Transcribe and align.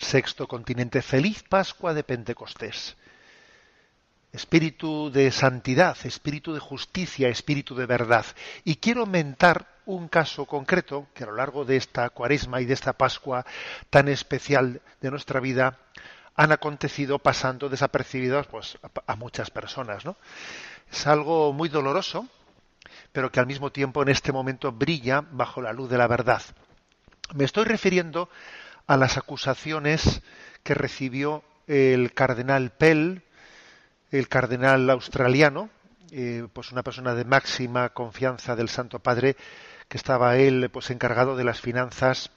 Sexto 0.00 0.48
Continente. 0.48 1.02
Feliz 1.02 1.42
Pascua 1.42 1.92
de 1.92 2.02
Pentecostés. 2.02 2.96
Espíritu 4.32 5.10
de 5.10 5.30
santidad, 5.30 5.96
espíritu 6.04 6.54
de 6.54 6.60
justicia, 6.60 7.28
espíritu 7.28 7.74
de 7.74 7.86
verdad. 7.86 8.24
Y 8.64 8.76
quiero 8.76 9.04
mentar 9.04 9.66
un 9.84 10.08
caso 10.08 10.46
concreto 10.46 11.08
que 11.14 11.24
a 11.24 11.26
lo 11.26 11.36
largo 11.36 11.64
de 11.64 11.76
esta 11.76 12.08
cuaresma 12.10 12.60
y 12.60 12.64
de 12.64 12.74
esta 12.74 12.94
Pascua 12.94 13.44
tan 13.90 14.08
especial 14.08 14.80
de 15.00 15.10
nuestra 15.10 15.38
vida 15.38 15.78
han 16.34 16.52
acontecido 16.52 17.18
pasando 17.18 17.68
desapercibidos 17.68 18.46
pues, 18.46 18.78
a, 19.06 19.16
muchas 19.16 19.50
personas. 19.50 20.04
¿no? 20.04 20.16
Es 20.90 21.06
algo 21.06 21.52
muy 21.52 21.68
doloroso, 21.68 22.26
pero 23.12 23.30
que 23.30 23.40
al 23.40 23.46
mismo 23.46 23.70
tiempo 23.70 24.02
en 24.02 24.08
este 24.08 24.32
momento 24.32 24.72
brilla 24.72 25.22
bajo 25.30 25.60
la 25.60 25.72
luz 25.72 25.90
de 25.90 25.98
la 25.98 26.06
verdad. 26.06 26.42
Me 27.34 27.44
estoy 27.44 27.64
refiriendo 27.64 28.28
a 28.90 28.96
las 28.96 29.16
acusaciones 29.16 30.20
que 30.64 30.74
recibió 30.74 31.44
el 31.68 32.12
cardenal 32.12 32.72
Pell, 32.72 33.22
el 34.10 34.26
cardenal 34.26 34.90
australiano, 34.90 35.70
eh, 36.10 36.48
pues 36.52 36.72
una 36.72 36.82
persona 36.82 37.14
de 37.14 37.24
máxima 37.24 37.90
confianza 37.90 38.56
del 38.56 38.68
Santo 38.68 38.98
Padre, 38.98 39.36
que 39.86 39.96
estaba 39.96 40.38
él 40.38 40.70
pues 40.72 40.90
encargado 40.90 41.36
de 41.36 41.44
las 41.44 41.60
finanzas, 41.60 42.32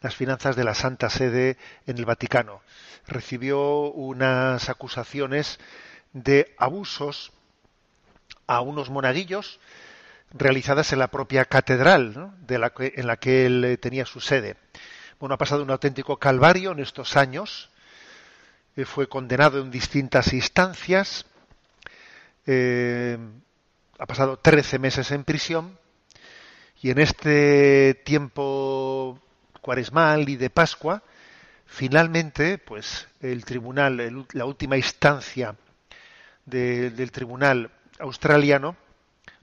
las 0.00 0.14
finanzas 0.14 0.54
de 0.54 0.62
la 0.62 0.74
Santa 0.74 1.10
Sede 1.10 1.56
en 1.88 1.98
el 1.98 2.04
Vaticano. 2.04 2.60
Recibió 3.08 3.90
unas 3.90 4.68
acusaciones 4.68 5.58
de 6.12 6.54
abusos 6.58 7.32
a 8.46 8.60
unos 8.60 8.88
monaguillos 8.88 9.58
realizadas 10.32 10.92
en 10.92 11.00
la 11.00 11.08
propia 11.08 11.44
catedral 11.46 12.36
en 12.46 13.06
la 13.08 13.16
que 13.16 13.46
él 13.46 13.64
eh, 13.64 13.76
tenía 13.78 14.06
su 14.06 14.20
sede. 14.20 14.56
Bueno, 15.22 15.36
ha 15.36 15.38
pasado 15.38 15.62
un 15.62 15.70
auténtico 15.70 16.16
calvario 16.16 16.72
en 16.72 16.80
estos 16.80 17.16
años. 17.16 17.70
Eh, 18.74 18.84
fue 18.84 19.08
condenado 19.08 19.60
en 19.60 19.70
distintas 19.70 20.32
instancias. 20.32 21.26
Eh, 22.44 23.16
ha 24.00 24.06
pasado 24.06 24.40
13 24.40 24.80
meses 24.80 25.12
en 25.12 25.22
prisión. 25.22 25.78
Y 26.82 26.90
en 26.90 26.98
este 26.98 27.94
tiempo 28.04 29.16
cuaresmal 29.60 30.28
y 30.28 30.34
de 30.34 30.50
Pascua, 30.50 31.04
finalmente, 31.66 32.58
pues 32.58 33.06
el 33.20 33.44
tribunal, 33.44 34.26
la 34.32 34.44
última 34.44 34.76
instancia 34.76 35.54
de- 36.46 36.90
del 36.90 37.12
tribunal 37.12 37.70
australiano, 38.00 38.74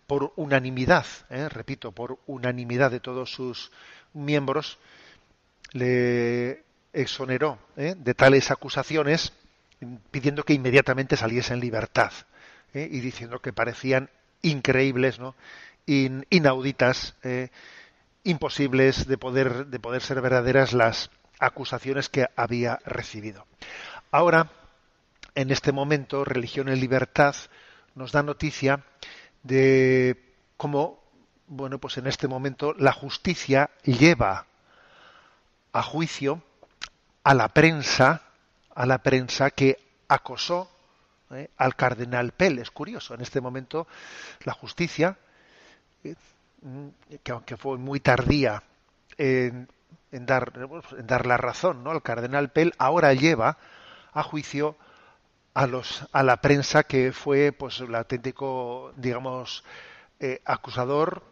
por 0.07 0.33
unanimidad, 0.35 1.05
eh, 1.29 1.47
repito, 1.47 1.93
por 1.93 2.19
unanimidad 2.27 2.91
de 2.91 2.99
todos 2.99 3.31
sus 3.31 3.71
miembros, 4.11 4.77
le 5.71 6.63
exoneró 6.93 7.59
eh, 7.77 7.95
de 7.97 8.13
tales 8.13 8.51
acusaciones, 8.51 9.33
pidiendo 10.11 10.43
que 10.43 10.53
inmediatamente 10.53 11.15
saliese 11.15 11.53
en 11.53 11.59
libertad 11.61 12.11
eh, 12.73 12.87
y 12.91 12.99
diciendo 12.99 13.39
que 13.39 13.53
parecían 13.53 14.09
increíbles, 14.41 15.19
¿no? 15.19 15.35
In- 15.85 16.25
inauditas, 16.29 17.15
eh, 17.23 17.49
imposibles 18.23 19.07
de 19.07 19.17
poder, 19.17 19.67
de 19.67 19.79
poder 19.79 20.01
ser 20.01 20.21
verdaderas 20.21 20.73
las 20.73 21.09
acusaciones 21.39 22.09
que 22.09 22.27
había 22.35 22.79
recibido. 22.85 23.45
Ahora, 24.11 24.51
en 25.35 25.51
este 25.51 25.71
momento, 25.71 26.25
Religión 26.25 26.67
en 26.67 26.79
Libertad 26.79 27.35
nos 27.95 28.11
da 28.11 28.23
noticia 28.23 28.83
de 29.43 30.35
cómo, 30.57 31.01
bueno, 31.47 31.79
pues 31.79 31.97
en 31.97 32.07
este 32.07 32.27
momento 32.27 32.73
la 32.77 32.91
justicia 32.91 33.69
lleva 33.83 34.47
a 35.71 35.83
juicio 35.83 36.41
a 37.23 37.33
la 37.33 37.49
prensa, 37.49 38.23
a 38.73 38.85
la 38.85 38.99
prensa 38.99 39.51
que 39.51 39.77
acosó 40.07 40.69
eh, 41.31 41.49
al 41.57 41.75
cardenal 41.75 42.31
Pell. 42.31 42.59
Es 42.59 42.71
curioso, 42.71 43.13
en 43.13 43.21
este 43.21 43.41
momento 43.41 43.87
la 44.43 44.53
justicia, 44.53 45.17
eh, 46.03 46.15
mm, 46.61 46.87
que 47.23 47.31
aunque 47.31 47.57
fue 47.57 47.77
muy 47.77 47.99
tardía 47.99 48.63
en, 49.17 49.67
en 50.11 50.25
dar, 50.25 50.53
en 50.97 51.07
dar 51.07 51.25
la 51.25 51.37
razón 51.37 51.83
¿no? 51.83 51.91
al 51.91 52.01
cardenal 52.01 52.49
Pell, 52.49 52.73
ahora 52.77 53.13
lleva 53.13 53.57
a 54.11 54.23
juicio 54.23 54.75
a 55.53 55.67
los 55.67 56.07
a 56.11 56.23
la 56.23 56.37
prensa 56.37 56.83
que 56.83 57.11
fue 57.11 57.51
pues 57.51 57.79
el 57.79 57.93
auténtico 57.95 58.93
digamos 58.95 59.63
eh, 60.19 60.41
acusador 60.45 61.23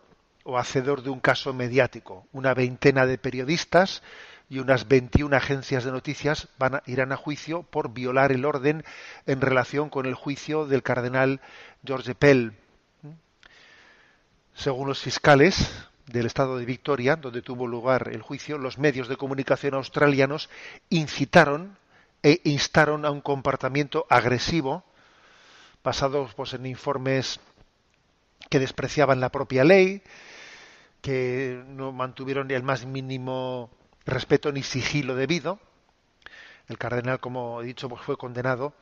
o 0.47 0.57
hacedor 0.57 1.03
de 1.03 1.09
un 1.09 1.19
caso 1.19 1.53
mediático. 1.53 2.25
Una 2.31 2.53
veintena 2.53 3.05
de 3.05 3.17
periodistas 3.17 4.01
y 4.49 4.59
unas 4.59 4.87
21 4.87 5.35
agencias 5.35 5.83
de 5.83 5.91
noticias 5.91 6.47
van 6.57 6.75
a, 6.75 6.83
irán 6.85 7.11
a 7.11 7.17
juicio 7.17 7.63
por 7.63 7.91
violar 7.91 8.31
el 8.31 8.45
orden 8.45 8.85
en 9.25 9.41
relación 9.41 9.89
con 9.89 10.05
el 10.05 10.15
juicio 10.15 10.65
del 10.65 10.83
cardenal 10.83 11.41
George 11.85 12.15
Pell. 12.15 12.53
Según 14.53 14.87
los 14.87 15.01
fiscales 15.01 15.69
del 16.05 16.25
estado 16.25 16.57
de 16.57 16.63
Victoria, 16.63 17.17
donde 17.17 17.41
tuvo 17.41 17.67
lugar 17.67 18.09
el 18.13 18.21
juicio, 18.21 18.57
los 18.57 18.77
medios 18.77 19.09
de 19.09 19.17
comunicación 19.17 19.73
australianos 19.73 20.49
incitaron 20.89 21.77
e 22.23 22.39
instaron 22.45 23.03
a 23.03 23.11
un 23.11 23.19
comportamiento 23.19 24.07
agresivo, 24.09 24.85
basados 25.83 26.33
pues, 26.35 26.53
en 26.53 26.65
informes 26.65 27.41
que 28.49 28.59
despreciaban 28.59 29.19
la 29.19 29.29
propia 29.29 29.65
ley, 29.65 30.01
que 31.07 31.63
no 31.69 31.93
mantuvieron 31.93 32.51
el 32.51 32.63
más 32.63 32.85
mínimo 32.85 33.71
respeto 34.05 34.51
ni 34.51 34.61
sigilo 34.61 35.15
debido. 35.15 35.57
El 36.67 36.77
cardenal, 36.77 37.21
como 37.21 37.61
he 37.61 37.65
dicho, 37.65 37.87
pues 37.87 38.01
fue 38.01 38.17
condenado 38.17 38.73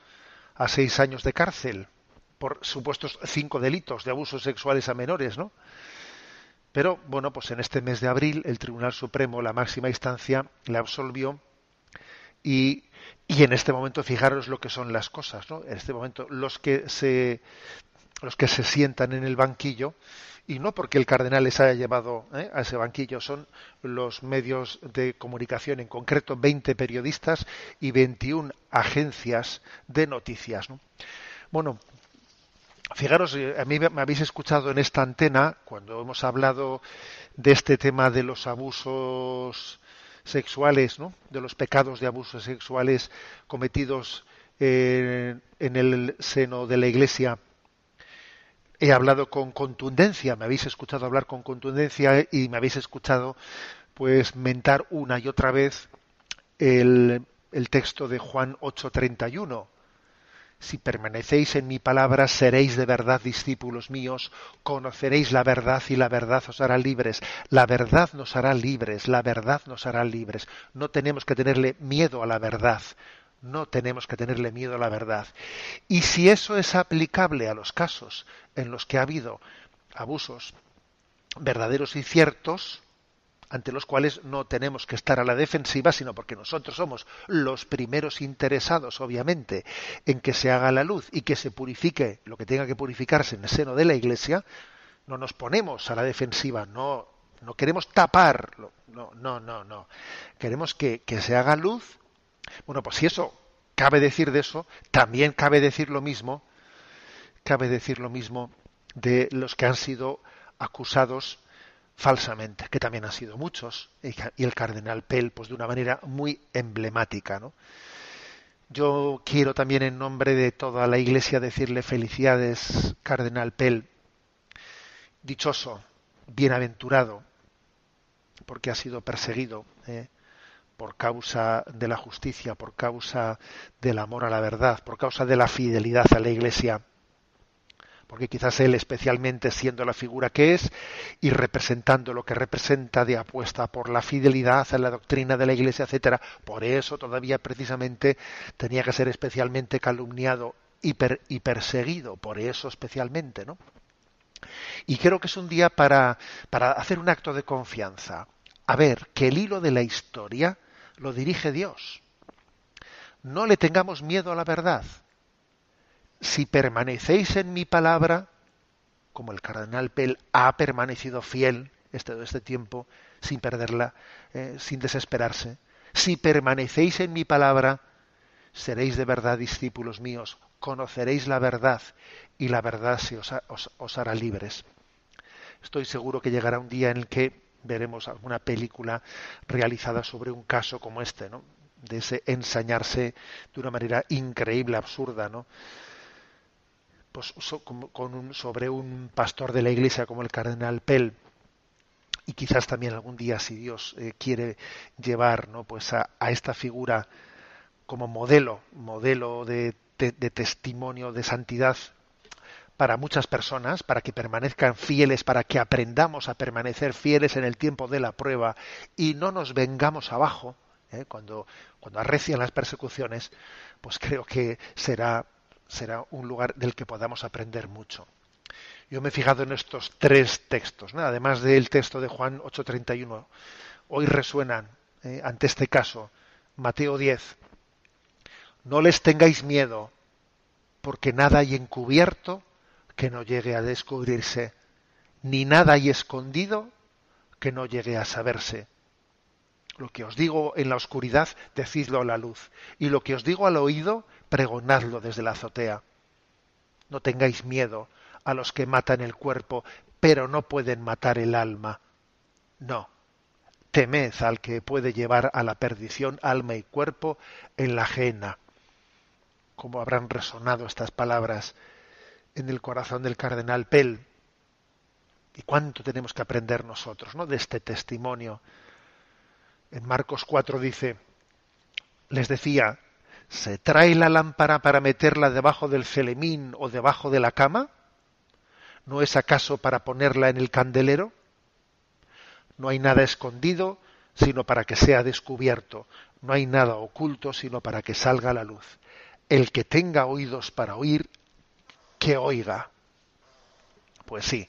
a 0.55 0.67
seis 0.67 0.99
años 0.99 1.21
de 1.21 1.33
cárcel 1.33 1.87
por 2.39 2.57
supuestos 2.61 3.19
cinco 3.25 3.59
delitos 3.59 4.05
de 4.05 4.09
abusos 4.09 4.41
sexuales 4.41 4.89
a 4.89 4.95
menores, 4.95 5.37
¿no? 5.37 5.51
Pero 6.71 6.97
bueno, 7.05 7.31
pues 7.31 7.51
en 7.51 7.59
este 7.59 7.79
mes 7.81 8.01
de 8.01 8.07
abril 8.07 8.41
el 8.45 8.57
Tribunal 8.57 8.91
Supremo, 8.91 9.43
la 9.43 9.53
máxima 9.53 9.89
instancia, 9.89 10.47
le 10.65 10.79
absolvió 10.79 11.39
y, 12.41 12.85
y 13.27 13.43
en 13.43 13.53
este 13.53 13.71
momento 13.71 14.01
fijaros 14.01 14.47
lo 14.47 14.59
que 14.59 14.69
son 14.69 14.91
las 14.91 15.11
cosas, 15.11 15.47
¿no? 15.51 15.63
En 15.63 15.77
este 15.77 15.93
momento 15.93 16.25
los 16.31 16.57
que 16.57 16.89
se 16.89 17.43
los 18.23 18.35
que 18.35 18.47
se 18.47 18.63
sientan 18.63 19.13
en 19.13 19.25
el 19.25 19.35
banquillo 19.35 19.93
y 20.47 20.59
no 20.59 20.73
porque 20.73 20.97
el 20.97 21.05
cardenal 21.05 21.43
les 21.43 21.59
haya 21.59 21.73
llevado 21.73 22.25
¿eh? 22.33 22.49
a 22.53 22.61
ese 22.61 22.77
banquillo, 22.77 23.19
son 23.19 23.47
los 23.81 24.21
medios 24.23 24.79
de 24.81 25.15
comunicación, 25.15 25.79
en 25.79 25.87
concreto 25.87 26.35
20 26.35 26.75
periodistas 26.75 27.47
y 27.79 27.91
21 27.91 28.51
agencias 28.69 29.61
de 29.87 30.07
noticias. 30.07 30.67
Bueno, 31.49 31.79
fijaros, 32.95 33.35
eh, 33.35 33.55
a 33.57 33.65
mí 33.65 33.79
me 33.79 34.01
habéis 34.01 34.21
escuchado 34.21 34.69
en 34.69 34.77
esta 34.77 35.01
antena 35.01 35.57
cuando 35.65 35.99
hemos 36.01 36.23
hablado 36.23 36.81
de 37.35 37.51
este 37.51 37.77
tema 37.77 38.11
de 38.11 38.23
los 38.23 38.45
abusos 38.45 39.79
sexuales, 40.23 40.99
¿no? 40.99 41.13
de 41.29 41.41
los 41.41 41.55
pecados 41.55 41.99
de 41.99 42.07
abusos 42.07 42.43
sexuales 42.43 43.09
cometidos 43.47 44.25
en 44.57 45.41
el 45.59 46.15
seno 46.19 46.65
de 46.65 46.77
la 46.77 46.87
Iglesia 46.87 47.37
he 48.79 48.91
hablado 48.91 49.29
con 49.29 49.51
contundencia, 49.51 50.35
me 50.35 50.45
habéis 50.45 50.65
escuchado 50.65 51.05
hablar 51.05 51.25
con 51.25 51.43
contundencia 51.43 52.27
y 52.31 52.49
me 52.49 52.57
habéis 52.57 52.77
escuchado 52.77 53.35
pues 53.93 54.35
mentar 54.35 54.85
una 54.89 55.19
y 55.19 55.27
otra 55.27 55.51
vez 55.51 55.89
el, 56.59 57.25
el 57.51 57.69
texto 57.69 58.07
de 58.07 58.19
Juan 58.19 58.57
8:31. 58.59 59.67
Si 60.59 60.77
permanecéis 60.77 61.55
en 61.55 61.67
mi 61.67 61.79
palabra, 61.79 62.27
seréis 62.27 62.75
de 62.75 62.85
verdad 62.85 63.21
discípulos 63.21 63.91
míos, 63.91 64.31
conoceréis 64.63 65.31
la 65.31 65.43
verdad 65.43 65.83
y 65.89 65.95
la 65.95 66.09
verdad 66.09 66.43
os 66.47 66.61
hará 66.61 66.77
libres. 66.77 67.21
La 67.49 67.65
verdad 67.65 68.09
nos 68.13 68.35
hará 68.35 68.53
libres, 68.53 69.07
la 69.07 69.21
verdad 69.21 69.61
nos 69.67 69.85
hará 69.85 70.03
libres. 70.03 70.47
No 70.73 70.89
tenemos 70.89 71.25
que 71.25 71.35
tenerle 71.35 71.75
miedo 71.79 72.23
a 72.23 72.25
la 72.25 72.39
verdad, 72.39 72.81
no 73.41 73.65
tenemos 73.67 74.07
que 74.07 74.17
tenerle 74.17 74.51
miedo 74.51 74.75
a 74.75 74.79
la 74.79 74.89
verdad. 74.89 75.27
Y 75.87 76.01
si 76.01 76.29
eso 76.29 76.57
es 76.57 76.75
aplicable 76.75 77.47
a 77.47 77.53
los 77.53 77.73
casos 77.73 78.25
en 78.55 78.71
los 78.71 78.85
que 78.85 78.97
ha 78.97 79.03
habido 79.03 79.39
abusos 79.93 80.53
verdaderos 81.39 81.95
y 81.95 82.03
ciertos, 82.03 82.81
ante 83.49 83.71
los 83.71 83.85
cuales 83.85 84.23
no 84.23 84.45
tenemos 84.45 84.85
que 84.85 84.95
estar 84.95 85.19
a 85.19 85.23
la 85.23 85.35
defensiva, 85.35 85.91
sino 85.91 86.13
porque 86.13 86.35
nosotros 86.35 86.75
somos 86.75 87.05
los 87.27 87.65
primeros 87.65 88.21
interesados, 88.21 89.01
obviamente, 89.01 89.65
en 90.05 90.19
que 90.19 90.33
se 90.33 90.51
haga 90.51 90.71
la 90.71 90.83
luz 90.83 91.07
y 91.11 91.21
que 91.21 91.35
se 91.35 91.51
purifique 91.51 92.19
lo 92.25 92.37
que 92.37 92.45
tenga 92.45 92.65
que 92.65 92.75
purificarse 92.75 93.35
en 93.35 93.43
el 93.43 93.49
seno 93.49 93.75
de 93.75 93.85
la 93.85 93.93
Iglesia, 93.93 94.43
no 95.07 95.17
nos 95.17 95.33
ponemos 95.33 95.91
a 95.91 95.95
la 95.95 96.03
defensiva, 96.03 96.65
no, 96.65 97.07
no 97.41 97.53
queremos 97.53 97.87
taparlo, 97.89 98.71
no, 98.87 99.11
no, 99.15 99.39
no, 99.39 99.63
no. 99.63 99.87
Queremos 100.39 100.73
que, 100.73 101.01
que 101.03 101.21
se 101.21 101.35
haga 101.35 101.55
luz 101.55 101.99
bueno, 102.65 102.83
pues 102.83 102.97
si 102.97 103.05
eso 103.05 103.33
cabe 103.75 103.99
decir 103.99 104.31
de 104.31 104.39
eso, 104.39 104.65
también 104.91 105.33
cabe 105.33 105.61
decir 105.61 105.89
lo 105.89 106.01
mismo, 106.01 106.43
cabe 107.43 107.67
decir 107.67 107.99
lo 107.99 108.09
mismo 108.09 108.51
de 108.95 109.27
los 109.31 109.55
que 109.55 109.65
han 109.65 109.75
sido 109.75 110.21
acusados 110.57 111.39
falsamente, 111.95 112.67
que 112.69 112.79
también 112.79 113.05
han 113.05 113.11
sido 113.11 113.37
muchos, 113.37 113.89
y 114.01 114.43
el 114.43 114.53
cardenal 114.53 115.03
Pell, 115.03 115.31
pues 115.31 115.49
de 115.49 115.55
una 115.55 115.67
manera 115.67 115.99
muy 116.03 116.41
emblemática, 116.53 117.39
¿no? 117.39 117.53
Yo 118.69 119.21
quiero 119.23 119.53
también 119.53 119.83
en 119.83 119.99
nombre 119.99 120.33
de 120.33 120.51
toda 120.51 120.87
la 120.87 120.97
Iglesia 120.97 121.39
decirle 121.39 121.83
felicidades, 121.83 122.95
cardenal 123.03 123.51
Pell, 123.51 123.87
dichoso, 125.21 125.83
bienaventurado, 126.27 127.23
porque 128.45 128.71
ha 128.71 128.75
sido 128.75 129.01
perseguido, 129.01 129.65
¿eh? 129.87 130.07
Por 130.77 130.95
causa 130.95 131.63
de 131.73 131.87
la 131.87 131.97
justicia, 131.97 132.55
por 132.55 132.75
causa 132.75 133.39
del 133.81 133.99
amor 133.99 134.25
a 134.25 134.29
la 134.29 134.41
verdad, 134.41 134.83
por 134.83 134.97
causa 134.97 135.25
de 135.25 135.35
la 135.35 135.47
fidelidad 135.47 136.05
a 136.13 136.19
la 136.19 136.29
Iglesia, 136.29 136.81
porque 138.07 138.27
quizás 138.27 138.59
él 138.59 138.75
especialmente 138.75 139.51
siendo 139.51 139.83
la 139.85 139.93
figura 139.93 140.29
que 140.29 140.53
es 140.53 140.71
y 141.21 141.31
representando 141.31 142.13
lo 142.13 142.23
que 142.23 142.35
representa 142.35 143.05
de 143.05 143.17
apuesta 143.17 143.67
por 143.67 143.89
la 143.89 144.01
fidelidad 144.01 144.67
a 144.71 144.77
la 144.77 144.91
doctrina 144.91 145.37
de 145.37 145.45
la 145.45 145.53
Iglesia, 145.53 145.85
etcétera, 145.85 146.21
por 146.43 146.63
eso 146.63 146.97
todavía 146.97 147.39
precisamente 147.39 148.17
tenía 148.57 148.83
que 148.83 148.93
ser 148.93 149.07
especialmente 149.07 149.79
calumniado 149.79 150.55
y, 150.81 150.95
y 151.29 151.39
perseguido, 151.39 152.15
por 152.15 152.39
eso 152.39 152.67
especialmente, 152.67 153.45
¿no? 153.45 153.57
Y 154.85 154.97
creo 154.97 155.19
que 155.19 155.27
es 155.27 155.37
un 155.37 155.49
día 155.49 155.69
para, 155.69 156.19
para 156.49 156.73
hacer 156.73 156.99
un 156.99 157.09
acto 157.09 157.33
de 157.33 157.43
confianza, 157.43 158.27
a 158.67 158.75
ver 158.75 159.09
que 159.13 159.29
el 159.29 159.37
hilo 159.37 159.61
de 159.61 159.71
la 159.71 159.81
historia 159.81 160.57
lo 160.97 161.13
dirige 161.13 161.51
Dios. 161.51 162.01
No 163.23 163.45
le 163.47 163.57
tengamos 163.57 164.01
miedo 164.01 164.31
a 164.31 164.35
la 164.35 164.43
verdad. 164.43 164.83
Si 166.21 166.45
permanecéis 166.45 167.35
en 167.35 167.53
mi 167.53 167.65
palabra, 167.65 168.29
como 169.13 169.31
el 169.31 169.41
cardenal 169.41 169.89
Pell 169.89 170.17
ha 170.31 170.55
permanecido 170.57 171.21
fiel 171.21 171.71
este, 171.91 172.21
este 172.21 172.41
tiempo, 172.41 172.87
sin 173.21 173.39
perderla, 173.39 173.93
eh, 174.33 174.57
sin 174.59 174.79
desesperarse, 174.79 175.57
si 175.93 176.17
permanecéis 176.17 176.99
en 176.99 177.13
mi 177.13 177.25
palabra, 177.25 177.81
seréis 178.53 178.97
de 178.97 179.05
verdad 179.05 179.37
discípulos 179.37 180.01
míos, 180.01 180.37
conoceréis 180.59 181.27
la 181.27 181.39
verdad 181.39 181.81
y 182.37 182.49
la 182.49 182.61
verdad 182.61 182.99
se 182.99 183.17
os, 183.17 183.31
os 183.77 183.97
hará 183.97 184.13
libres. 184.13 184.65
Estoy 185.63 185.85
seguro 185.85 186.21
que 186.21 186.31
llegará 186.31 186.59
un 186.59 186.69
día 186.69 186.91
en 186.91 186.97
el 186.97 187.07
que 187.07 187.44
veremos 187.65 188.07
alguna 188.07 188.39
película 188.39 189.01
realizada 189.47 190.03
sobre 190.03 190.31
un 190.31 190.43
caso 190.43 190.79
como 190.79 191.01
este, 191.01 191.29
¿no? 191.29 191.43
de 191.81 191.97
ese 191.97 192.23
ensañarse 192.25 193.13
de 193.53 193.61
una 193.61 193.71
manera 193.71 194.05
increíble, 194.09 194.77
absurda, 194.77 195.29
¿no? 195.29 195.45
Pues 197.11 197.33
con 197.93 198.13
un, 198.13 198.33
sobre 198.33 198.69
un 198.69 199.09
pastor 199.13 199.53
de 199.53 199.61
la 199.61 199.69
iglesia 199.69 200.05
como 200.05 200.21
el 200.21 200.29
cardenal 200.29 200.81
Pell 200.81 201.13
y 202.25 202.33
quizás 202.33 202.67
también 202.67 202.93
algún 202.93 203.15
día 203.15 203.39
si 203.39 203.55
Dios 203.55 203.95
eh, 203.97 204.13
quiere 204.17 204.57
llevar 204.97 205.47
¿no? 205.47 205.63
pues 205.63 205.93
a, 205.93 206.09
esta 206.27 206.53
figura 206.53 207.07
como 207.85 208.07
modelo 208.07 208.59
modelo 208.73 209.45
de, 209.45 209.75
de 209.97 210.11
testimonio 210.29 211.13
de 211.13 211.23
santidad 211.23 211.77
para 212.77 212.97
muchas 212.97 213.27
personas, 213.27 213.83
para 213.83 214.01
que 214.01 214.11
permanezcan 214.11 214.75
fieles, 214.75 215.23
para 215.23 215.43
que 215.43 215.59
aprendamos 215.59 216.27
a 216.27 216.33
permanecer 216.33 216.93
fieles 216.93 217.37
en 217.37 217.45
el 217.45 217.57
tiempo 217.57 217.87
de 217.87 217.99
la 217.99 218.11
prueba 218.11 218.55
y 218.95 219.13
no 219.13 219.31
nos 219.31 219.53
vengamos 219.53 220.11
abajo 220.11 220.55
¿eh? 220.91 221.05
cuando, 221.07 221.47
arrecian 221.93 222.39
las 222.39 222.51
persecuciones, 222.51 223.31
pues 223.79 223.99
creo 223.99 224.25
que 224.25 224.59
será, 224.75 225.25
será 225.67 226.03
un 226.11 226.27
lugar 226.27 226.55
del 226.55 226.75
que 226.75 226.85
podamos 226.85 227.23
aprender 227.23 227.67
mucho. 227.67 228.07
Yo 228.89 229.01
me 229.01 229.09
he 229.09 229.11
fijado 229.11 229.43
en 229.43 229.51
estos 229.51 229.93
tres 229.97 230.47
textos, 230.47 230.93
además 230.93 231.41
del 231.41 231.69
texto 231.69 232.01
de 232.01 232.07
Juan 232.07 232.39
8:31. 232.41 233.25
Hoy 233.87 234.05
resuenan 234.05 234.67
¿eh? 235.03 235.21
ante 235.23 235.47
este 235.47 235.67
caso 235.67 236.11
Mateo 236.57 236.97
10. 236.97 237.37
No 238.65 238.81
les 238.81 239.01
tengáis 239.01 239.43
miedo, 239.43 239.91
porque 240.81 241.13
nada 241.13 241.39
hay 241.39 241.55
encubierto 241.55 242.43
que 242.95 243.09
no 243.09 243.23
llegue 243.23 243.55
a 243.55 243.61
descubrirse, 243.61 244.53
ni 245.21 245.45
nada 245.45 245.73
hay 245.73 245.89
escondido 245.89 246.69
que 247.39 247.51
no 247.51 247.65
llegue 247.65 247.97
a 247.97 248.05
saberse. 248.05 248.67
Lo 249.77 249.89
que 249.89 250.03
os 250.05 250.15
digo 250.15 250.53
en 250.55 250.69
la 250.69 250.77
oscuridad, 250.77 251.27
decidlo 251.53 252.01
a 252.01 252.05
la 252.05 252.17
luz, 252.17 252.51
y 252.79 252.89
lo 252.89 253.01
que 253.01 253.15
os 253.15 253.23
digo 253.23 253.45
al 253.45 253.57
oído, 253.57 254.05
pregonadlo 254.29 255.01
desde 255.01 255.23
la 255.23 255.31
azotea. 255.31 255.83
No 256.89 257.01
tengáis 257.01 257.43
miedo 257.43 257.89
a 258.23 258.33
los 258.33 258.53
que 258.53 258.65
matan 258.65 259.01
el 259.01 259.15
cuerpo, 259.15 259.65
pero 259.99 260.27
no 260.27 260.43
pueden 260.43 260.81
matar 260.81 261.17
el 261.17 261.35
alma. 261.35 261.81
No, 262.59 262.89
temed 263.71 264.13
al 264.21 264.39
que 264.39 264.61
puede 264.61 264.93
llevar 264.93 265.29
a 265.33 265.43
la 265.43 265.55
perdición 265.55 266.19
alma 266.21 266.55
y 266.55 266.63
cuerpo 266.63 267.17
en 267.57 267.75
la 267.75 267.83
ajena. 267.83 268.37
¿Cómo 269.55 269.81
habrán 269.81 270.09
resonado 270.09 270.65
estas 270.65 270.91
palabras 270.91 271.55
en 272.35 272.49
el 272.49 272.61
corazón 272.61 273.01
del 273.03 273.17
cardenal 273.17 273.65
Pell. 273.65 273.99
Y 275.35 275.41
cuánto 275.41 275.83
tenemos 275.83 276.13
que 276.13 276.21
aprender 276.21 276.63
nosotros 276.63 277.15
¿no? 277.15 277.25
de 277.25 277.37
este 277.37 277.59
testimonio. 277.59 278.41
En 279.71 279.85
Marcos 279.85 280.23
4 280.25 280.59
dice, 280.59 280.97
les 282.09 282.27
decía, 282.27 282.79
¿se 283.27 283.57
trae 283.57 283.95
la 283.95 284.09
lámpara 284.09 284.59
para 284.59 284.79
meterla 284.79 285.29
debajo 285.29 285.67
del 285.67 285.85
celemín 285.85 286.53
o 286.57 286.69
debajo 286.69 287.09
de 287.09 287.19
la 287.19 287.31
cama? 287.31 287.69
¿No 288.85 289.01
es 289.01 289.15
acaso 289.15 289.57
para 289.57 289.83
ponerla 289.83 290.29
en 290.29 290.37
el 290.37 290.51
candelero? 290.51 291.11
No 292.57 292.69
hay 292.69 292.79
nada 292.79 293.03
escondido, 293.03 293.79
sino 294.13 294.45
para 294.45 294.63
que 294.63 294.75
sea 294.75 295.03
descubierto. 295.03 295.87
No 296.21 296.33
hay 296.33 296.45
nada 296.45 296.75
oculto, 296.75 297.33
sino 297.33 297.61
para 297.61 297.81
que 297.81 297.93
salga 297.93 298.33
la 298.33 298.43
luz. 298.43 298.79
El 299.27 299.51
que 299.51 299.63
tenga 299.63 300.05
oídos 300.05 300.51
para 300.51 300.75
oír, 300.75 301.09
que 301.99 302.17
oiga. 302.17 302.69
Pues 304.05 304.25
sí, 304.25 304.47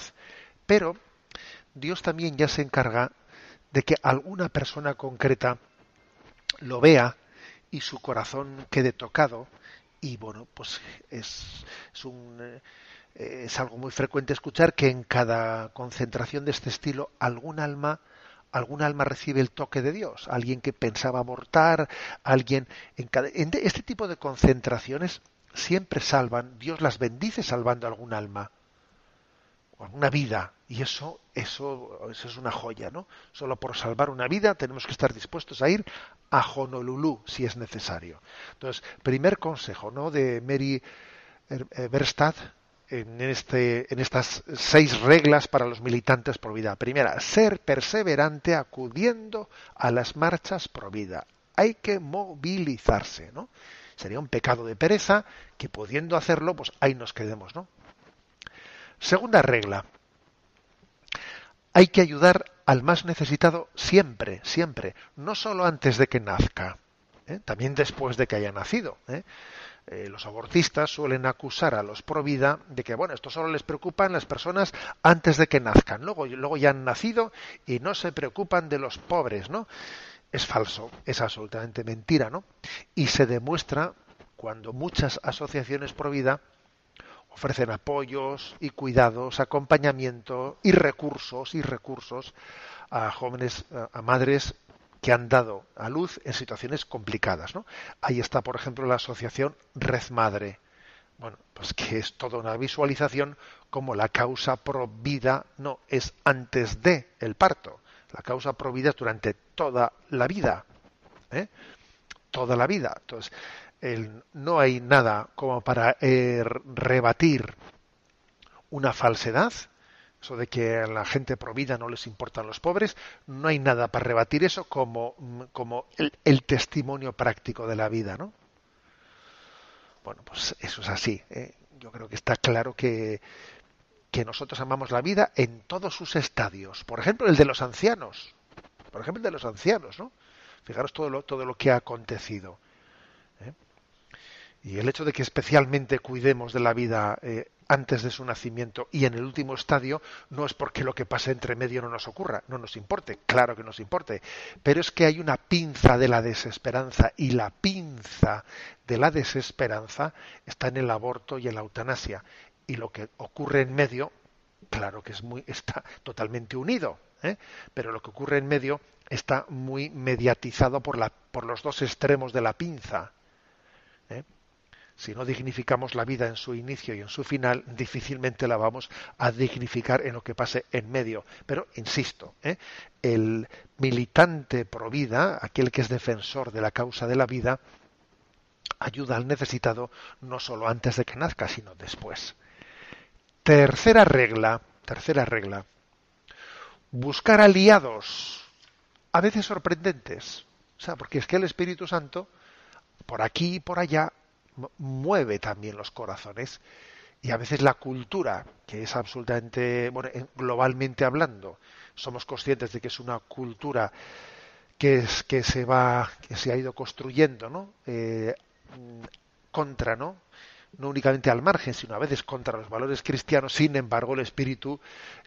Pero 0.67 0.95
Dios 1.75 2.03
también 2.03 2.37
ya 2.37 2.49
se 2.49 2.61
encarga 2.61 3.13
de 3.73 3.83
que 3.83 3.95
alguna 4.03 4.51
persona 4.51 4.93
concreta 4.93 5.57
lo 6.61 6.83
vea 6.83 7.17
y 7.71 7.81
su 7.81 7.99
corazón 7.99 8.67
quede 8.71 8.93
tocado 8.93 9.47
y 10.03 10.19
bueno 10.19 10.47
pues 10.53 10.81
es, 11.11 11.65
es 11.95 12.05
un 12.05 12.61
eh, 13.15 13.45
es 13.45 13.59
algo 13.59 13.77
muy 13.77 13.91
frecuente 13.91 14.33
escuchar 14.33 14.75
que 14.75 14.89
en 14.89 15.03
cada 15.03 15.71
concentración 15.71 16.45
de 16.45 16.51
este 16.51 16.69
estilo 16.69 17.11
algún 17.19 17.59
alma 17.59 18.01
algún 18.57 18.83
alma 18.83 19.05
recibe 19.05 19.41
el 19.41 19.51
toque 19.51 19.83
de 19.83 19.93
Dios, 19.93 20.29
alguien 20.29 20.61
que 20.61 20.73
pensaba 20.73 21.19
abortar, 21.19 21.89
alguien 22.25 22.67
en, 22.97 23.09
este 23.63 23.83
tipo 23.83 24.09
de 24.09 24.17
concentraciones 24.17 25.23
siempre 25.55 26.01
salvan, 26.01 26.59
Dios 26.59 26.81
las 26.81 26.99
bendice 26.99 27.43
salvando 27.43 27.87
algún 27.87 28.15
alma 28.15 28.51
o 29.79 29.85
alguna 29.85 30.11
vida 30.11 30.53
y 30.69 30.83
eso 30.83 31.21
eso 31.35 32.09
eso 32.11 32.29
es 32.29 32.37
una 32.39 32.51
joya, 32.51 32.91
¿no? 32.91 33.07
Solo 33.33 33.57
por 33.57 33.77
salvar 33.77 34.09
una 34.09 34.27
vida 34.27 34.55
tenemos 34.55 34.87
que 34.87 34.93
estar 34.93 35.13
dispuestos 35.13 35.61
a 35.61 35.69
ir 35.69 35.85
a 36.31 36.41
Honolulu 36.41 37.23
si 37.27 37.45
es 37.45 37.57
necesario. 37.57 38.21
Entonces, 38.55 38.83
primer 39.03 39.39
consejo, 39.39 39.91
¿no? 39.91 40.11
de 40.11 40.41
Mary 40.41 40.83
Verstad 41.91 42.35
en, 42.89 43.21
este, 43.21 43.93
en 43.93 43.99
estas 43.99 44.45
seis 44.55 45.01
reglas 45.01 45.49
para 45.49 45.67
los 45.67 45.81
militantes 45.81 46.39
pro 46.39 46.53
vida. 46.53 46.77
Primera, 46.77 47.19
ser 47.21 47.61
perseverante 47.61 48.55
acudiendo 48.55 49.49
a 49.75 49.91
las 49.91 50.17
marchas 50.17 50.69
pro 50.69 50.91
vida. 50.91 51.27
Hay 51.57 51.75
que 51.75 51.99
movilizarse, 51.99 53.33
¿no? 53.33 53.49
Sería 53.97 54.21
un 54.21 54.29
pecado 54.29 54.67
de 54.67 54.77
pereza 54.77 55.25
que 55.57 55.69
pudiendo 55.69 56.17
hacerlo, 56.17 56.55
pues 56.55 56.73
ahí 56.81 56.95
nos 56.95 57.13
quedemos, 57.13 57.55
¿no? 57.55 57.67
Segunda 59.01 59.43
regla. 59.43 59.85
Hay 61.73 61.89
que 61.89 62.01
ayudar 62.01 62.45
al 62.67 62.83
más 62.83 63.05
necesitado 63.05 63.69
siempre, 63.75 64.41
siempre, 64.43 64.95
no 65.15 65.35
solo 65.35 65.65
antes 65.65 65.99
de 65.99 66.07
que 66.09 66.21
nazca, 66.21 66.79
¿eh? 67.27 67.41
también 67.45 67.75
después 67.75 68.17
de 68.17 68.27
que 68.27 68.37
haya 68.37 68.53
nacido. 68.53 68.99
¿eh? 69.09 69.23
Eh, 69.89 70.09
los 70.09 70.27
abortistas 70.27 70.91
suelen 70.91 71.27
acusar 71.27 71.77
a 71.77 71.83
los 71.85 72.03
pro 72.03 72.25
vida 72.25 72.59
de 72.69 72.83
que 72.83 72.97
bueno 72.97 73.15
esto 73.15 73.31
solo 73.31 73.53
les 73.53 73.63
preocupan 73.63 74.13
las 74.13 74.27
personas 74.27 74.75
antes 75.05 75.37
de 75.37 75.47
que 75.47 75.61
nazcan. 75.61 76.05
Luego 76.05 76.27
luego 76.27 76.57
ya 76.57 76.71
han 76.71 76.85
nacido 76.85 77.33
y 77.67 77.79
no 77.79 77.95
se 77.95 78.11
preocupan 78.11 78.69
de 78.69 78.81
los 78.81 78.99
pobres 78.99 79.49
no 79.49 79.69
es 80.33 80.45
falso 80.45 80.91
es 81.05 81.21
absolutamente 81.21 81.85
mentira 81.85 82.31
no 82.31 82.43
y 82.97 83.07
se 83.07 83.27
demuestra 83.27 83.93
cuando 84.35 84.73
muchas 84.73 85.21
asociaciones 85.23 85.93
pro 85.93 86.11
vida 86.11 86.41
ofrecen 87.29 87.71
apoyos 87.71 88.57
y 88.59 88.71
cuidados 88.71 89.39
acompañamiento 89.39 90.59
y 90.65 90.73
recursos 90.73 91.55
y 91.55 91.63
recursos 91.63 92.35
a 92.91 93.13
jóvenes 93.13 93.67
a 93.93 94.03
madres 94.03 94.57
que 95.01 95.13
han 95.13 95.29
dado 95.29 95.65
a 95.77 95.89
luz 95.89 96.21
en 96.25 96.33
situaciones 96.33 96.85
complicadas. 96.85 97.55
¿no? 97.55 97.67
Ahí 98.01 98.21
está, 98.21 98.43
por 98.43 98.57
ejemplo, 98.57 98.87
la 98.87 98.97
asociación 98.97 99.55
Red 99.75 100.11
Madre. 100.11 100.59
Bueno, 101.19 101.39
pues 101.55 101.73
que 101.73 101.99
es 101.99 102.15
toda 102.15 102.39
una 102.39 102.57
visualización 102.57 103.39
como 103.71 103.95
la 103.95 104.09
causa 104.09 104.57
pro 104.57 104.87
vida 104.87 105.47
no 105.57 105.81
es 105.89 106.13
antes 106.25 106.83
de 106.83 107.09
el 107.21 107.35
parto. 107.35 107.81
La 108.13 108.23
causa 108.23 108.53
pro 108.53 108.73
vida 108.73 108.91
es 108.91 108.97
durante 108.97 109.35
toda 109.35 109.93
la 110.11 110.27
vida. 110.27 110.65
¿eh? 111.31 111.49
Toda 112.31 112.57
la 112.57 112.67
vida. 112.67 112.95
Entonces, 113.01 113.33
no 114.33 114.59
hay 114.59 114.81
nada 114.81 115.29
como 115.35 115.61
para 115.61 115.97
eh, 116.01 116.43
rebatir 116.75 117.55
una 118.71 118.93
falsedad 118.93 119.53
eso 120.27 120.37
de 120.37 120.49
que 120.49 120.79
a 120.79 120.89
la 120.89 121.05
gente 121.05 121.37
provida 121.37 121.79
no 121.79 121.89
les 121.89 122.07
importan 122.09 122.49
los 122.49 122.59
pobres, 122.59 122.97
no 123.29 123.47
hay 123.47 123.61
nada 123.61 123.87
para 123.87 124.05
rebatir 124.05 124.43
eso 124.43 124.65
como, 124.65 125.15
como 125.53 125.87
el, 126.25 126.43
testimonio 126.43 127.13
práctico 127.13 127.67
de 127.69 127.77
la 127.77 127.89
vida, 127.89 128.17
¿no? 128.17 128.33
Bueno, 130.05 130.23
pues 130.25 130.57
eso 130.59 130.81
es 130.81 130.89
así. 130.89 131.23
¿eh? 131.31 131.55
Yo 131.79 131.93
creo 131.93 132.09
que 132.09 132.17
está 132.17 132.35
claro 132.35 132.75
que, 132.75 133.21
que 134.11 134.25
nosotros 134.25 134.59
amamos 134.59 134.91
la 134.91 135.01
vida 135.01 135.31
en 135.37 135.61
todos 135.61 135.95
sus 135.95 136.17
estadios. 136.17 136.83
Por 136.83 136.99
ejemplo, 136.99 137.29
el 137.29 137.37
de 137.37 137.45
los 137.45 137.63
ancianos. 137.63 138.35
Por 138.91 139.03
ejemplo, 139.03 139.21
el 139.21 139.25
de 139.25 139.31
los 139.31 139.45
ancianos, 139.45 139.99
¿no? 139.99 140.11
Fijaros 140.65 140.93
todo 140.93 141.09
lo, 141.09 141.23
todo 141.23 141.45
lo 141.45 141.55
que 141.55 141.71
ha 141.71 141.77
acontecido. 141.77 142.59
¿eh? 143.41 143.53
Y 144.65 144.79
el 144.79 144.89
hecho 144.89 145.05
de 145.05 145.13
que 145.13 145.23
especialmente 145.23 146.01
cuidemos 146.01 146.53
de 146.53 146.61
la 146.61 146.75
vida 146.75 147.17
eh, 147.23 147.49
antes 147.69 148.03
de 148.03 148.11
su 148.11 148.25
nacimiento 148.25 148.89
y 148.93 149.05
en 149.05 149.15
el 149.15 149.25
último 149.25 149.55
estadio 149.55 150.01
no 150.31 150.47
es 150.47 150.55
porque 150.55 150.85
lo 150.85 150.95
que 150.95 151.07
pase 151.07 151.33
entre 151.33 151.57
medio 151.57 151.83
no 151.83 151.89
nos 151.89 152.09
ocurra, 152.09 152.43
no 152.49 152.59
nos 152.59 152.77
importe, 152.77 153.19
claro 153.27 153.57
que 153.57 153.65
nos 153.65 153.81
importe, 153.81 154.23
pero 154.63 154.81
es 154.81 154.91
que 154.91 155.07
hay 155.07 155.21
una 155.21 155.37
pinza 155.37 155.99
de 155.99 156.09
la 156.09 156.23
desesperanza 156.23 157.13
y 157.17 157.31
la 157.31 157.51
pinza 157.51 158.45
de 158.87 158.99
la 158.99 159.11
desesperanza 159.11 160.15
está 160.45 160.69
en 160.69 160.77
el 160.79 160.91
aborto 160.91 161.39
y 161.39 161.49
en 161.49 161.55
la 161.55 161.61
eutanasia 161.63 162.23
y 162.67 162.77
lo 162.77 162.91
que 162.91 163.09
ocurre 163.19 163.63
en 163.63 163.75
medio, 163.75 164.13
claro 164.71 165.03
que 165.03 165.13
es 165.13 165.23
muy 165.23 165.45
está 165.47 165.85
totalmente 166.03 166.57
unido, 166.57 166.99
¿eh? 167.23 167.37
pero 167.75 167.93
lo 167.93 168.01
que 168.01 168.11
ocurre 168.11 168.39
en 168.39 168.47
medio 168.47 168.81
está 169.09 169.47
muy 169.49 169.91
mediatizado 169.91 170.81
por 170.81 170.99
la 170.99 171.11
por 171.37 171.45
los 171.45 171.63
dos 171.63 171.83
extremos 171.83 172.33
de 172.33 172.41
la 172.41 172.55
pinza. 172.55 173.13
¿eh? 174.09 174.23
Si 174.97 175.15
no 175.15 175.25
dignificamos 175.25 175.95
la 175.95 176.05
vida 176.05 176.27
en 176.27 176.37
su 176.37 176.55
inicio 176.55 176.95
y 176.95 177.01
en 177.01 177.09
su 177.09 177.23
final, 177.23 177.65
difícilmente 177.67 178.49
la 178.49 178.57
vamos 178.57 178.89
a 179.19 179.31
dignificar 179.31 180.07
en 180.07 180.15
lo 180.15 180.23
que 180.23 180.35
pase 180.35 180.65
en 180.73 180.91
medio. 180.91 181.25
Pero, 181.45 181.67
insisto, 181.75 182.35
¿eh? 182.43 182.57
el 183.03 183.47
militante 183.79 184.65
pro 184.65 184.89
vida, 184.89 185.39
aquel 185.43 185.71
que 185.71 185.83
es 185.83 185.89
defensor 185.89 186.51
de 186.51 186.63
la 186.63 186.71
causa 186.71 187.07
de 187.07 187.17
la 187.17 187.27
vida, 187.27 187.61
ayuda 188.79 189.17
al 189.17 189.27
necesitado 189.27 189.91
no 190.23 190.41
solo 190.41 190.67
antes 190.67 190.97
de 190.97 191.05
que 191.05 191.17
nazca, 191.17 191.47
sino 191.47 191.75
después. 191.75 192.35
Tercera 193.43 194.05
regla, 194.05 194.63
tercera 194.85 195.27
regla, 195.27 195.67
buscar 196.91 197.43
aliados, 197.43 198.43
a 199.13 199.21
veces 199.21 199.45
sorprendentes. 199.45 200.47
O 200.79 200.81
sea, 200.81 200.97
porque 200.97 201.19
es 201.19 201.27
que 201.27 201.37
el 201.37 201.45
Espíritu 201.45 201.87
Santo, 201.87 202.29
por 203.05 203.23
aquí 203.23 203.57
y 203.57 203.61
por 203.61 203.79
allá, 203.79 204.13
mueve 204.79 205.39
también 205.39 205.77
los 205.77 205.91
corazones 205.91 206.61
y 207.23 207.31
a 207.31 207.37
veces 207.37 207.63
la 207.63 207.75
cultura, 207.75 208.45
que 208.67 208.83
es 208.83 208.95
absolutamente, 208.95 209.91
bueno, 209.91 210.11
globalmente 210.37 211.05
hablando, 211.05 211.59
somos 211.95 212.25
conscientes 212.25 212.73
de 212.73 212.81
que 212.81 212.89
es 212.89 213.01
una 213.01 213.19
cultura 213.19 213.91
que, 214.79 214.99
es, 214.99 215.23
que 215.25 215.43
se 215.43 215.65
va, 215.65 216.11
que 216.29 216.37
se 216.37 216.53
ha 216.53 216.57
ido 216.57 216.73
construyendo, 216.73 217.49
¿no? 217.49 217.73
Eh, 217.87 218.35
contra, 219.51 219.97
¿no? 219.97 220.17
No 220.79 220.91
únicamente 220.91 221.31
al 221.31 221.41
margen, 221.41 221.73
sino 221.73 221.95
a 221.95 221.99
veces 221.99 222.23
contra 222.23 222.59
los 222.59 222.69
valores 222.69 223.03
cristianos. 223.03 223.55
Sin 223.55 223.75
embargo, 223.77 224.15
el 224.15 224.21
espíritu, 224.21 224.79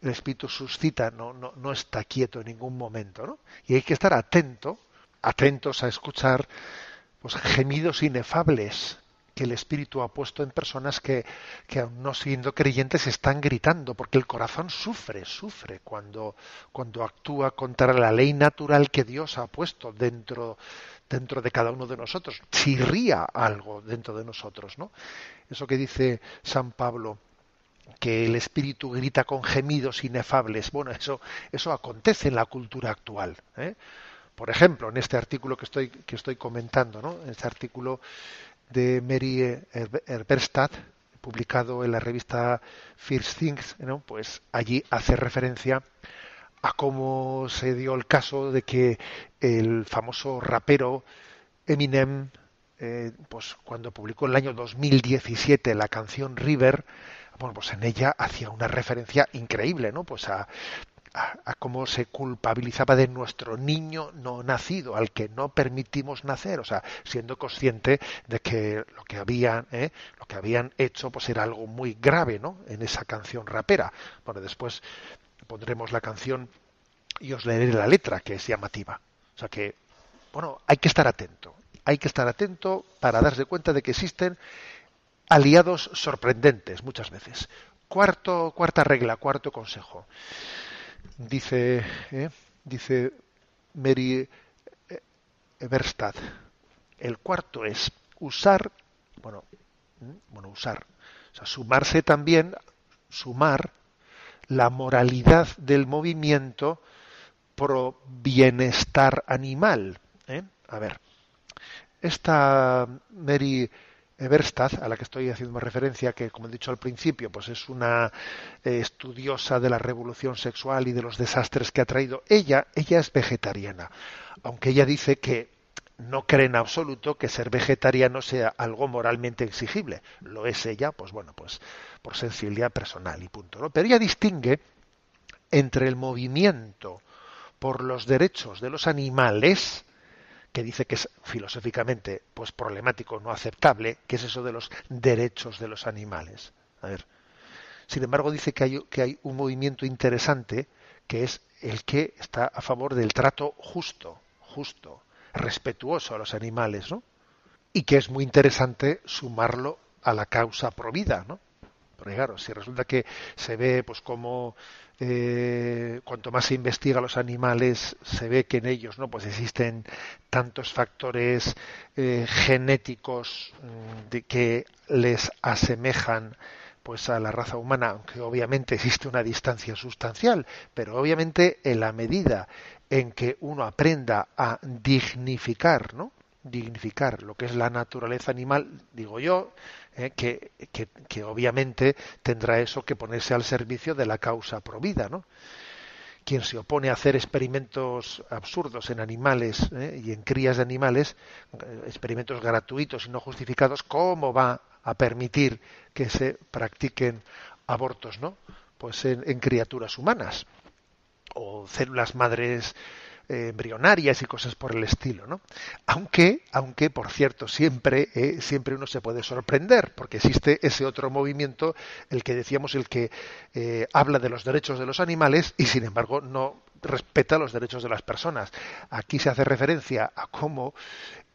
el 0.02 0.12
espíritu 0.12 0.48
suscita, 0.48 1.10
no, 1.10 1.34
no, 1.34 1.54
no 1.56 1.72
está 1.72 2.04
quieto 2.04 2.40
en 2.40 2.48
ningún 2.48 2.78
momento, 2.78 3.26
¿no? 3.26 3.40
Y 3.66 3.74
hay 3.74 3.82
que 3.82 3.94
estar 3.94 4.14
atento, 4.14 4.78
atentos 5.22 5.84
a 5.84 5.88
escuchar, 5.88 6.48
pues 7.22 7.36
gemidos 7.36 8.04
inefables 8.04 9.00
que 9.40 9.46
el 9.46 9.54
Espíritu 9.54 10.02
ha 10.02 10.10
puesto 10.10 10.44
en 10.44 10.52
personas 10.52 11.00
que, 11.00 11.26
que 11.66 11.80
aun 11.80 12.04
no 12.04 12.14
siendo 12.14 12.54
creyentes 12.54 13.08
están 13.08 13.40
gritando, 13.40 13.94
porque 13.94 14.18
el 14.18 14.28
corazón 14.28 14.70
sufre, 14.70 15.24
sufre 15.24 15.80
cuando, 15.82 16.36
cuando 16.74 17.06
actúa 17.06 17.52
contra 17.52 17.94
la 17.94 18.12
ley 18.12 18.34
natural 18.34 18.92
que 18.92 19.06
Dios 19.06 19.38
ha 19.38 19.48
puesto 19.48 19.94
dentro, 19.94 20.58
dentro 21.10 21.42
de 21.42 21.52
cada 21.52 21.72
uno 21.72 21.88
de 21.88 21.96
nosotros. 21.96 22.42
Chirría 22.52 23.24
algo 23.24 23.82
dentro 23.82 24.14
de 24.14 24.26
nosotros, 24.26 24.78
¿no? 24.78 24.92
Eso 25.50 25.66
que 25.66 25.78
dice 25.78 26.20
San 26.44 26.74
Pablo, 26.74 27.18
que 27.98 28.26
el 28.26 28.36
espíritu 28.36 28.92
grita 28.92 29.24
con 29.24 29.42
gemidos 29.42 30.04
inefables. 30.04 30.70
Bueno, 30.72 30.92
eso, 30.92 31.22
eso 31.54 31.72
acontece 31.72 32.28
en 32.28 32.36
la 32.36 32.44
cultura 32.44 32.92
actual. 32.92 33.38
¿eh? 33.56 33.76
Por 34.36 34.50
ejemplo, 34.50 34.90
en 34.90 34.98
este 34.98 35.16
artículo 35.16 35.56
que 35.56 35.64
estoy, 35.64 35.90
que 35.90 36.18
estoy 36.18 36.36
comentando, 36.36 37.02
¿no? 37.02 37.22
en 37.24 37.30
este 37.30 37.48
artículo 37.48 38.02
de 38.70 39.02
Mary 39.02 39.60
Herberstadt, 40.08 40.72
publicado 41.22 41.84
en 41.84 41.92
la 41.92 42.00
revista 42.00 42.62
First 42.96 43.40
Things, 43.40 43.76
¿no? 43.80 44.00
pues 44.00 44.42
allí 44.52 44.84
hace 44.90 45.16
referencia 45.16 45.84
a 46.62 46.74
cómo 46.74 47.48
se 47.50 47.74
dio 47.74 47.96
el 47.96 48.06
caso 48.06 48.52
de 48.52 48.62
que 48.64 49.00
el 49.40 49.86
famoso 49.86 50.40
rapero 50.40 51.04
Eminem, 51.66 52.30
eh, 52.80 53.12
pues 53.30 53.56
cuando 53.64 53.92
publicó 53.92 54.26
en 54.26 54.32
el 54.32 54.38
año 54.38 54.54
2017 54.54 55.76
la 55.76 55.88
canción 55.88 56.36
River, 56.36 56.86
bueno, 57.38 57.54
pues 57.54 57.72
en 57.72 57.84
ella 57.84 58.14
hacía 58.18 58.50
una 58.50 58.68
referencia 58.68 59.28
increíble, 59.32 59.94
¿no? 59.94 60.04
Pues 60.04 60.28
a, 60.28 60.48
a, 61.14 61.56
cómo 61.58 61.86
se 61.86 62.06
culpabilizaba 62.06 62.96
de 62.96 63.08
nuestro 63.08 63.58
niño 63.58 64.12
no 64.14 64.44
nacido, 64.44 64.96
al 64.96 65.12
que 65.12 65.30
no 65.30 65.50
permitimos 65.50 66.24
nacer, 66.24 66.60
o 66.60 66.66
sea, 66.66 66.84
siendo 67.04 67.38
consciente 67.38 68.00
de 68.28 68.40
que 68.40 68.86
lo 68.96 69.04
que 69.04 69.18
habían, 69.18 69.68
¿eh? 69.72 69.92
lo 70.20 70.26
que 70.26 70.36
habían 70.36 70.74
hecho, 70.78 71.10
pues 71.10 71.30
era 71.30 71.44
algo 71.44 71.68
muy 71.68 71.98
grave, 72.00 72.40
¿no? 72.40 72.58
En 72.68 72.82
esa 72.82 73.06
canción 73.06 73.48
rapera. 73.48 73.92
Bueno, 74.26 74.42
después 74.42 74.84
pondremos 75.48 75.92
la 75.92 76.02
canción 76.02 76.50
y 77.20 77.34
os 77.34 77.46
leeré 77.46 77.74
la 77.74 77.88
letra, 77.88 78.20
que 78.20 78.36
es 78.36 78.48
llamativa. 78.48 79.02
O 79.36 79.40
sea 79.40 79.50
que, 79.50 79.76
bueno, 80.32 80.62
hay 80.68 80.78
que 80.78 80.88
estar 80.88 81.08
atento. 81.08 81.56
Hay 81.86 81.98
que 81.98 82.08
estar 82.08 82.28
atento 82.28 82.86
para 83.00 83.22
darse 83.22 83.46
cuenta 83.46 83.74
de 83.74 83.82
que 83.82 83.92
existen 83.92 84.38
aliados 85.28 85.90
sorprendentes 85.94 86.84
muchas 86.84 87.10
veces. 87.10 87.50
Cuarto, 87.88 88.54
cuarta 88.56 88.84
regla, 88.84 89.16
cuarto 89.16 89.52
consejo 89.52 90.06
dice, 91.20 91.84
¿eh? 92.12 92.30
dice 92.64 93.12
Mary 93.74 94.28
Eberstadt. 95.60 96.16
El 96.98 97.18
cuarto 97.18 97.66
es 97.66 97.92
usar, 98.20 98.72
bueno, 99.22 99.44
bueno, 100.30 100.50
usar, 100.50 100.86
o 101.32 101.36
sea, 101.36 101.46
sumarse 101.46 102.02
también, 102.02 102.56
sumar 103.10 103.72
la 104.48 104.70
moralidad 104.70 105.48
del 105.58 105.86
movimiento 105.86 106.82
pro 107.56 108.02
bienestar 108.08 109.24
animal. 109.28 110.00
¿eh? 110.28 110.44
A 110.68 110.80
ver, 110.80 111.00
esta 112.02 112.88
Mary 113.12 113.70
Eberstadt, 114.20 114.82
a 114.82 114.88
la 114.88 114.98
que 114.98 115.04
estoy 115.04 115.30
haciendo 115.30 115.60
referencia, 115.60 116.14
que 116.14 116.30
como 116.30 116.48
he 116.48 116.52
dicho 116.52 116.72
al 116.72 116.78
principio, 116.78 117.32
pues 117.32 117.48
es 117.50 117.70
una 117.70 118.12
eh, 118.64 118.80
estudiosa 118.80 119.60
de 119.60 119.70
la 119.70 119.80
revolución 119.80 120.36
sexual 120.36 120.88
y 120.88 120.92
de 120.92 121.02
los 121.02 121.18
desastres 121.18 121.72
que 121.72 121.82
ha 121.82 121.86
traído, 121.86 122.24
ella, 122.28 122.68
ella 122.76 123.00
es 123.00 123.12
vegetariana, 123.12 123.90
aunque 124.44 124.70
ella 124.70 124.86
dice 124.86 125.20
que 125.20 125.50
no 125.98 126.26
cree 126.26 126.46
en 126.46 126.56
absoluto 126.56 127.18
que 127.18 127.28
ser 127.28 127.50
vegetariano 127.50 128.22
sea 128.22 128.54
algo 128.58 128.88
moralmente 128.88 129.44
exigible. 129.44 130.02
Lo 130.22 130.46
es 130.46 130.66
ella, 130.66 130.92
pues 130.92 131.12
bueno, 131.12 131.34
pues 131.34 131.60
por 132.02 132.16
sensibilidad 132.16 132.72
personal 132.72 133.22
y 133.22 133.28
punto. 133.28 133.60
¿no? 133.60 133.70
Pero 133.70 133.88
ella 133.88 134.00
distingue 134.00 134.60
entre 135.52 135.88
el 135.88 135.96
movimiento 135.96 137.02
por 137.60 137.84
los 137.84 138.06
derechos 138.06 138.62
de 138.62 138.70
los 138.70 138.88
animales, 138.88 139.84
que 140.52 140.64
dice 140.64 140.86
que 140.86 140.96
es 140.96 141.10
filosóficamente 141.24 142.24
pues 142.34 142.52
problemático, 142.52 143.20
no 143.20 143.32
aceptable, 143.32 143.98
que 144.08 144.16
es 144.16 144.24
eso 144.24 144.44
de 144.44 144.52
los 144.52 144.72
derechos 144.90 145.60
de 145.60 145.68
los 145.68 145.88
animales. 145.88 146.54
A 146.82 146.88
ver. 146.88 147.06
Sin 147.88 148.04
embargo, 148.04 148.32
dice 148.32 148.54
que 148.54 148.64
hay, 148.64 148.80
que 148.90 149.02
hay 149.02 149.20
un 149.24 149.36
movimiento 149.36 149.86
interesante 149.86 150.68
que 151.08 151.24
es 151.24 151.42
el 151.62 151.84
que 151.84 152.14
está 152.20 152.46
a 152.46 152.62
favor 152.62 152.94
del 152.94 153.14
trato 153.14 153.56
justo, 153.58 154.22
justo, 154.40 155.04
respetuoso 155.34 156.16
a 156.16 156.18
los 156.18 156.34
animales, 156.34 156.92
¿no? 156.92 157.04
Y 157.74 157.84
que 157.84 157.98
es 157.98 158.10
muy 158.10 158.24
interesante 158.24 159.02
sumarlo 159.06 159.80
a 160.04 160.14
la 160.14 160.26
causa 160.26 160.72
provida, 160.72 161.26
¿no? 161.28 161.40
Porque 162.00 162.16
claro, 162.16 162.38
si 162.38 162.54
resulta 162.54 162.86
que 162.86 163.06
se 163.36 163.56
ve 163.58 163.84
pues 163.84 164.02
como 164.02 164.56
eh, 165.00 166.02
cuanto 166.04 166.32
más 166.32 166.46
se 166.46 166.56
investiga 166.56 167.02
los 167.02 167.18
animales, 167.18 167.96
se 168.02 168.28
ve 168.28 168.46
que 168.46 168.58
en 168.58 168.66
ellos 168.66 168.98
no 169.00 169.10
pues 169.10 169.26
existen 169.26 169.86
tantos 170.30 170.74
factores 170.74 171.56
eh, 171.96 172.26
genéticos 172.28 173.54
mm, 173.62 174.10
de 174.10 174.24
que 174.24 174.66
les 174.88 175.32
asemejan 175.42 176.36
pues 176.84 177.10
a 177.10 177.20
la 177.20 177.32
raza 177.32 177.58
humana, 177.58 177.90
aunque 177.90 178.20
obviamente 178.20 178.76
existe 178.76 179.08
una 179.08 179.24
distancia 179.24 179.76
sustancial, 179.76 180.48
pero 180.74 181.00
obviamente 181.00 181.60
en 181.64 181.82
la 181.82 181.92
medida 181.92 182.48
en 182.90 183.12
que 183.12 183.38
uno 183.42 183.64
aprenda 183.64 184.30
a 184.36 184.60
dignificar, 184.64 185.94
¿no? 185.94 186.12
Dignificar 186.44 187.24
lo 187.24 187.36
que 187.36 187.46
es 187.46 187.56
la 187.56 187.70
naturaleza 187.70 188.32
animal, 188.32 188.82
digo 188.94 189.20
yo, 189.20 189.54
eh, 189.96 190.12
que, 190.12 190.52
que, 191.08 191.24
obviamente 191.24 191.96
tendrá 192.24 192.60
eso 192.60 192.84
que 192.84 192.96
ponerse 192.96 193.34
al 193.34 193.44
servicio 193.44 193.96
de 193.96 194.06
la 194.06 194.18
causa 194.18 194.62
provida, 194.62 195.10
¿no? 195.10 195.26
Quien 196.24 196.44
se 196.44 196.58
opone 196.58 196.90
a 196.90 196.94
hacer 196.94 197.16
experimentos 197.16 198.24
absurdos 198.30 198.90
en 198.90 199.00
animales 199.00 199.70
eh, 199.74 200.02
y 200.04 200.12
en 200.12 200.22
crías 200.22 200.58
de 200.58 200.64
animales, 200.64 201.16
eh, 201.54 201.84
experimentos 201.88 202.42
gratuitos 202.42 203.08
y 203.08 203.10
no 203.10 203.20
justificados, 203.20 203.84
¿cómo 203.84 204.32
va 204.32 204.62
a 204.84 204.94
permitir 204.94 205.60
que 205.94 206.10
se 206.10 206.38
practiquen 206.52 207.22
abortos, 207.68 208.20
¿no? 208.20 208.38
Pues 208.78 209.04
en 209.04 209.40
criaturas 209.40 209.98
humanas 209.98 210.46
o 211.36 211.68
células 211.68 212.16
madres 212.16 212.76
eh, 213.32 213.50
embrionarias 213.50 214.24
y 214.24 214.26
cosas 214.26 214.56
por 214.56 214.76
el 214.76 214.84
estilo, 214.84 215.28
¿no? 215.28 215.40
Aunque, 215.86 216.42
aunque 216.52 216.90
por 216.90 217.12
cierto, 217.12 217.48
siempre, 217.48 218.10
eh, 218.16 218.42
siempre 218.42 218.74
uno 218.74 218.88
se 218.88 219.02
puede 219.02 219.22
sorprender, 219.22 219.94
porque 219.94 220.18
existe 220.18 220.58
ese 220.66 220.84
otro 220.84 221.12
movimiento, 221.12 221.76
el 222.10 222.24
que 222.24 222.34
decíamos, 222.34 222.74
el 222.74 222.90
que 222.90 223.12
eh, 223.54 223.88
habla 223.94 224.18
de 224.18 224.30
los 224.30 224.44
derechos 224.44 224.80
de 224.80 224.88
los 224.88 225.00
animales 225.00 225.54
y 225.58 225.68
sin 225.68 225.84
embargo 225.84 226.22
no 226.22 226.64
respeta 226.82 227.38
los 227.38 227.54
derechos 227.54 227.84
de 227.84 227.90
las 227.90 228.02
personas. 228.02 228.52
Aquí 228.90 229.20
se 229.20 229.30
hace 229.30 229.44
referencia 229.44 230.12
a 230.16 230.26
cómo 230.26 230.74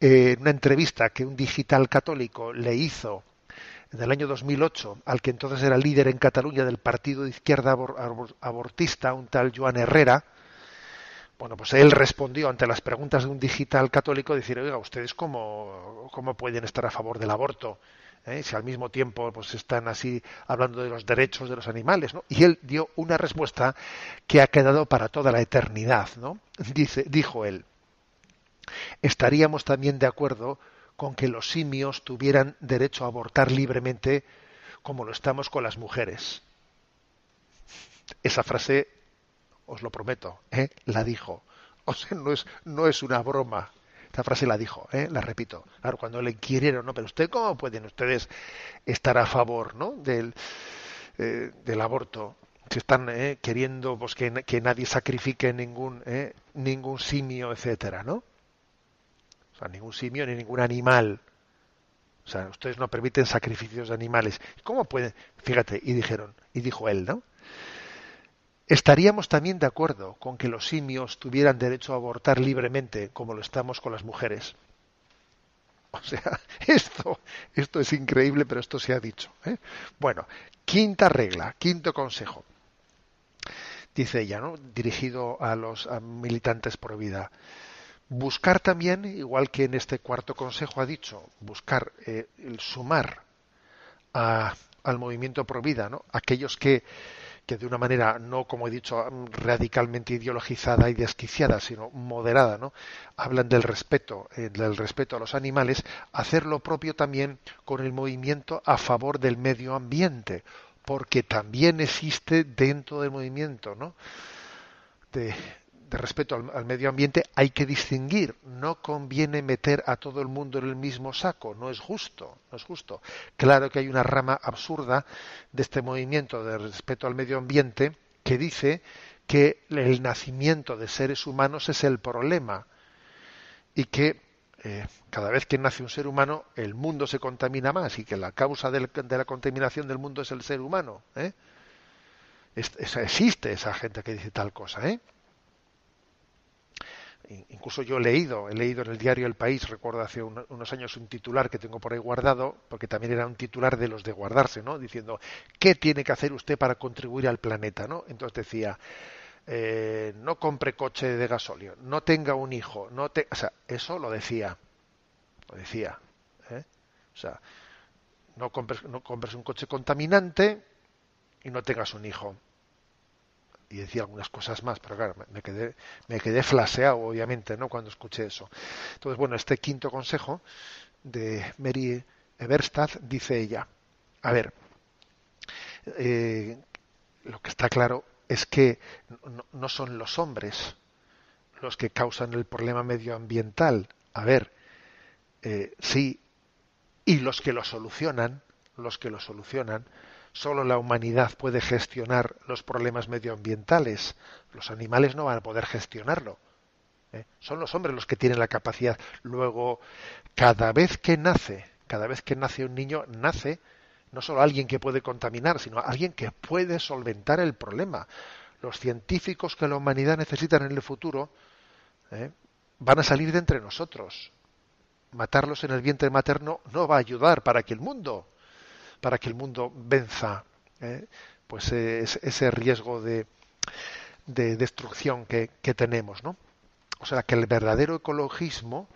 en 0.01 0.41
una 0.41 0.49
entrevista 0.49 1.11
que 1.11 1.25
un 1.25 1.37
digital 1.37 1.87
católico 1.87 2.51
le 2.51 2.75
hizo 2.75 3.23
en 3.93 4.01
el 4.01 4.11
año 4.11 4.27
2008 4.27 4.97
al 5.05 5.21
que 5.21 5.31
entonces 5.31 5.63
era 5.63 5.77
líder 5.77 6.09
en 6.09 6.17
Cataluña 6.17 6.65
del 6.65 6.77
partido 6.77 7.23
de 7.23 7.29
izquierda 7.29 7.77
abortista, 8.41 9.13
un 9.13 9.27
tal 9.27 9.53
Joan 9.55 9.77
Herrera, 9.77 10.25
bueno, 11.37 11.57
pues 11.57 11.73
él 11.73 11.91
respondió 11.91 12.49
ante 12.49 12.65
las 12.67 12.81
preguntas 12.81 13.23
de 13.23 13.29
un 13.29 13.39
digital 13.39 13.91
católico, 13.91 14.35
decir, 14.35 14.57
oiga, 14.57 14.77
¿ustedes 14.77 15.13
cómo, 15.13 16.09
cómo 16.11 16.35
pueden 16.35 16.63
estar 16.63 16.85
a 16.85 16.91
favor 16.91 17.19
del 17.19 17.31
aborto? 17.31 17.79
¿Eh? 18.25 18.41
Si 18.41 18.55
al 18.55 18.63
mismo 18.63 18.89
tiempo 18.89 19.31
pues 19.31 19.53
están 19.53 19.87
así 19.87 20.23
hablando 20.47 20.81
de 20.81 20.89
los 20.89 21.05
derechos 21.05 21.49
de 21.49 21.55
los 21.55 21.67
animales, 21.67 22.13
¿no? 22.13 22.23
Y 22.27 22.43
él 22.43 22.57
dio 22.63 22.89
una 22.95 23.17
respuesta 23.17 23.75
que 24.25 24.41
ha 24.41 24.47
quedado 24.47 24.87
para 24.87 25.09
toda 25.09 25.31
la 25.31 25.41
eternidad, 25.41 26.09
¿no? 26.17 26.39
Dice, 26.57 27.03
dijo 27.07 27.45
él, 27.45 27.65
estaríamos 29.03 29.63
también 29.63 29.99
de 29.99 30.07
acuerdo 30.07 30.57
con 30.95 31.13
que 31.13 31.27
los 31.27 31.51
simios 31.51 32.03
tuvieran 32.03 32.55
derecho 32.61 33.03
a 33.03 33.07
abortar 33.07 33.51
libremente 33.51 34.23
como 34.81 35.03
lo 35.03 35.11
estamos 35.11 35.49
con 35.49 35.63
las 35.63 35.77
mujeres. 35.77 36.41
Esa 38.23 38.43
frase 38.43 38.87
os 39.67 39.81
lo 39.81 39.89
prometo, 39.89 40.39
¿eh? 40.51 40.69
la 40.85 41.03
dijo. 41.03 41.43
O 41.85 41.93
sea, 41.93 42.17
no 42.17 42.31
es, 42.31 42.45
no 42.65 42.87
es 42.87 43.03
una 43.03 43.21
broma. 43.21 43.71
Esta 44.05 44.23
frase 44.23 44.47
la 44.47 44.57
dijo, 44.57 44.87
¿eh? 44.91 45.07
la 45.11 45.21
repito. 45.21 45.65
Claro, 45.81 45.97
cuando 45.97 46.21
le 46.21 46.31
inquirieron, 46.31 46.85
¿no? 46.85 46.93
Pero 46.93 47.05
usted, 47.05 47.29
¿cómo 47.29 47.57
pueden 47.57 47.85
ustedes 47.85 48.29
estar 48.85 49.17
a 49.17 49.25
favor, 49.25 49.75
¿no? 49.75 49.91
Del, 49.91 50.33
eh, 51.17 51.51
del 51.65 51.81
aborto. 51.81 52.35
Si 52.69 52.79
están 52.79 53.09
eh, 53.09 53.37
queriendo 53.41 53.97
pues, 53.97 54.15
que, 54.15 54.31
que, 54.45 54.61
nadie 54.61 54.85
sacrifique 54.85 55.53
ningún, 55.53 56.01
eh, 56.05 56.33
ningún 56.53 56.97
simio, 56.97 57.51
etcétera, 57.51 58.03
¿no? 58.03 58.23
O 59.53 59.57
sea, 59.59 59.67
ningún 59.67 59.93
simio 59.93 60.25
ni 60.25 60.35
ningún 60.35 60.59
animal. 60.59 61.19
O 62.25 62.29
sea, 62.29 62.47
ustedes 62.47 62.77
no 62.77 62.87
permiten 62.87 63.25
sacrificios 63.25 63.89
de 63.89 63.93
animales. 63.93 64.41
¿Cómo 64.63 64.85
pueden? 64.85 65.13
Fíjate, 65.37 65.79
y 65.83 65.93
dijeron, 65.93 66.33
y 66.53 66.61
dijo 66.61 66.89
él, 66.89 67.05
¿no? 67.05 67.21
Estaríamos 68.67 69.29
también 69.29 69.59
de 69.59 69.67
acuerdo 69.67 70.13
con 70.15 70.37
que 70.37 70.47
los 70.47 70.67
simios 70.67 71.19
tuvieran 71.19 71.59
derecho 71.59 71.93
a 71.93 71.97
abortar 71.97 72.39
libremente, 72.39 73.09
como 73.13 73.33
lo 73.33 73.41
estamos 73.41 73.79
con 73.79 73.91
las 73.91 74.03
mujeres. 74.03 74.55
O 75.91 76.01
sea, 76.01 76.39
esto, 76.67 77.19
esto 77.53 77.79
es 77.79 77.93
increíble, 77.93 78.45
pero 78.45 78.59
esto 78.59 78.79
se 78.79 78.93
ha 78.93 78.99
dicho. 78.99 79.31
¿eh? 79.45 79.57
Bueno, 79.99 80.27
quinta 80.65 81.09
regla, 81.09 81.55
quinto 81.59 81.93
consejo. 81.93 82.43
Dice 83.93 84.21
ella, 84.21 84.41
¿no? 84.41 84.55
Dirigido 84.57 85.41
a 85.41 85.55
los 85.55 85.87
militantes 86.01 86.75
por 86.75 86.97
vida. 86.97 87.31
Buscar 88.09 88.59
también, 88.59 89.05
igual 89.05 89.49
que 89.49 89.63
en 89.63 89.73
este 89.73 89.99
cuarto 89.99 90.35
consejo 90.35 90.81
ha 90.81 90.85
dicho, 90.85 91.29
buscar 91.39 91.93
eh, 92.05 92.27
el 92.39 92.59
sumar 92.59 93.21
al 94.13 94.99
movimiento 94.99 95.45
pro 95.45 95.61
vida, 95.61 95.89
¿no? 95.89 96.05
Aquellos 96.11 96.57
que 96.57 96.83
que 97.45 97.57
de 97.57 97.65
una 97.65 97.77
manera 97.77 98.17
no, 98.19 98.45
como 98.45 98.67
he 98.67 98.71
dicho, 98.71 99.07
radicalmente 99.31 100.13
ideologizada 100.13 100.89
y 100.89 100.93
desquiciada, 100.93 101.59
sino 101.59 101.89
moderada, 101.91 102.57
¿no? 102.57 102.73
Hablan 103.17 103.49
del 103.49 103.63
respeto, 103.63 104.27
eh, 104.35 104.49
del 104.51 104.75
respeto 104.75 105.15
a 105.15 105.19
los 105.19 105.35
animales, 105.35 105.83
hacer 106.11 106.45
lo 106.45 106.59
propio 106.59 106.95
también 106.95 107.39
con 107.63 107.85
el 107.85 107.93
movimiento 107.93 108.61
a 108.65 108.77
favor 108.77 109.19
del 109.19 109.37
medio 109.37 109.75
ambiente, 109.75 110.43
porque 110.85 111.23
también 111.23 111.79
existe 111.79 112.43
dentro 112.43 113.01
del 113.01 113.11
movimiento, 113.11 113.75
¿no? 113.75 113.95
De 115.89 115.97
respeto 115.97 116.35
al, 116.35 116.65
medio 116.65 116.89
ambiente 116.89 117.23
hay 117.35 117.49
que 117.49 117.65
distinguir. 117.65 118.35
No 118.43 118.81
conviene 118.81 119.41
meter 119.41 119.83
a 119.85 119.97
todo 119.97 120.21
el 120.21 120.27
mundo 120.27 120.59
en 120.59 120.65
el 120.65 120.75
mismo 120.75 121.13
saco. 121.13 121.55
No 121.55 121.69
es 121.69 121.79
justo. 121.79 122.39
No 122.51 122.57
es 122.57 122.63
justo. 122.63 123.01
Claro 123.37 123.69
que 123.69 123.79
hay 123.79 123.87
una 123.87 124.03
rama 124.03 124.39
absurda 124.41 125.05
de 125.51 125.61
este 125.61 125.81
movimiento 125.81 126.43
de 126.43 126.57
respeto 126.57 127.07
al 127.07 127.15
medio 127.15 127.37
ambiente 127.37 127.95
que 128.23 128.37
dice 128.37 128.81
que 129.27 129.63
el 129.69 130.01
nacimiento 130.01 130.77
de 130.77 130.87
seres 130.87 131.27
humanos 131.27 131.69
es 131.69 131.83
el 131.83 131.99
problema 131.99 132.67
y 133.73 133.85
que 133.85 134.21
eh, 134.63 134.87
cada 135.09 135.29
vez 135.29 135.45
que 135.45 135.57
nace 135.57 135.83
un 135.83 135.89
ser 135.89 136.07
humano 136.07 136.45
el 136.55 136.73
mundo 136.73 137.05
se 137.05 137.19
contamina 137.19 137.71
más 137.73 137.99
y 137.99 138.05
que 138.05 138.17
la 138.17 138.31
causa 138.31 138.71
de 138.71 138.79
la 139.17 139.25
contaminación 139.25 139.87
del 139.87 139.99
mundo 139.99 140.21
es 140.21 140.31
el 140.31 140.41
ser 140.41 140.61
humano. 140.61 141.03
¿eh? 141.15 141.33
existe 142.55 143.51
esa 143.51 143.73
gente 143.73 144.01
que 144.01 144.13
dice 144.13 144.31
tal 144.31 144.53
cosa, 144.53 144.87
¿eh? 144.87 144.99
Incluso 147.49 147.81
yo 147.81 147.97
he 147.97 148.01
leído, 148.01 148.49
he 148.49 148.53
leído 148.53 148.81
en 148.83 148.91
el 148.91 148.97
diario 148.97 149.25
El 149.27 149.35
País, 149.35 149.67
recuerdo 149.69 150.01
hace 150.01 150.21
unos 150.21 150.73
años 150.73 150.95
un 150.97 151.07
titular 151.07 151.49
que 151.49 151.57
tengo 151.57 151.79
por 151.79 151.93
ahí 151.93 151.99
guardado, 151.99 152.55
porque 152.69 152.87
también 152.87 153.13
era 153.13 153.25
un 153.25 153.35
titular 153.35 153.77
de 153.77 153.87
los 153.87 154.03
de 154.03 154.11
guardarse, 154.11 154.61
¿no? 154.61 154.77
Diciendo, 154.79 155.19
¿qué 155.59 155.75
tiene 155.75 156.03
que 156.03 156.11
hacer 156.11 156.33
usted 156.33 156.57
para 156.57 156.75
contribuir 156.75 157.27
al 157.27 157.37
planeta, 157.37 157.87
¿no? 157.87 158.05
Entonces 158.07 158.45
decía, 158.45 158.77
eh, 159.47 160.13
no 160.17 160.37
compre 160.39 160.75
coche 160.75 161.07
de 161.07 161.27
gasóleo, 161.27 161.75
no 161.81 162.01
tenga 162.03 162.35
un 162.35 162.53
hijo, 162.53 162.89
no 162.91 163.09
te... 163.09 163.27
O 163.31 163.35
sea, 163.35 163.51
eso 163.67 163.99
lo 163.99 164.09
decía, 164.09 164.57
lo 165.49 165.57
decía, 165.57 165.99
¿eh? 166.49 166.63
O 167.13 167.17
sea, 167.17 167.39
no 168.35 168.49
compres, 168.49 168.83
no 168.83 169.01
compres 169.01 169.33
un 169.33 169.43
coche 169.43 169.67
contaminante 169.67 170.63
y 171.43 171.49
no 171.49 171.63
tengas 171.63 171.93
un 171.93 172.05
hijo 172.05 172.35
y 173.69 173.77
decía 173.77 174.03
algunas 174.03 174.29
cosas 174.29 174.63
más, 174.63 174.79
pero 174.79 174.95
claro, 174.95 175.15
me 175.31 175.41
quedé, 175.41 175.75
me 176.07 176.19
quedé 176.19 176.43
flaseado, 176.43 176.99
obviamente, 176.99 177.57
¿no? 177.57 177.69
Cuando 177.69 177.89
escuché 177.89 178.25
eso. 178.25 178.49
Entonces, 178.93 179.17
bueno, 179.17 179.35
este 179.35 179.57
quinto 179.57 179.89
consejo 179.89 180.41
de 181.03 181.53
Mary 181.57 182.03
Eberstadt 182.37 182.97
dice 183.01 183.39
ella, 183.39 183.67
a 184.21 184.31
ver, 184.31 184.53
eh, 185.97 186.57
lo 187.23 187.39
que 187.41 187.49
está 187.49 187.69
claro 187.69 188.03
es 188.27 188.45
que 188.45 188.79
no, 189.53 189.69
son 189.69 189.97
los 189.97 190.17
hombres 190.19 190.75
los 191.61 191.77
que 191.77 191.89
causan 191.89 192.33
el 192.33 192.45
problema 192.45 192.83
medioambiental. 192.83 193.87
A 194.13 194.23
ver, 194.25 194.51
eh, 195.41 195.73
sí, 195.79 196.19
y 197.05 197.19
los 197.19 197.41
que 197.41 197.53
lo 197.53 197.63
solucionan, 197.63 198.41
los 198.77 198.97
que 198.97 199.09
lo 199.09 199.19
solucionan, 199.19 199.85
Solo 200.35 200.65
la 200.65 200.77
humanidad 200.77 201.31
puede 201.37 201.61
gestionar 201.61 202.35
los 202.45 202.61
problemas 202.61 203.07
medioambientales. 203.07 204.15
Los 204.51 204.69
animales 204.69 205.15
no 205.15 205.23
van 205.23 205.37
a 205.37 205.41
poder 205.41 205.65
gestionarlo. 205.65 206.37
¿eh? 207.13 207.23
Son 207.39 207.57
los 207.57 207.73
hombres 207.73 207.95
los 207.95 208.05
que 208.05 208.17
tienen 208.17 208.37
la 208.37 208.49
capacidad. 208.49 208.99
Luego, 209.23 209.79
cada 210.35 210.73
vez 210.73 210.97
que 210.97 211.15
nace, 211.15 211.63
cada 211.87 212.07
vez 212.07 212.21
que 212.21 212.35
nace 212.35 212.65
un 212.65 212.75
niño, 212.75 213.05
nace 213.07 213.61
no 214.11 214.21
solo 214.21 214.41
alguien 214.41 214.67
que 214.67 214.77
puede 214.77 215.01
contaminar, 215.01 215.57
sino 215.57 215.79
alguien 215.79 216.11
que 216.11 216.31
puede 216.31 216.79
solventar 216.79 217.39
el 217.39 217.53
problema. 217.53 218.05
Los 218.61 218.77
científicos 218.77 219.55
que 219.55 219.69
la 219.69 219.77
humanidad 219.77 220.17
necesita 220.17 220.57
en 220.57 220.63
el 220.63 220.81
futuro 220.81 221.29
¿eh? 222.11 222.29
van 222.79 222.99
a 222.99 223.03
salir 223.03 223.31
de 223.31 223.39
entre 223.39 223.61
nosotros. 223.61 224.33
Matarlos 225.13 225.63
en 225.63 225.71
el 225.71 225.79
vientre 225.79 226.09
materno 226.09 226.59
no 226.73 226.89
va 226.89 226.97
a 226.97 226.99
ayudar 226.99 227.41
para 227.41 227.63
que 227.63 227.73
el 227.73 227.79
mundo 227.79 228.27
para 229.05 229.19
que 229.19 229.29
el 229.29 229.35
mundo 229.35 229.71
venza 229.71 230.43
¿eh? 230.81 231.05
pues 231.45 231.71
ese 231.71 232.49
riesgo 232.49 233.03
de, 233.03 233.27
destrucción 234.25 235.27
que, 235.27 235.47
tenemos, 235.75 236.23
¿no? 236.23 236.35
O 236.97 237.05
sea 237.05 237.21
que 237.21 237.35
el 237.35 237.45
verdadero 237.45 237.97
ecologismo, 237.97 238.89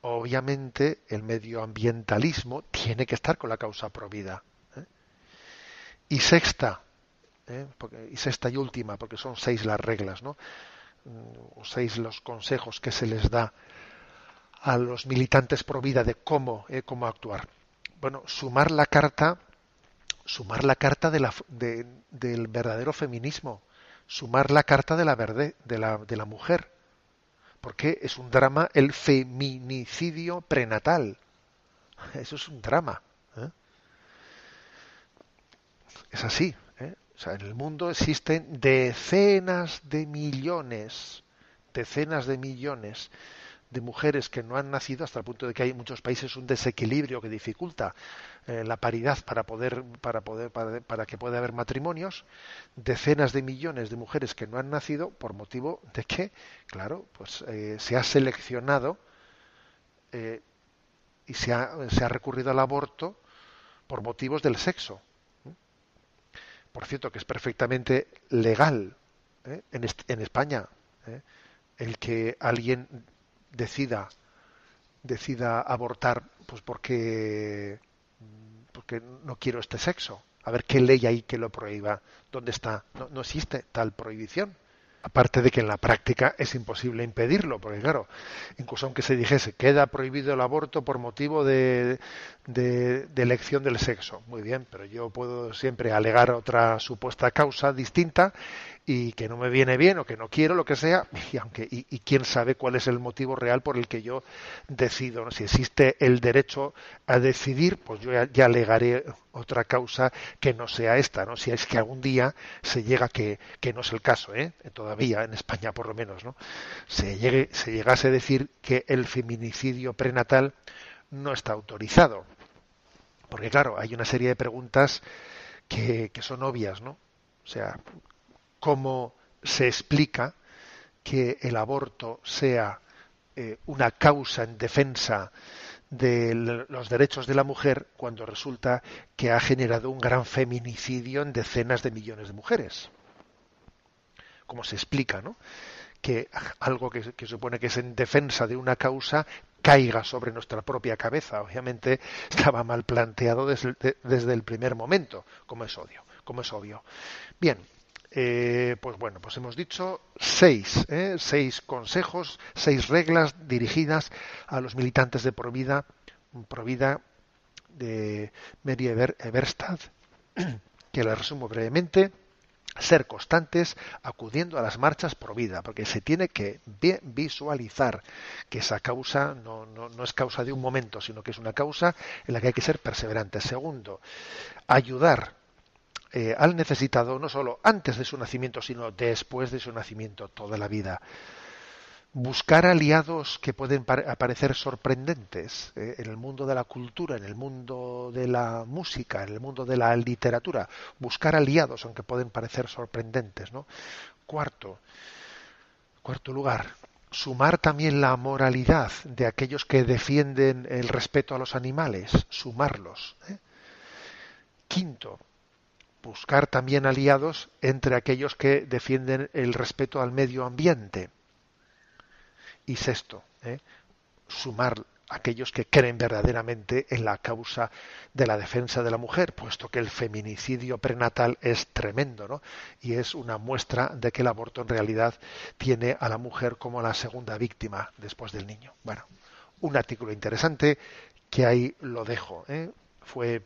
obviamente, 0.00 1.02
el 1.08 1.22
medioambientalismo 1.24 2.62
tiene 2.70 3.04
que 3.04 3.14
estar 3.14 3.36
con 3.36 3.50
la 3.50 3.58
causa 3.58 3.90
provida. 3.90 4.42
¿eh? 4.76 4.86
Y 6.08 6.20
sexta, 6.20 6.80
¿eh? 7.46 7.66
y 8.10 8.16
sexta 8.16 8.48
y 8.48 8.56
última, 8.56 8.96
porque 8.96 9.18
son 9.18 9.36
seis 9.36 9.66
las 9.66 9.78
reglas, 9.78 10.22
¿no? 10.22 10.38
Mm, 11.04 11.60
o 11.60 11.64
seis 11.66 11.98
los 11.98 12.22
consejos 12.22 12.80
que 12.80 12.92
se 12.92 13.06
les 13.06 13.28
da 13.28 13.52
a 14.62 14.78
los 14.78 15.04
militantes 15.04 15.64
pro 15.64 15.82
vida 15.82 16.02
de 16.02 16.14
cómo, 16.14 16.64
cómo 16.86 17.06
actuar. 17.06 17.46
Bueno, 18.00 18.22
sumar 18.24 18.70
la 18.70 18.86
carta 18.86 19.38
sumar 20.30 20.62
la 20.62 20.76
carta 20.76 21.10
de 21.10 21.18
la, 21.18 21.34
del 21.48 22.46
verdadero 22.46 22.92
feminismo, 22.92 23.60
sumar 24.06 24.52
la 24.52 24.62
carta 24.62 24.96
de 24.96 25.04
la, 25.04 25.16
verde, 25.16 25.56
de 25.64 25.78
la, 25.78 26.24
mujer, 26.24 26.70
porque 27.60 27.98
es 28.00 28.16
un 28.16 28.30
drama 28.30 28.68
el 28.74 28.92
feminicidio 28.92 30.40
prenatal. 30.40 31.18
Eso 32.14 32.36
es 32.36 32.46
un 32.46 32.62
drama. 32.62 33.02
¿eh? 33.36 33.50
Es 36.12 36.22
así. 36.22 36.54
¿eh? 36.78 36.94
En 37.26 37.40
el 37.40 37.54
mundo 37.56 37.90
existen 37.90 38.60
decenas 38.60 39.80
de 39.84 40.06
millones, 40.06 41.24
decenas 41.74 42.26
de 42.26 42.38
millones 42.38 43.10
de 43.70 43.80
mujeres 43.80 44.28
que 44.28 44.42
no 44.42 44.56
han 44.56 44.70
nacido 44.70 45.04
hasta 45.04 45.20
el 45.20 45.24
punto 45.24 45.46
de 45.46 45.54
que 45.54 45.62
hay 45.62 45.70
en 45.70 45.76
muchos 45.76 46.02
países 46.02 46.36
un 46.36 46.46
desequilibrio 46.46 47.20
que 47.20 47.28
dificulta 47.28 47.94
eh, 48.46 48.64
la 48.64 48.76
paridad 48.76 49.18
para 49.24 49.44
poder 49.44 49.84
para 50.00 50.22
poder 50.22 50.50
para, 50.50 51.06
que 51.06 51.16
pueda 51.16 51.38
haber 51.38 51.52
matrimonios 51.52 52.24
decenas 52.74 53.32
de 53.32 53.42
millones 53.42 53.88
de 53.88 53.96
mujeres 53.96 54.34
que 54.34 54.48
no 54.48 54.58
han 54.58 54.70
nacido 54.70 55.10
por 55.10 55.34
motivo 55.34 55.80
de 55.94 56.04
que 56.04 56.32
claro 56.66 57.06
pues 57.12 57.42
eh, 57.42 57.76
se 57.78 57.96
ha 57.96 58.02
seleccionado 58.02 58.98
eh, 60.12 60.42
y 61.26 61.34
se 61.34 61.52
ha, 61.52 61.88
se 61.90 62.04
ha 62.04 62.08
recurrido 62.08 62.50
al 62.50 62.58
aborto 62.58 63.20
por 63.86 64.02
motivos 64.02 64.42
del 64.42 64.56
sexo. 64.56 65.00
Por 66.72 66.86
cierto 66.86 67.12
que 67.12 67.18
es 67.18 67.24
perfectamente 67.24 68.08
legal 68.30 68.96
en, 69.44 69.86
en 70.08 70.20
España 70.20 70.68
el 71.78 71.98
que 71.98 72.36
alguien 72.40 72.88
decida 73.50 74.08
decida 75.02 75.60
abortar 75.60 76.24
pues 76.46 76.62
porque 76.62 77.78
porque 78.72 79.00
no 79.24 79.36
quiero 79.36 79.60
este 79.60 79.78
sexo. 79.78 80.22
A 80.44 80.50
ver 80.50 80.64
qué 80.64 80.80
ley 80.80 81.04
hay 81.06 81.22
que 81.22 81.38
lo 81.38 81.50
prohíba. 81.50 82.00
Dónde 82.30 82.50
está 82.50 82.84
no, 82.94 83.08
no 83.10 83.20
existe 83.20 83.64
tal 83.72 83.92
prohibición. 83.92 84.56
Aparte 85.02 85.40
de 85.40 85.50
que 85.50 85.60
en 85.60 85.68
la 85.68 85.78
práctica 85.78 86.34
es 86.36 86.54
imposible 86.54 87.02
impedirlo, 87.02 87.58
porque 87.58 87.80
claro, 87.80 88.06
incluso 88.58 88.84
aunque 88.84 89.00
se 89.00 89.16
dijese 89.16 89.54
queda 89.54 89.86
prohibido 89.86 90.34
el 90.34 90.42
aborto 90.42 90.82
por 90.82 90.98
motivo 90.98 91.42
de, 91.42 91.98
de, 92.46 93.08
elección 93.16 93.64
del 93.64 93.78
sexo, 93.78 94.22
muy 94.26 94.42
bien, 94.42 94.66
pero 94.70 94.84
yo 94.84 95.08
puedo 95.08 95.54
siempre 95.54 95.92
alegar 95.92 96.30
otra 96.32 96.78
supuesta 96.80 97.30
causa 97.30 97.72
distinta 97.72 98.34
y 98.86 99.12
que 99.12 99.28
no 99.28 99.36
me 99.36 99.50
viene 99.50 99.76
bien 99.76 99.98
o 99.98 100.04
que 100.04 100.16
no 100.16 100.28
quiero, 100.28 100.54
lo 100.54 100.64
que 100.64 100.76
sea, 100.76 101.06
y 101.32 101.36
aunque 101.36 101.68
y, 101.70 101.84
quién 102.00 102.24
sabe 102.24 102.54
cuál 102.54 102.76
es 102.76 102.86
el 102.86 102.98
motivo 102.98 103.36
real 103.36 103.62
por 103.62 103.76
el 103.76 103.86
que 103.88 104.02
yo 104.02 104.22
decido, 104.68 105.30
si 105.30 105.44
existe 105.44 105.96
el 106.00 106.20
derecho 106.20 106.74
a 107.06 107.18
decidir, 107.18 107.78
pues 107.78 108.00
yo 108.00 108.10
ya, 108.24 108.44
alegaré 108.44 109.04
otra 109.32 109.64
causa 109.64 110.12
que 110.40 110.54
no 110.54 110.66
sea 110.66 110.96
esta, 110.96 111.24
¿no? 111.24 111.36
Si 111.36 111.50
es 111.50 111.66
que 111.66 111.78
algún 111.78 112.00
día 112.00 112.34
se 112.62 112.82
llega 112.82 113.08
que, 113.08 113.38
que 113.60 113.72
no 113.72 113.82
es 113.82 113.92
el 113.92 114.02
caso, 114.02 114.34
¿eh? 114.34 114.52
Todavía 114.72 115.22
en 115.22 115.34
España 115.34 115.72
por 115.72 115.86
lo 115.86 115.94
menos, 115.94 116.24
¿no? 116.24 116.34
Se 116.88 117.18
llegue, 117.18 117.48
se 117.52 117.72
llegase 117.72 118.08
a 118.08 118.10
decir 118.10 118.50
que 118.60 118.84
el 118.88 119.06
feminicidio 119.06 119.92
prenatal 119.92 120.54
no 121.10 121.32
está 121.32 121.52
autorizado. 121.52 122.24
Porque 123.28 123.50
claro, 123.50 123.78
hay 123.78 123.94
una 123.94 124.04
serie 124.04 124.28
de 124.28 124.36
preguntas 124.36 125.02
que, 125.68 126.10
que 126.10 126.22
son 126.22 126.42
obvias, 126.42 126.80
¿no? 126.80 126.98
O 127.44 127.46
sea, 127.46 127.78
cómo 128.60 129.14
se 129.42 129.66
explica 129.66 130.34
que 131.02 131.38
el 131.40 131.56
aborto 131.56 132.20
sea 132.22 132.80
eh, 133.34 133.58
una 133.66 133.90
causa 133.90 134.44
en 134.44 134.58
defensa 134.58 135.32
de 135.88 136.34
los 136.34 136.88
derechos 136.88 137.26
de 137.26 137.34
la 137.34 137.42
mujer 137.42 137.88
cuando 137.96 138.24
resulta 138.24 138.82
que 139.16 139.32
ha 139.32 139.40
generado 139.40 139.90
un 139.90 139.98
gran 139.98 140.24
feminicidio 140.24 141.22
en 141.22 141.32
decenas 141.32 141.82
de 141.82 141.90
millones 141.90 142.28
de 142.28 142.34
mujeres. 142.34 142.90
¿Cómo 144.46 144.62
se 144.62 144.76
explica, 144.76 145.20
no? 145.20 145.36
Que 146.00 146.28
algo 146.60 146.90
que, 146.90 147.26
supone 147.26 147.58
que 147.58 147.66
es 147.66 147.76
en 147.76 147.94
defensa 147.94 148.46
de 148.46 148.56
una 148.56 148.76
causa 148.76 149.26
caiga 149.62 150.04
sobre 150.04 150.32
nuestra 150.32 150.62
propia 150.62 150.96
cabeza. 150.96 151.42
Obviamente 151.42 152.00
estaba 152.30 152.62
mal 152.62 152.84
planteado 152.84 153.46
desde, 153.46 153.74
desde 154.02 154.32
el 154.32 154.44
primer 154.44 154.76
momento, 154.76 155.24
como 155.46 155.64
es 155.64 155.76
obvio, 155.76 156.04
como 156.24 156.42
es 156.42 156.52
obvio. 156.52 156.84
Bien, 157.40 157.58
eh, 158.12 158.76
pues 158.80 158.98
bueno, 158.98 159.20
pues 159.20 159.36
hemos 159.36 159.54
dicho 159.54 160.00
seis, 160.16 160.84
¿eh? 160.88 161.16
seis 161.18 161.60
consejos, 161.60 162.40
seis 162.54 162.88
reglas 162.88 163.34
dirigidas 163.46 164.10
a 164.48 164.60
los 164.60 164.74
militantes 164.74 165.22
de 165.22 165.32
Provida, 165.32 165.86
Provida 166.48 167.00
de 167.68 168.32
Mary 168.64 168.88
Eberstad, 168.88 169.78
que 170.92 171.04
la 171.04 171.14
resumo 171.14 171.48
brevemente. 171.48 172.12
Ser 172.78 173.08
constantes 173.08 173.76
acudiendo 174.02 174.56
a 174.56 174.62
las 174.62 174.78
marchas 174.78 175.16
pro 175.16 175.34
vida, 175.34 175.60
porque 175.60 175.84
se 175.84 176.00
tiene 176.00 176.28
que 176.28 176.60
visualizar 177.02 178.00
que 178.48 178.60
esa 178.60 178.78
causa 178.78 179.34
no, 179.34 179.66
no, 179.66 179.88
no 179.88 180.04
es 180.04 180.12
causa 180.12 180.44
de 180.44 180.52
un 180.52 180.60
momento, 180.60 181.00
sino 181.00 181.22
que 181.22 181.32
es 181.32 181.38
una 181.38 181.52
causa 181.52 181.96
en 182.26 182.32
la 182.32 182.40
que 182.40 182.46
hay 182.46 182.52
que 182.52 182.60
ser 182.62 182.78
perseverante. 182.78 183.40
Segundo, 183.40 184.00
ayudar 184.68 185.39
eh, 186.12 186.34
al 186.36 186.56
necesitado 186.56 187.18
no 187.18 187.28
solo 187.28 187.60
antes 187.62 187.96
de 187.96 188.04
su 188.04 188.16
nacimiento, 188.18 188.60
sino 188.60 188.90
después 188.90 189.50
de 189.50 189.60
su 189.60 189.72
nacimiento, 189.72 190.28
toda 190.28 190.58
la 190.58 190.66
vida. 190.66 191.00
Buscar 192.12 192.66
aliados 192.66 193.38
que 193.38 193.54
pueden 193.54 193.84
aparecer 194.08 194.56
sorprendentes 194.56 195.72
eh, 195.76 195.94
en 195.98 196.10
el 196.10 196.16
mundo 196.16 196.44
de 196.44 196.56
la 196.56 196.64
cultura, 196.64 197.16
en 197.16 197.24
el 197.24 197.36
mundo 197.36 198.10
de 198.12 198.26
la 198.26 198.64
música, 198.66 199.22
en 199.22 199.28
el 199.28 199.40
mundo 199.40 199.64
de 199.64 199.76
la 199.76 199.94
literatura. 199.94 200.68
Buscar 200.98 201.36
aliados, 201.36 201.84
aunque 201.84 202.02
pueden 202.02 202.30
parecer 202.30 202.66
sorprendentes. 202.66 203.52
¿no? 203.52 203.68
Cuarto, 204.26 204.80
cuarto 206.02 206.32
lugar, 206.32 206.74
sumar 207.12 207.58
también 207.58 208.00
la 208.00 208.16
moralidad 208.16 208.90
de 209.04 209.26
aquellos 209.26 209.64
que 209.64 209.84
defienden 209.84 210.66
el 210.68 210.88
respeto 210.88 211.36
a 211.36 211.38
los 211.38 211.54
animales, 211.54 212.10
sumarlos. 212.28 213.16
¿eh? 213.28 213.38
Quinto, 214.66 215.18
buscar 216.02 216.46
también 216.46 216.86
aliados 216.86 217.50
entre 217.60 217.96
aquellos 217.96 218.36
que 218.36 218.62
defienden 218.62 219.30
el 219.32 219.54
respeto 219.54 220.00
al 220.00 220.12
medio 220.12 220.44
ambiente. 220.44 221.10
Y 222.66 222.76
sexto, 222.76 223.22
¿eh? 223.42 223.58
sumar 224.28 224.84
aquellos 225.10 225.50
que 225.50 225.66
creen 225.66 225.98
verdaderamente 225.98 226.86
en 226.90 227.04
la 227.04 227.18
causa 227.18 227.70
de 228.14 228.26
la 228.26 228.38
defensa 228.38 228.82
de 228.82 228.90
la 228.92 228.96
mujer, 228.96 229.34
puesto 229.34 229.68
que 229.68 229.80
el 229.80 229.90
feminicidio 229.90 230.78
prenatal 230.78 231.36
es 231.40 231.66
tremendo, 231.66 232.28
¿no? 232.28 232.42
Y 232.80 232.94
es 232.94 233.14
una 233.14 233.36
muestra 233.36 233.88
de 233.88 234.12
que 234.12 234.22
el 234.22 234.28
aborto 234.28 234.62
en 234.62 234.68
realidad 234.68 235.14
tiene 235.58 235.96
a 235.98 236.08
la 236.08 236.16
mujer 236.16 236.56
como 236.56 236.80
la 236.80 236.94
segunda 236.94 237.36
víctima 237.36 237.90
después 237.98 238.30
del 238.30 238.46
niño. 238.46 238.72
Bueno, 238.84 239.04
un 239.60 239.76
artículo 239.76 240.12
interesante 240.12 240.78
que 241.28 241.44
ahí 241.44 241.74
lo 241.80 242.04
dejo. 242.04 242.44
¿eh? 242.48 242.70
Fue 243.02 243.42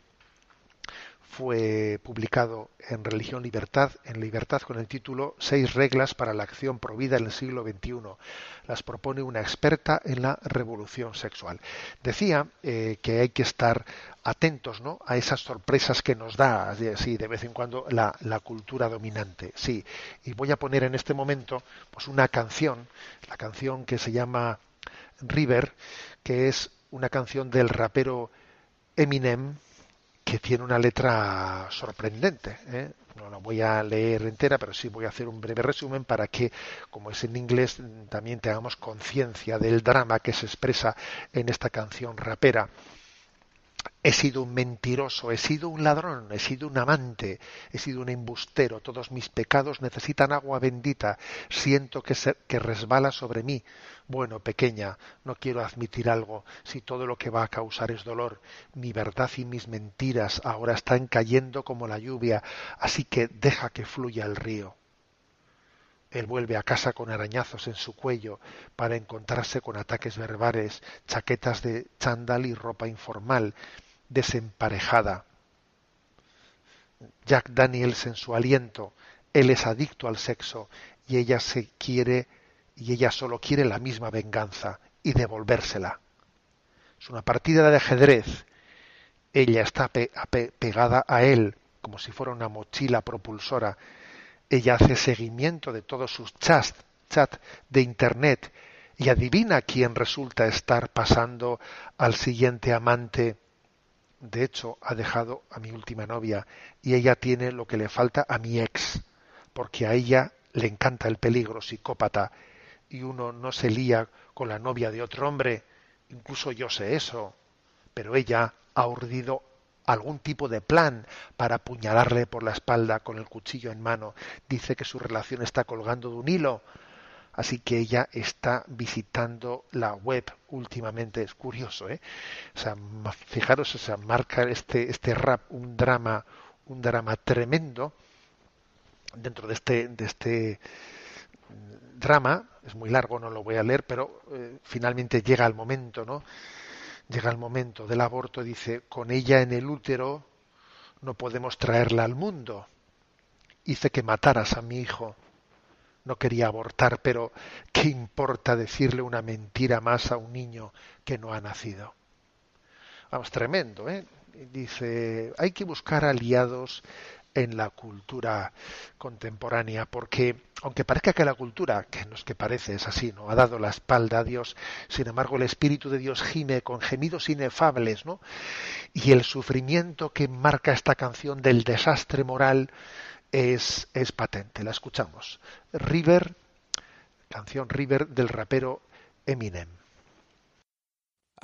fue 1.36 1.98
publicado 2.00 2.70
en 2.88 3.02
Religión 3.02 3.42
Libertad, 3.42 3.90
en 4.04 4.20
Libertad 4.20 4.62
con 4.62 4.78
el 4.78 4.86
título 4.86 5.34
Seis 5.40 5.74
reglas 5.74 6.14
para 6.14 6.32
la 6.32 6.44
acción 6.44 6.78
provida 6.78 7.16
en 7.16 7.24
el 7.24 7.32
siglo 7.32 7.64
XXI. 7.64 7.94
Las 8.68 8.84
propone 8.84 9.20
una 9.20 9.40
experta 9.40 10.00
en 10.04 10.22
la 10.22 10.38
revolución 10.42 11.14
sexual. 11.14 11.60
Decía 12.04 12.46
eh, 12.62 12.98
que 13.02 13.20
hay 13.20 13.30
que 13.30 13.42
estar 13.42 13.84
atentos 14.22 14.80
¿no? 14.80 15.00
a 15.06 15.16
esas 15.16 15.40
sorpresas 15.40 16.02
que 16.02 16.14
nos 16.14 16.36
da 16.36 16.74
sí, 16.96 17.16
de 17.16 17.26
vez 17.26 17.42
en 17.42 17.52
cuando 17.52 17.84
la, 17.90 18.14
la, 18.20 18.38
cultura 18.38 18.88
dominante. 18.88 19.52
Sí, 19.56 19.84
y 20.24 20.34
voy 20.34 20.52
a 20.52 20.56
poner 20.56 20.84
en 20.84 20.94
este 20.94 21.14
momento 21.14 21.62
pues 21.90 22.06
una 22.06 22.28
canción, 22.28 22.86
la 23.28 23.36
canción 23.36 23.84
que 23.84 23.98
se 23.98 24.12
llama 24.12 24.60
River, 25.20 25.72
que 26.22 26.46
es 26.46 26.70
una 26.92 27.08
canción 27.08 27.50
del 27.50 27.68
rapero 27.68 28.30
Eminem, 28.96 29.56
que 30.24 30.38
tiene 30.38 30.64
una 30.64 30.78
letra 30.78 31.68
sorprendente. 31.70 32.58
¿eh? 32.68 32.90
No 33.16 33.30
la 33.30 33.36
voy 33.36 33.60
a 33.60 33.82
leer 33.82 34.22
entera, 34.22 34.58
pero 34.58 34.72
sí 34.72 34.88
voy 34.88 35.04
a 35.04 35.10
hacer 35.10 35.28
un 35.28 35.40
breve 35.40 35.62
resumen 35.62 36.04
para 36.04 36.26
que, 36.26 36.50
como 36.90 37.10
es 37.10 37.22
en 37.24 37.36
inglés, 37.36 37.80
también 38.08 38.40
tengamos 38.40 38.76
conciencia 38.76 39.58
del 39.58 39.82
drama 39.82 40.18
que 40.18 40.32
se 40.32 40.46
expresa 40.46 40.96
en 41.32 41.48
esta 41.48 41.70
canción 41.70 42.16
rapera 42.16 42.68
he 44.02 44.12
sido 44.12 44.42
un 44.42 44.52
mentiroso, 44.52 45.32
he 45.32 45.38
sido 45.38 45.68
un 45.68 45.82
ladrón, 45.82 46.28
he 46.30 46.38
sido 46.38 46.68
un 46.68 46.76
amante, 46.78 47.40
he 47.70 47.78
sido 47.78 48.02
un 48.02 48.08
embustero, 48.08 48.80
todos 48.80 49.10
mis 49.10 49.28
pecados 49.28 49.80
necesitan 49.80 50.32
agua 50.32 50.58
bendita, 50.58 51.18
siento 51.48 52.02
que, 52.02 52.14
que 52.46 52.58
resbala 52.58 53.12
sobre 53.12 53.42
mí. 53.42 53.64
Bueno, 54.06 54.40
pequeña, 54.40 54.98
no 55.24 55.34
quiero 55.36 55.64
admitir 55.64 56.10
algo, 56.10 56.44
si 56.64 56.82
todo 56.82 57.06
lo 57.06 57.16
que 57.16 57.30
va 57.30 57.44
a 57.44 57.48
causar 57.48 57.90
es 57.90 58.04
dolor, 58.04 58.40
mi 58.74 58.92
verdad 58.92 59.30
y 59.38 59.46
mis 59.46 59.68
mentiras 59.68 60.42
ahora 60.44 60.74
están 60.74 61.06
cayendo 61.06 61.64
como 61.64 61.88
la 61.88 61.98
lluvia, 61.98 62.42
así 62.78 63.04
que 63.04 63.28
deja 63.28 63.70
que 63.70 63.86
fluya 63.86 64.26
el 64.26 64.36
río. 64.36 64.76
Él 66.14 66.26
vuelve 66.26 66.56
a 66.56 66.62
casa 66.62 66.92
con 66.92 67.10
arañazos 67.10 67.66
en 67.66 67.74
su 67.74 67.94
cuello 67.94 68.38
para 68.76 68.96
encontrarse 68.96 69.60
con 69.60 69.76
ataques 69.76 70.16
verbales, 70.16 70.82
chaquetas 71.06 71.60
de 71.62 71.88
chándal 71.98 72.46
y 72.46 72.54
ropa 72.54 72.86
informal, 72.86 73.52
desemparejada. 74.08 75.24
Jack 77.26 77.50
Daniels 77.50 78.06
en 78.06 78.14
su 78.14 78.34
aliento, 78.34 78.92
él 79.32 79.50
es 79.50 79.66
adicto 79.66 80.06
al 80.06 80.16
sexo 80.16 80.70
y 81.08 81.18
ella 81.18 81.40
se 81.40 81.68
quiere 81.78 82.28
y 82.76 82.92
ella 82.92 83.10
solo 83.10 83.40
quiere 83.40 83.64
la 83.64 83.80
misma 83.80 84.10
venganza 84.10 84.78
y 85.02 85.12
devolvérsela. 85.12 85.98
Es 87.00 87.10
una 87.10 87.22
partida 87.22 87.70
de 87.70 87.76
ajedrez. 87.76 88.46
Ella 89.32 89.62
está 89.62 89.88
pegada 89.88 91.04
a 91.08 91.24
él 91.24 91.56
como 91.84 91.98
si 91.98 92.12
fuera 92.12 92.32
una 92.32 92.48
mochila 92.48 93.02
propulsora. 93.02 93.76
Ella 94.50 94.74
hace 94.74 94.96
seguimiento 94.96 95.72
de 95.72 95.82
todos 95.82 96.12
sus 96.12 96.34
chats, 96.34 96.74
chat 97.08 97.36
de 97.68 97.80
internet 97.80 98.52
y 98.96 99.08
adivina 99.08 99.62
quién 99.62 99.94
resulta 99.94 100.46
estar 100.46 100.92
pasando 100.92 101.60
al 101.98 102.14
siguiente 102.14 102.72
amante. 102.72 103.36
De 104.20 104.44
hecho, 104.44 104.78
ha 104.80 104.94
dejado 104.94 105.42
a 105.50 105.58
mi 105.58 105.70
última 105.70 106.06
novia 106.06 106.46
y 106.82 106.94
ella 106.94 107.16
tiene 107.16 107.52
lo 107.52 107.66
que 107.66 107.76
le 107.76 107.88
falta 107.88 108.24
a 108.28 108.38
mi 108.38 108.60
ex, 108.60 109.02
porque 109.52 109.86
a 109.86 109.94
ella 109.94 110.32
le 110.52 110.66
encanta 110.66 111.08
el 111.08 111.18
peligro 111.18 111.60
psicópata 111.60 112.30
y 112.88 113.02
uno 113.02 113.32
no 113.32 113.52
se 113.52 113.70
lía 113.70 114.08
con 114.32 114.48
la 114.48 114.58
novia 114.58 114.90
de 114.90 115.02
otro 115.02 115.28
hombre, 115.28 115.64
incluso 116.10 116.52
yo 116.52 116.68
sé 116.68 116.94
eso, 116.94 117.34
pero 117.92 118.14
ella 118.14 118.54
ha 118.74 118.86
urdido 118.86 119.42
algún 119.86 120.18
tipo 120.18 120.48
de 120.48 120.60
plan 120.60 121.06
para 121.36 121.56
apuñalarle 121.56 122.26
por 122.26 122.42
la 122.42 122.52
espalda 122.52 123.00
con 123.00 123.18
el 123.18 123.28
cuchillo 123.28 123.70
en 123.70 123.80
mano. 123.80 124.14
Dice 124.48 124.76
que 124.76 124.84
su 124.84 124.98
relación 124.98 125.42
está 125.42 125.64
colgando 125.64 126.10
de 126.10 126.16
un 126.16 126.28
hilo, 126.28 126.62
Así 127.36 127.58
que 127.58 127.78
ella 127.78 128.08
está 128.12 128.64
visitando 128.68 129.64
la 129.72 129.94
web 129.94 130.24
últimamente. 130.50 131.22
Es 131.22 131.34
curioso, 131.34 131.88
¿eh? 131.88 132.00
O 132.54 132.58
sea, 132.58 132.76
fijaros, 133.26 133.74
o 133.74 133.78
sea, 133.78 133.96
marca 133.96 134.44
este, 134.44 134.88
este 134.88 135.14
rap 135.14 135.42
un 135.50 135.76
drama, 135.76 136.24
un 136.66 136.80
drama 136.80 137.16
tremendo 137.16 137.92
dentro 139.16 139.48
de 139.48 139.54
este, 139.54 139.88
de 139.88 140.04
este 140.04 140.60
drama. 141.94 142.48
Es 142.64 142.74
muy 142.76 142.88
largo, 142.88 143.18
no 143.18 143.30
lo 143.30 143.42
voy 143.42 143.56
a 143.56 143.62
leer, 143.64 143.84
pero 143.84 144.22
eh, 144.32 144.58
finalmente 144.62 145.20
llega 145.20 145.44
el 145.44 145.54
momento, 145.54 146.04
¿no? 146.04 146.22
Llega 147.08 147.30
el 147.30 147.38
momento 147.38 147.86
del 147.86 148.00
aborto. 148.00 148.42
Dice, 148.42 148.82
con 148.88 149.10
ella 149.10 149.42
en 149.42 149.52
el 149.52 149.66
útero 149.66 150.24
no 151.00 151.14
podemos 151.14 151.58
traerla 151.58 152.04
al 152.04 152.14
mundo. 152.14 152.66
Hice 153.64 153.90
que 153.90 154.02
mataras 154.02 154.54
a 154.54 154.62
mi 154.62 154.78
hijo 154.78 155.16
no 156.04 156.16
quería 156.16 156.46
abortar, 156.46 157.00
pero 157.00 157.32
¿qué 157.72 157.88
importa 157.88 158.56
decirle 158.56 159.02
una 159.02 159.22
mentira 159.22 159.80
más 159.80 160.12
a 160.12 160.16
un 160.16 160.32
niño 160.32 160.72
que 161.04 161.18
no 161.18 161.32
ha 161.32 161.40
nacido? 161.40 161.94
Vamos, 163.10 163.30
tremendo, 163.30 163.88
¿eh? 163.88 164.04
Dice, 164.52 165.32
hay 165.38 165.52
que 165.52 165.64
buscar 165.64 166.04
aliados 166.04 166.82
en 167.34 167.56
la 167.56 167.70
cultura 167.70 168.52
contemporánea, 168.96 169.86
porque 169.86 170.36
aunque 170.62 170.84
parezca 170.84 171.12
que 171.12 171.24
la 171.24 171.34
cultura, 171.34 171.84
que 171.90 172.04
nos 172.06 172.24
que 172.24 172.34
parece 172.34 172.74
es 172.74 172.86
así, 172.86 173.12
¿no? 173.12 173.28
Ha 173.28 173.34
dado 173.34 173.58
la 173.58 173.70
espalda 173.70 174.20
a 174.20 174.24
Dios, 174.24 174.56
sin 174.88 175.08
embargo 175.08 175.36
el 175.36 175.42
Espíritu 175.42 175.90
de 175.90 175.98
Dios 175.98 176.22
gime 176.22 176.62
con 176.62 176.80
gemidos 176.80 177.28
inefables, 177.28 178.06
¿no? 178.06 178.20
Y 178.92 179.12
el 179.12 179.24
sufrimiento 179.24 180.12
que 180.12 180.28
marca 180.28 180.72
esta 180.72 180.94
canción 180.94 181.42
del 181.42 181.64
desastre 181.64 182.24
moral 182.24 182.70
es, 183.32 183.88
es 183.94 184.12
patente. 184.12 184.62
La 184.62 184.70
escuchamos. 184.70 185.40
River, 185.72 186.34
canción 187.28 187.68
River 187.68 188.08
del 188.08 188.28
rapero 188.28 188.80
Eminem. 189.26 189.83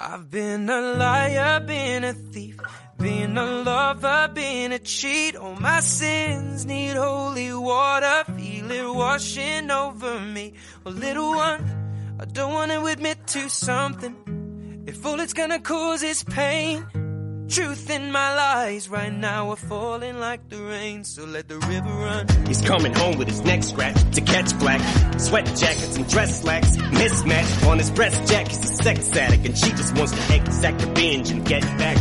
I've 0.03 0.31
been 0.31 0.71
a 0.71 0.81
liar, 0.81 1.61
been 1.61 2.05
a 2.05 2.15
thief, 2.15 2.57
been 2.97 3.37
a 3.37 3.45
lover, 3.45 4.31
been 4.33 4.73
a 4.73 4.79
cheat. 4.79 5.37
All 5.37 5.57
my 5.57 5.81
sins 5.81 6.65
need 6.65 6.97
holy 6.97 7.53
water, 7.53 8.25
feel 8.33 8.71
it 8.71 8.95
washing 8.95 9.71
over 9.71 10.19
me. 10.21 10.55
Well, 10.85 10.95
little 10.95 11.35
one, 11.35 12.17
I 12.19 12.25
don't 12.25 12.55
want 12.55 12.73
to 12.73 12.83
admit 12.87 13.27
to 13.27 13.51
something. 13.51 14.85
If 14.87 15.05
all 15.05 15.21
it's 15.21 15.35
gonna 15.35 15.61
cause 15.61 16.03
is 16.03 16.25
pain. 16.25 16.87
Truth 17.51 17.91
in 17.91 18.13
my 18.13 18.37
lies 18.37 18.89
right 18.89 19.13
now 19.13 19.51
are 19.51 19.57
falling 19.57 20.21
like 20.21 20.49
the 20.49 20.63
rain, 20.63 21.03
so 21.03 21.25
let 21.25 21.49
the 21.49 21.59
river 21.59 21.89
run. 21.89 22.29
He's 22.47 22.61
coming 22.61 22.95
home 22.95 23.19
with 23.19 23.27
his 23.27 23.41
neck 23.41 23.65
scratched 23.65 24.13
to 24.13 24.21
catch 24.21 24.57
black. 24.61 24.81
Sweat 25.19 25.47
jackets 25.47 25.97
and 25.97 26.09
dress 26.09 26.43
slacks, 26.43 26.77
mismatched 26.93 27.67
on 27.67 27.79
his 27.79 27.91
breast 27.91 28.31
jack. 28.31 28.47
He's 28.47 28.63
a 28.63 28.83
sex 28.83 29.17
addict 29.17 29.47
and 29.47 29.59
she 29.59 29.71
just 29.71 29.97
wants 29.97 30.13
to 30.13 30.37
exact 30.37 30.81
revenge 30.87 31.31
and 31.33 31.45
get 31.45 31.63
back. 31.77 31.97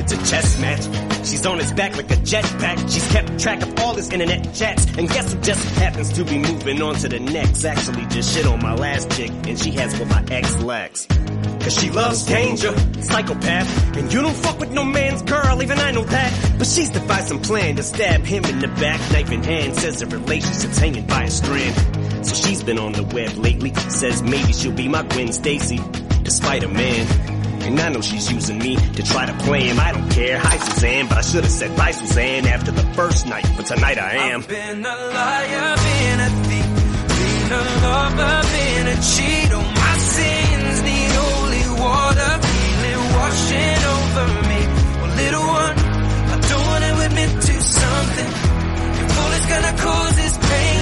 It's 0.00 0.12
a 0.12 0.16
chess 0.16 0.60
match. 0.60 0.82
She's 1.24 1.46
on 1.46 1.58
his 1.58 1.72
back 1.72 1.96
like 1.96 2.10
a 2.10 2.16
jetpack. 2.16 2.92
She's 2.92 3.06
kept 3.12 3.38
track 3.38 3.62
of 3.62 3.78
all 3.78 3.94
his 3.94 4.10
internet 4.10 4.52
chats. 4.52 4.84
And 4.98 5.08
guess 5.08 5.32
who 5.32 5.40
just 5.42 5.64
happens 5.76 6.12
to 6.14 6.24
be 6.24 6.38
moving 6.38 6.82
on 6.82 6.96
to 6.96 7.08
the 7.08 7.20
next? 7.20 7.64
Actually 7.64 8.04
just 8.06 8.34
shit 8.34 8.46
on 8.46 8.60
my 8.60 8.74
last 8.74 9.12
chick 9.12 9.30
and 9.30 9.56
she 9.56 9.70
has 9.72 9.96
what 10.00 10.08
my 10.08 10.24
ex 10.34 10.60
lacks. 10.60 11.06
Cause 11.68 11.82
she 11.82 11.90
loves 11.90 12.24
danger, 12.24 12.74
psychopath. 13.02 13.96
And 13.98 14.10
you 14.10 14.22
don't 14.22 14.34
fuck 14.34 14.58
with 14.58 14.70
no 14.70 14.84
man's 14.84 15.20
girl, 15.20 15.62
even 15.62 15.78
I 15.78 15.90
know 15.90 16.02
that. 16.02 16.54
But 16.56 16.66
she's 16.66 16.88
devised 16.88 17.28
some 17.28 17.42
plan 17.42 17.76
to 17.76 17.82
stab 17.82 18.22
him 18.22 18.42
in 18.46 18.60
the 18.60 18.68
back, 18.68 18.98
knife 19.12 19.30
in 19.30 19.42
hand. 19.42 19.76
Says 19.76 20.00
the 20.00 20.06
relationship's 20.06 20.78
hanging 20.78 21.06
by 21.06 21.24
a 21.24 21.30
strand. 21.30 22.26
So 22.26 22.34
she's 22.34 22.62
been 22.62 22.78
on 22.78 22.92
the 22.92 23.02
web 23.02 23.36
lately. 23.36 23.74
Says 23.90 24.22
maybe 24.22 24.54
she'll 24.54 24.72
be 24.72 24.88
my 24.88 25.02
Gwen 25.02 25.30
Stacy, 25.30 25.78
despite 26.22 26.64
a 26.64 26.68
man. 26.68 27.06
And 27.64 27.78
I 27.78 27.90
know 27.90 28.00
she's 28.00 28.32
using 28.32 28.58
me 28.60 28.76
to 28.76 29.02
try 29.02 29.26
to 29.26 29.34
play 29.44 29.64
him. 29.64 29.78
I 29.78 29.92
don't 29.92 30.08
care. 30.08 30.38
Hi, 30.38 30.56
Suzanne, 30.56 31.06
but 31.08 31.18
I 31.18 31.20
should 31.20 31.44
have 31.44 31.52
said 31.52 31.76
bye, 31.76 31.90
Suzanne, 31.90 32.46
after 32.46 32.70
the 32.70 32.84
first 32.94 33.26
night. 33.26 33.46
But 33.58 33.66
tonight 33.66 33.98
I 33.98 34.14
am. 34.32 34.40
I've 34.40 34.48
been 34.48 34.86
a 34.86 34.96
liar, 34.96 35.76
been 35.76 36.20
a 36.20 36.30
thief, 36.48 36.64
been 37.12 37.52
a 37.52 37.62
lover, 37.84 38.48
been 38.56 38.86
a 38.86 38.94
cheat. 39.02 39.52
Oh, 39.52 39.77
holy 42.08 42.16
water, 42.16 42.46
feel 42.46 42.84
it 42.84 42.98
washing 43.16 43.82
over 43.94 44.26
me. 44.48 44.60
Well, 45.00 45.14
little 45.16 45.46
one, 45.46 45.78
I 45.78 46.40
don't 46.48 46.66
want 46.66 46.84
to 46.84 47.06
admit 47.06 47.30
to 47.42 47.62
something. 47.62 48.30
If 49.02 49.18
all 49.18 49.32
it's 49.32 49.48
gonna 49.48 49.74
cause 49.78 50.18
is 50.18 50.38
pain, 50.38 50.80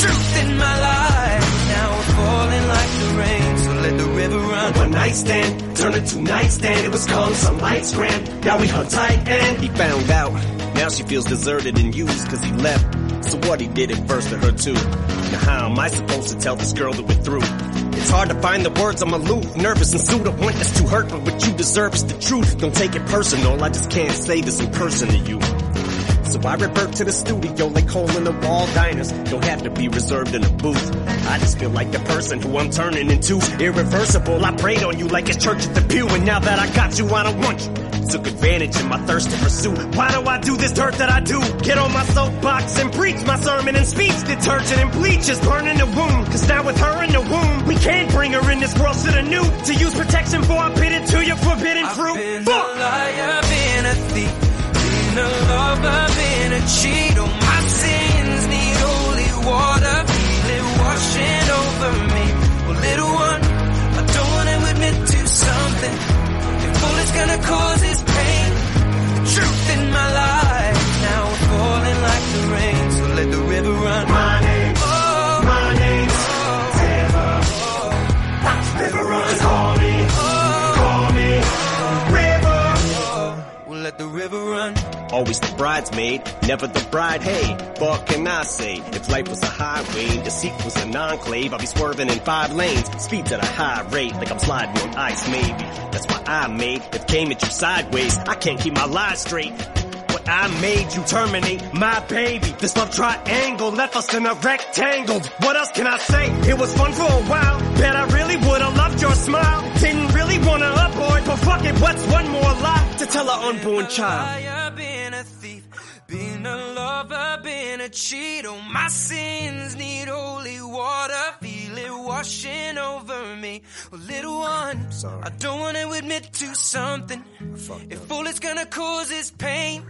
truth 0.00 0.42
in 0.42 0.58
my 0.58 0.80
life. 0.80 1.68
Now 1.68 1.90
we're 1.90 2.12
falling 2.16 2.68
like 2.68 2.90
the 3.00 3.08
rain, 3.18 3.58
so 3.58 3.72
let 3.72 3.98
the 3.98 4.08
river 4.20 4.38
run. 4.38 4.74
One 4.74 4.90
night 4.90 5.14
stand, 5.14 5.76
turned 5.76 5.96
into 5.96 6.20
nightstand. 6.22 6.86
It 6.86 6.92
was 6.92 7.06
calm, 7.06 7.34
some 7.34 7.58
lights 7.58 7.94
grand. 7.94 8.44
Now 8.44 8.58
we 8.58 8.66
hung 8.66 8.88
tight 8.88 9.28
and 9.28 9.62
he 9.62 9.68
found 9.68 10.10
out. 10.10 10.32
Now 10.74 10.88
she 10.88 11.02
feels 11.02 11.26
deserted 11.26 11.78
and 11.78 11.94
used 11.94 12.28
cause 12.28 12.42
he 12.42 12.52
left. 12.52 13.09
So 13.22 13.38
what 13.48 13.60
he 13.60 13.66
did 13.66 13.90
at 13.90 14.08
first 14.08 14.30
to 14.30 14.38
her 14.38 14.52
too. 14.52 14.74
Now 14.74 15.38
how 15.38 15.70
am 15.70 15.78
I 15.78 15.88
supposed 15.88 16.28
to 16.28 16.38
tell 16.38 16.56
this 16.56 16.72
girl 16.72 16.92
that 16.92 17.06
we're 17.06 17.14
through? 17.14 17.42
It's 17.98 18.10
hard 18.10 18.30
to 18.30 18.40
find 18.40 18.64
the 18.64 18.70
words, 18.70 19.02
I'm 19.02 19.12
aloof, 19.12 19.56
nervous 19.56 19.92
and 19.92 20.00
sued. 20.00 20.26
I 20.26 20.30
want 20.30 20.56
this 20.56 20.80
to 20.80 20.86
hurt, 20.86 21.08
but 21.10 21.22
what 21.22 21.46
you 21.46 21.52
deserve 21.54 21.94
is 21.94 22.04
the 22.06 22.18
truth. 22.18 22.58
Don't 22.58 22.74
take 22.74 22.94
it 22.94 23.04
personal, 23.06 23.62
I 23.62 23.68
just 23.68 23.90
can't 23.90 24.12
say 24.12 24.40
this 24.40 24.60
in 24.60 24.70
person 24.72 25.08
to 25.08 25.18
you. 25.18 25.40
So 26.30 26.40
I 26.44 26.54
revert 26.54 26.92
to 26.94 27.04
the 27.04 27.10
studio 27.10 27.66
like 27.66 27.88
hole 27.88 28.08
in 28.16 28.22
the 28.22 28.30
wall 28.30 28.66
diners. 28.68 29.10
Don't 29.10 29.44
have 29.44 29.64
to 29.64 29.70
be 29.70 29.88
reserved 29.88 30.32
in 30.32 30.44
a 30.44 30.48
booth. 30.48 30.96
I 31.26 31.38
just 31.38 31.58
feel 31.58 31.70
like 31.70 31.90
the 31.90 31.98
person 31.98 32.40
who 32.40 32.56
I'm 32.56 32.70
turning 32.70 33.10
into. 33.10 33.40
Irreversible, 33.58 34.44
I 34.44 34.52
prayed 34.56 34.84
on 34.84 34.96
you 34.96 35.08
like 35.08 35.28
it's 35.28 35.42
church 35.42 35.66
at 35.66 35.74
the 35.74 35.82
pew. 35.82 36.06
And 36.08 36.24
now 36.24 36.38
that 36.38 36.58
I 36.60 36.72
got 36.72 36.98
you, 36.98 37.08
I 37.10 37.24
don't 37.24 37.38
want 37.40 37.66
you. 37.66 37.89
Took 38.10 38.26
advantage 38.26 38.74
of 38.74 38.88
my 38.88 38.98
thirst 39.06 39.30
to 39.30 39.36
pursue. 39.38 39.74
Why 39.96 40.10
do 40.10 40.26
I 40.26 40.38
do 40.40 40.56
this 40.56 40.72
dirt 40.72 40.94
that 40.94 41.10
I 41.10 41.20
do? 41.20 41.40
Get 41.62 41.78
on 41.78 41.92
my 41.92 42.04
soapbox 42.06 42.78
and 42.80 42.92
preach 42.92 43.24
my 43.24 43.36
sermon 43.38 43.76
and 43.76 43.86
speech. 43.86 44.18
Detergent 44.26 44.80
and 44.80 44.90
bleach 44.90 45.28
is 45.28 45.38
burning 45.40 45.78
the 45.78 45.86
womb. 45.86 46.24
Cause 46.26 46.48
now 46.48 46.66
with 46.66 46.76
her 46.78 47.04
in 47.04 47.12
the 47.12 47.20
womb, 47.20 47.66
we 47.66 47.76
can't 47.76 48.10
bring 48.10 48.32
her 48.32 48.50
in 48.50 48.58
this 48.58 48.76
world 48.80 48.96
to 48.96 49.12
the 49.12 49.22
new. 49.22 49.44
To 49.66 49.74
use 49.74 49.94
protection 49.94 50.42
for 50.42 50.54
I 50.54 50.74
bid 50.74 50.92
it 50.92 51.06
to 51.06 51.24
your 51.24 51.36
forbidden 51.36 51.86
fruit. 51.86 52.16
Been 52.16 52.44
Fuck! 52.44 52.76
a 52.76 52.78
liar, 52.80 53.42
been 53.42 53.86
a 53.86 53.94
thief, 54.10 54.34
been 54.74 55.18
a 55.18 55.28
lover, 55.46 56.14
been 56.18 56.52
a 56.52 56.60
cheat. 56.66 57.14
Oh, 57.16 57.39
It's 67.12 67.18
gonna 67.18 67.42
cause 67.42 67.82
is 67.82 68.02
pain, 68.02 68.52
The 69.14 69.32
truth 69.34 69.70
in 69.74 69.90
my 69.90 70.12
life. 70.12 71.02
Now 71.02 71.24
falling 71.50 72.02
like 72.02 72.24
the 72.34 72.42
rain, 72.54 72.90
so 72.92 73.04
let 73.16 73.30
the 73.32 73.42
river 73.50 73.72
run. 73.72 74.49
Let 83.90 83.98
the 83.98 84.06
river 84.06 84.38
run. 84.38 84.76
Always 85.10 85.40
the 85.40 85.52
bridesmaid, 85.56 86.22
never 86.46 86.68
the 86.68 86.86
bride. 86.90 87.22
Hey, 87.22 87.54
what 87.78 88.06
can 88.06 88.26
I 88.26 88.44
say? 88.44 88.76
If 88.76 89.08
life 89.08 89.28
was 89.28 89.42
a 89.42 89.46
highway, 89.46 90.22
deceit 90.22 90.52
was 90.64 90.76
an 90.76 90.94
enclave, 90.94 91.52
I'd 91.52 91.60
be 91.60 91.66
swerving 91.66 92.08
in 92.08 92.20
five 92.20 92.54
lanes, 92.54 92.88
speeds 93.02 93.32
at 93.32 93.42
a 93.42 93.46
high 93.46 93.82
rate, 93.90 94.14
like 94.14 94.30
I'm 94.30 94.38
sliding 94.38 94.80
on 94.82 94.94
ice. 94.94 95.28
Maybe 95.28 95.64
that's 95.90 96.06
why 96.06 96.22
I 96.24 96.46
made. 96.46 96.82
If 96.92 97.08
came 97.08 97.32
at 97.32 97.42
you 97.42 97.50
sideways, 97.50 98.16
I 98.18 98.34
can't 98.34 98.60
keep 98.60 98.74
my 98.74 98.84
lies 98.84 99.22
straight. 99.22 99.54
I 100.30 100.46
made 100.60 100.94
you 100.94 101.02
terminate 101.02 101.74
my 101.74 101.98
baby. 102.06 102.54
This 102.58 102.76
love 102.76 102.94
triangle 102.94 103.70
left 103.72 103.96
us 103.96 104.14
in 104.14 104.26
a 104.26 104.34
rectangle. 104.34 105.20
What 105.40 105.56
else 105.56 105.72
can 105.72 105.86
I 105.86 105.98
say? 105.98 106.26
It 106.48 106.56
was 106.58 106.72
fun 106.76 106.92
for 106.92 107.02
a 107.02 107.22
while. 107.32 107.58
Bet 107.78 107.96
I 107.96 108.04
really 108.16 108.36
would've 108.36 108.76
loved 108.76 109.02
your 109.02 109.14
smile. 109.14 109.60
Didn't 109.80 110.14
really 110.14 110.38
wanna 110.38 110.70
abort, 110.86 111.24
but 111.26 111.36
fuck 111.36 111.64
it, 111.64 111.74
what's 111.80 112.04
one 112.06 112.28
more 112.28 112.42
lie 112.42 112.94
to 112.98 113.06
tell 113.06 113.28
an 113.28 113.56
unborn 113.56 113.88
child? 113.88 114.59
Lover, 117.80 117.86
been 117.86 117.86
a 117.86 117.88
cheat. 117.88 118.44
My 118.72 118.88
sins 118.88 119.76
need 119.76 120.08
holy 120.08 120.60
water, 120.62 121.36
feel 121.40 121.78
it 121.78 121.92
washing 122.06 122.78
over 122.78 123.36
me. 123.36 123.62
Well, 123.90 124.00
little 124.00 124.38
one, 124.40 124.92
Sorry. 124.92 125.22
I 125.22 125.30
don't 125.38 125.60
want 125.60 125.76
to 125.76 125.90
admit 125.92 126.32
to 126.32 126.54
something. 126.54 127.24
If 127.90 128.10
all 128.10 128.26
it's 128.26 128.40
gonna 128.40 128.66
cause 128.66 129.10
is 129.10 129.30
pain, 129.30 129.84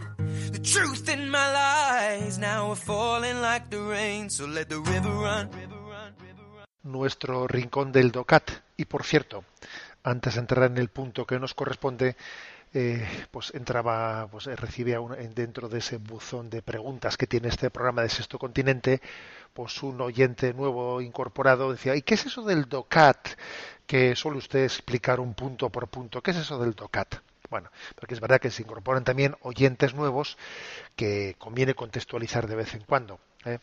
the 0.51 0.59
truth 0.59 1.09
in 1.09 1.29
my 1.29 1.53
lies 1.53 2.37
now 2.37 2.69
we're 2.69 2.75
falling 2.75 3.41
like 3.41 3.69
the 3.69 3.81
rain. 3.81 4.29
So 4.29 4.45
let 4.45 4.69
the 4.69 4.79
river 4.79 5.09
run. 5.09 5.49
nuestro 6.83 7.47
rincón 7.47 7.91
del 7.91 8.11
DOCAT. 8.11 8.51
Y 8.75 8.85
por 8.85 9.03
cierto, 9.03 9.43
antes 10.03 10.33
de 10.33 10.39
entrar 10.39 10.71
en 10.71 10.77
el 10.79 10.87
punto 10.89 11.25
que 11.25 11.39
nos 11.39 11.53
corresponde, 11.53 12.15
eh, 12.73 13.05
pues 13.31 13.53
entraba, 13.53 14.27
pues 14.31 14.47
eh, 14.47 14.55
recibía 14.55 14.99
un- 15.01 15.13
en- 15.19 15.33
dentro 15.33 15.67
de 15.69 15.79
ese 15.79 15.97
buzón 15.97 16.49
de 16.49 16.61
preguntas 16.61 17.17
que 17.17 17.27
tiene 17.27 17.49
este 17.49 17.69
programa 17.69 18.01
de 18.01 18.09
Sexto 18.09 18.39
Continente, 18.39 19.01
pues 19.53 19.83
un 19.83 19.99
oyente 20.01 20.53
nuevo 20.53 21.01
incorporado 21.01 21.71
decía, 21.71 21.95
¿y 21.95 22.01
qué 22.01 22.13
es 22.15 22.25
eso 22.25 22.43
del 22.43 22.69
DOCAT? 22.69 23.27
Que 23.85 24.15
suele 24.15 24.37
usted 24.37 24.63
explicar 24.63 25.19
un 25.19 25.33
punto 25.33 25.69
por 25.69 25.87
punto. 25.89 26.21
¿Qué 26.21 26.31
es 26.31 26.37
eso 26.37 26.57
del 26.59 26.73
DOCAT? 26.73 27.15
Bueno, 27.49 27.69
porque 27.95 28.13
es 28.13 28.21
verdad 28.21 28.39
que 28.39 28.49
se 28.49 28.61
incorporan 28.63 29.03
también 29.03 29.35
oyentes 29.41 29.93
nuevos 29.93 30.37
que 30.95 31.35
conviene 31.37 31.73
contextualizar 31.75 32.47
de 32.47 32.55
vez 32.55 32.73
en 32.75 32.83
cuando. 32.83 33.19
¿eh? 33.43 33.59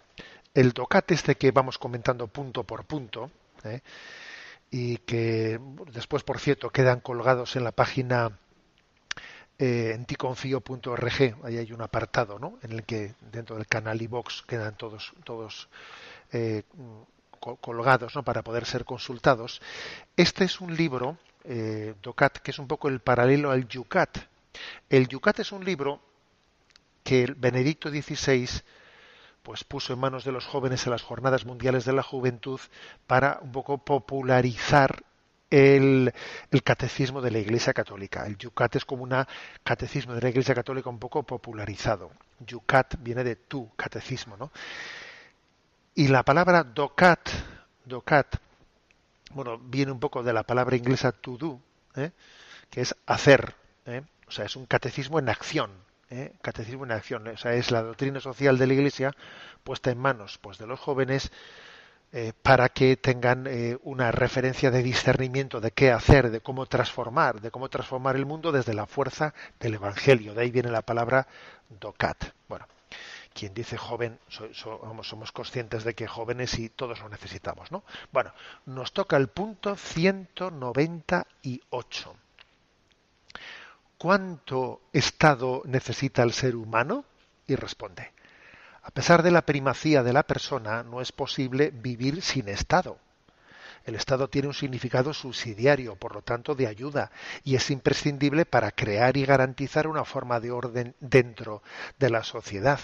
El 0.53 0.73
DOCAT 0.73 1.11
este 1.13 1.37
que 1.37 1.51
vamos 1.53 1.79
comentando 1.79 2.27
punto 2.27 2.65
por 2.65 2.85
punto, 2.85 3.31
¿eh? 3.65 3.81
y 4.71 4.99
que 4.99 5.59
después, 5.93 6.23
por 6.23 6.39
cierto, 6.39 6.69
quedan 6.69 7.01
colgados 7.01 7.57
en 7.57 7.65
la 7.65 7.73
página 7.73 8.39
eh, 9.59 9.93
enticonfio.org, 9.95 11.37
ahí 11.45 11.59
hay 11.59 11.73
un 11.73 11.83
apartado, 11.83 12.39
¿no? 12.39 12.59
En 12.63 12.73
el 12.73 12.85
que 12.85 13.15
dentro 13.33 13.57
del 13.57 13.67
canal 13.67 14.01
iVox 14.01 14.43
quedan 14.43 14.77
todos, 14.77 15.13
todos 15.25 15.69
eh, 16.33 16.63
co- 17.41 17.57
colgados, 17.57 18.15
¿no? 18.15 18.23
Para 18.23 18.43
poder 18.43 18.65
ser 18.67 18.85
consultados. 18.85 19.61
Este 20.17 20.45
es 20.45 20.61
un 20.61 20.77
libro, 20.77 21.19
eh, 21.45 21.95
DOCAT, 22.03 22.39
que 22.39 22.51
es 22.53 22.59
un 22.59 22.69
poco 22.69 22.89
el 22.89 23.01
paralelo 23.01 23.51
al 23.51 23.67
Yucat. 23.69 24.19
El 24.89 25.09
Yucat 25.09 25.41
es 25.41 25.53
un 25.53 25.65
libro 25.65 26.01
que 27.03 27.25
el 27.25 27.35
Benedicto 27.35 27.91
XVI 27.91 28.49
pues 29.43 29.65
puso 29.65 29.95
en 29.95 29.99
manos 29.99 30.25
de 30.25 30.33
los 30.33 30.45
jóvenes 30.45 30.85
en 30.87 30.93
las 30.93 31.03
jornadas 31.03 31.47
mundiales 31.47 31.85
de 31.87 31.95
la 31.95 32.03
juventud 32.03 32.61
para 33.07 33.39
un 33.41 33.51
poco 33.51 33.79
popularizar 33.79 35.03
el, 35.51 36.13
catecismo 36.65 37.21
de 37.21 37.31
la 37.31 37.39
Iglesia 37.39 37.73
Católica. 37.73 38.27
El 38.27 38.37
Yucat 38.37 38.77
es 38.77 38.85
como 38.85 39.05
un 39.05 39.15
catecismo 39.63 40.15
de 40.15 40.21
la 40.21 40.29
Iglesia 40.29 40.55
Católica 40.55 40.91
un 40.91 40.99
poco 40.99 41.23
popularizado. 41.23 42.11
Yucat 42.41 42.97
viene 43.01 43.25
de 43.25 43.37
tu 43.37 43.75
catecismo, 43.75 44.37
¿no? 44.37 44.51
Y 45.95 46.09
la 46.09 46.23
palabra 46.23 46.63
docat, 46.63 47.29
docat, 47.85 48.37
bueno, 49.33 49.59
viene 49.59 49.93
un 49.93 50.01
poco 50.01 50.23
de 50.23 50.33
la 50.33 50.45
palabra 50.45 50.77
inglesa 50.77 51.13
to 51.13 51.37
do, 51.37 51.61
¿eh? 51.97 52.13
que 52.71 52.83
es 52.83 52.95
hacer. 53.07 53.55
¿eh? 53.85 54.03
O 54.27 54.31
sea, 54.31 54.45
es 54.45 54.57
un 54.57 54.67
catecismo 54.67 55.19
en 55.19 55.29
acción. 55.29 55.71
¿eh? 56.11 56.35
Catecismo 56.41 56.85
en 56.85 56.93
acción. 56.93 57.27
O 57.27 57.37
sea, 57.37 57.55
es 57.55 57.71
la 57.71 57.83
doctrina 57.83 58.21
social 58.21 58.59
de 58.59 58.67
la 58.67 58.75
Iglesia 58.75 59.15
puesta 59.65 59.91
en 59.91 59.99
manos 59.99 60.39
pues, 60.39 60.59
de 60.59 60.67
los 60.67 60.79
jóvenes 60.79 61.33
para 62.43 62.71
que 62.71 62.97
tengan 62.97 63.47
una 63.83 64.11
referencia 64.11 64.71
de 64.71 64.83
discernimiento 64.83 65.61
de 65.61 65.73
qué 65.73 65.93
hacer, 65.93 66.31
de 66.31 66.41
cómo 66.41 66.65
transformar, 66.67 67.39
de 67.41 67.51
cómo 67.51 67.69
transformar 67.69 68.17
el 68.17 68.25
mundo 68.25 68.51
desde 68.51 68.73
la 68.75 68.87
fuerza 68.87 69.35
del 69.61 69.75
Evangelio. 69.75 70.33
De 70.35 70.41
ahí 70.43 70.51
viene 70.51 70.71
la 70.71 70.83
palabra 70.83 71.27
docat. 71.69 72.33
Bueno, 72.49 72.67
quien 73.35 73.53
dice 73.53 73.77
joven, 73.77 74.19
somos 74.63 75.33
conscientes 75.33 75.85
de 75.85 75.95
que 75.95 76.07
jóvenes 76.07 76.59
y 76.59 76.71
todos 76.71 77.01
lo 77.01 77.11
necesitamos, 77.11 77.71
¿no? 77.71 77.85
Bueno, 78.11 78.33
nos 78.67 78.93
toca 78.93 79.19
el 79.19 79.29
punto 79.29 79.77
198. 79.77 82.17
¿Cuánto 83.99 84.81
estado 84.93 85.63
necesita 85.67 86.23
el 86.23 86.33
ser 86.33 86.57
humano? 86.57 87.05
Y 87.47 87.55
responde, 87.55 88.13
a 88.89 88.91
pesar 88.91 89.23
de 89.23 89.31
la 89.31 89.43
primacía 89.43 90.03
de 90.03 90.15
la 90.15 90.23
persona, 90.23 90.83
no 90.83 91.03
es 91.03 91.13
posible 91.13 91.71
vivir 91.71 92.23
sin 92.23 92.49
estado. 92.49 92.97
El 93.85 93.95
Estado 93.95 94.29
tiene 94.29 94.49
un 94.49 94.55
significado 94.55 95.13
subsidiario, 95.13 95.97
por 95.97 96.15
lo 96.15 96.23
tanto 96.23 96.55
de 96.55 96.67
ayuda, 96.67 97.11
y 97.45 97.55
es 97.55 97.71
imprescindible 97.71 98.47
para 98.47 98.71
crear 98.71 99.19
y 99.19 99.27
garantizar 99.27 99.87
una 99.87 100.07
forma 100.07 100.41
de 100.41 100.53
orden 100.53 100.95
dentro 101.01 101.63
de 101.99 102.09
la 102.09 102.25
sociedad 102.25 102.81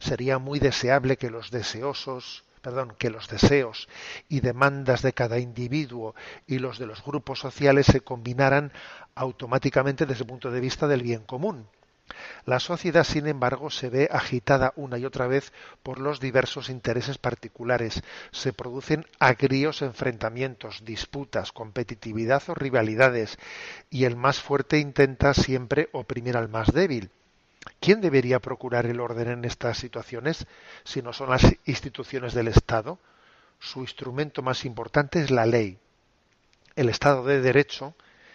sería 0.00 0.38
muy 0.38 0.58
deseable 0.58 1.16
que 1.16 1.30
los 1.30 1.50
perdón, 2.60 2.94
que 2.98 3.10
los 3.10 3.28
deseos 3.28 3.88
y 4.28 4.40
demandas 4.40 5.02
de 5.02 5.12
cada 5.12 5.38
individuo 5.38 6.16
y 6.48 6.58
los 6.58 6.78
de 6.78 6.86
los 6.86 7.04
grupos 7.04 7.38
sociales 7.38 7.86
se 7.86 8.00
combinaran 8.00 8.72
automáticamente 9.14 10.04
desde 10.04 10.24
el 10.24 10.28
punto 10.28 10.50
de 10.50 10.60
vista 10.60 10.88
del 10.88 11.02
bien 11.02 11.22
común. 11.22 11.68
La 12.46 12.60
sociedad, 12.60 13.04
sin 13.04 13.26
embargo, 13.26 13.70
se 13.70 13.88
ve 13.88 14.08
agitada 14.12 14.74
una 14.76 14.98
y 14.98 15.06
otra 15.06 15.26
vez 15.26 15.52
por 15.82 15.98
los 15.98 16.20
diversos 16.20 16.68
intereses 16.68 17.16
particulares. 17.16 18.02
Se 18.32 18.52
producen 18.52 19.06
agrios 19.18 19.80
enfrentamientos, 19.80 20.84
disputas, 20.84 21.52
competitividad 21.52 22.42
o 22.48 22.54
rivalidades, 22.54 23.38
y 23.88 24.04
el 24.04 24.16
más 24.16 24.40
fuerte 24.40 24.78
intenta 24.78 25.32
siempre 25.32 25.88
oprimir 25.92 26.36
al 26.36 26.48
más 26.48 26.72
débil. 26.72 27.10
¿Quién 27.80 28.02
debería 28.02 28.40
procurar 28.40 28.84
el 28.84 29.00
orden 29.00 29.28
en 29.28 29.44
estas 29.46 29.78
situaciones 29.78 30.46
si 30.84 31.00
no 31.00 31.14
son 31.14 31.30
las 31.30 31.46
instituciones 31.64 32.34
del 32.34 32.48
Estado? 32.48 32.98
Su 33.58 33.80
instrumento 33.80 34.42
más 34.42 34.66
importante 34.66 35.20
es 35.20 35.30
la 35.30 35.46
ley. 35.46 35.78
El 36.76 36.90
Estado 36.90 37.24
de 37.24 37.40
Derecho, 37.40 37.94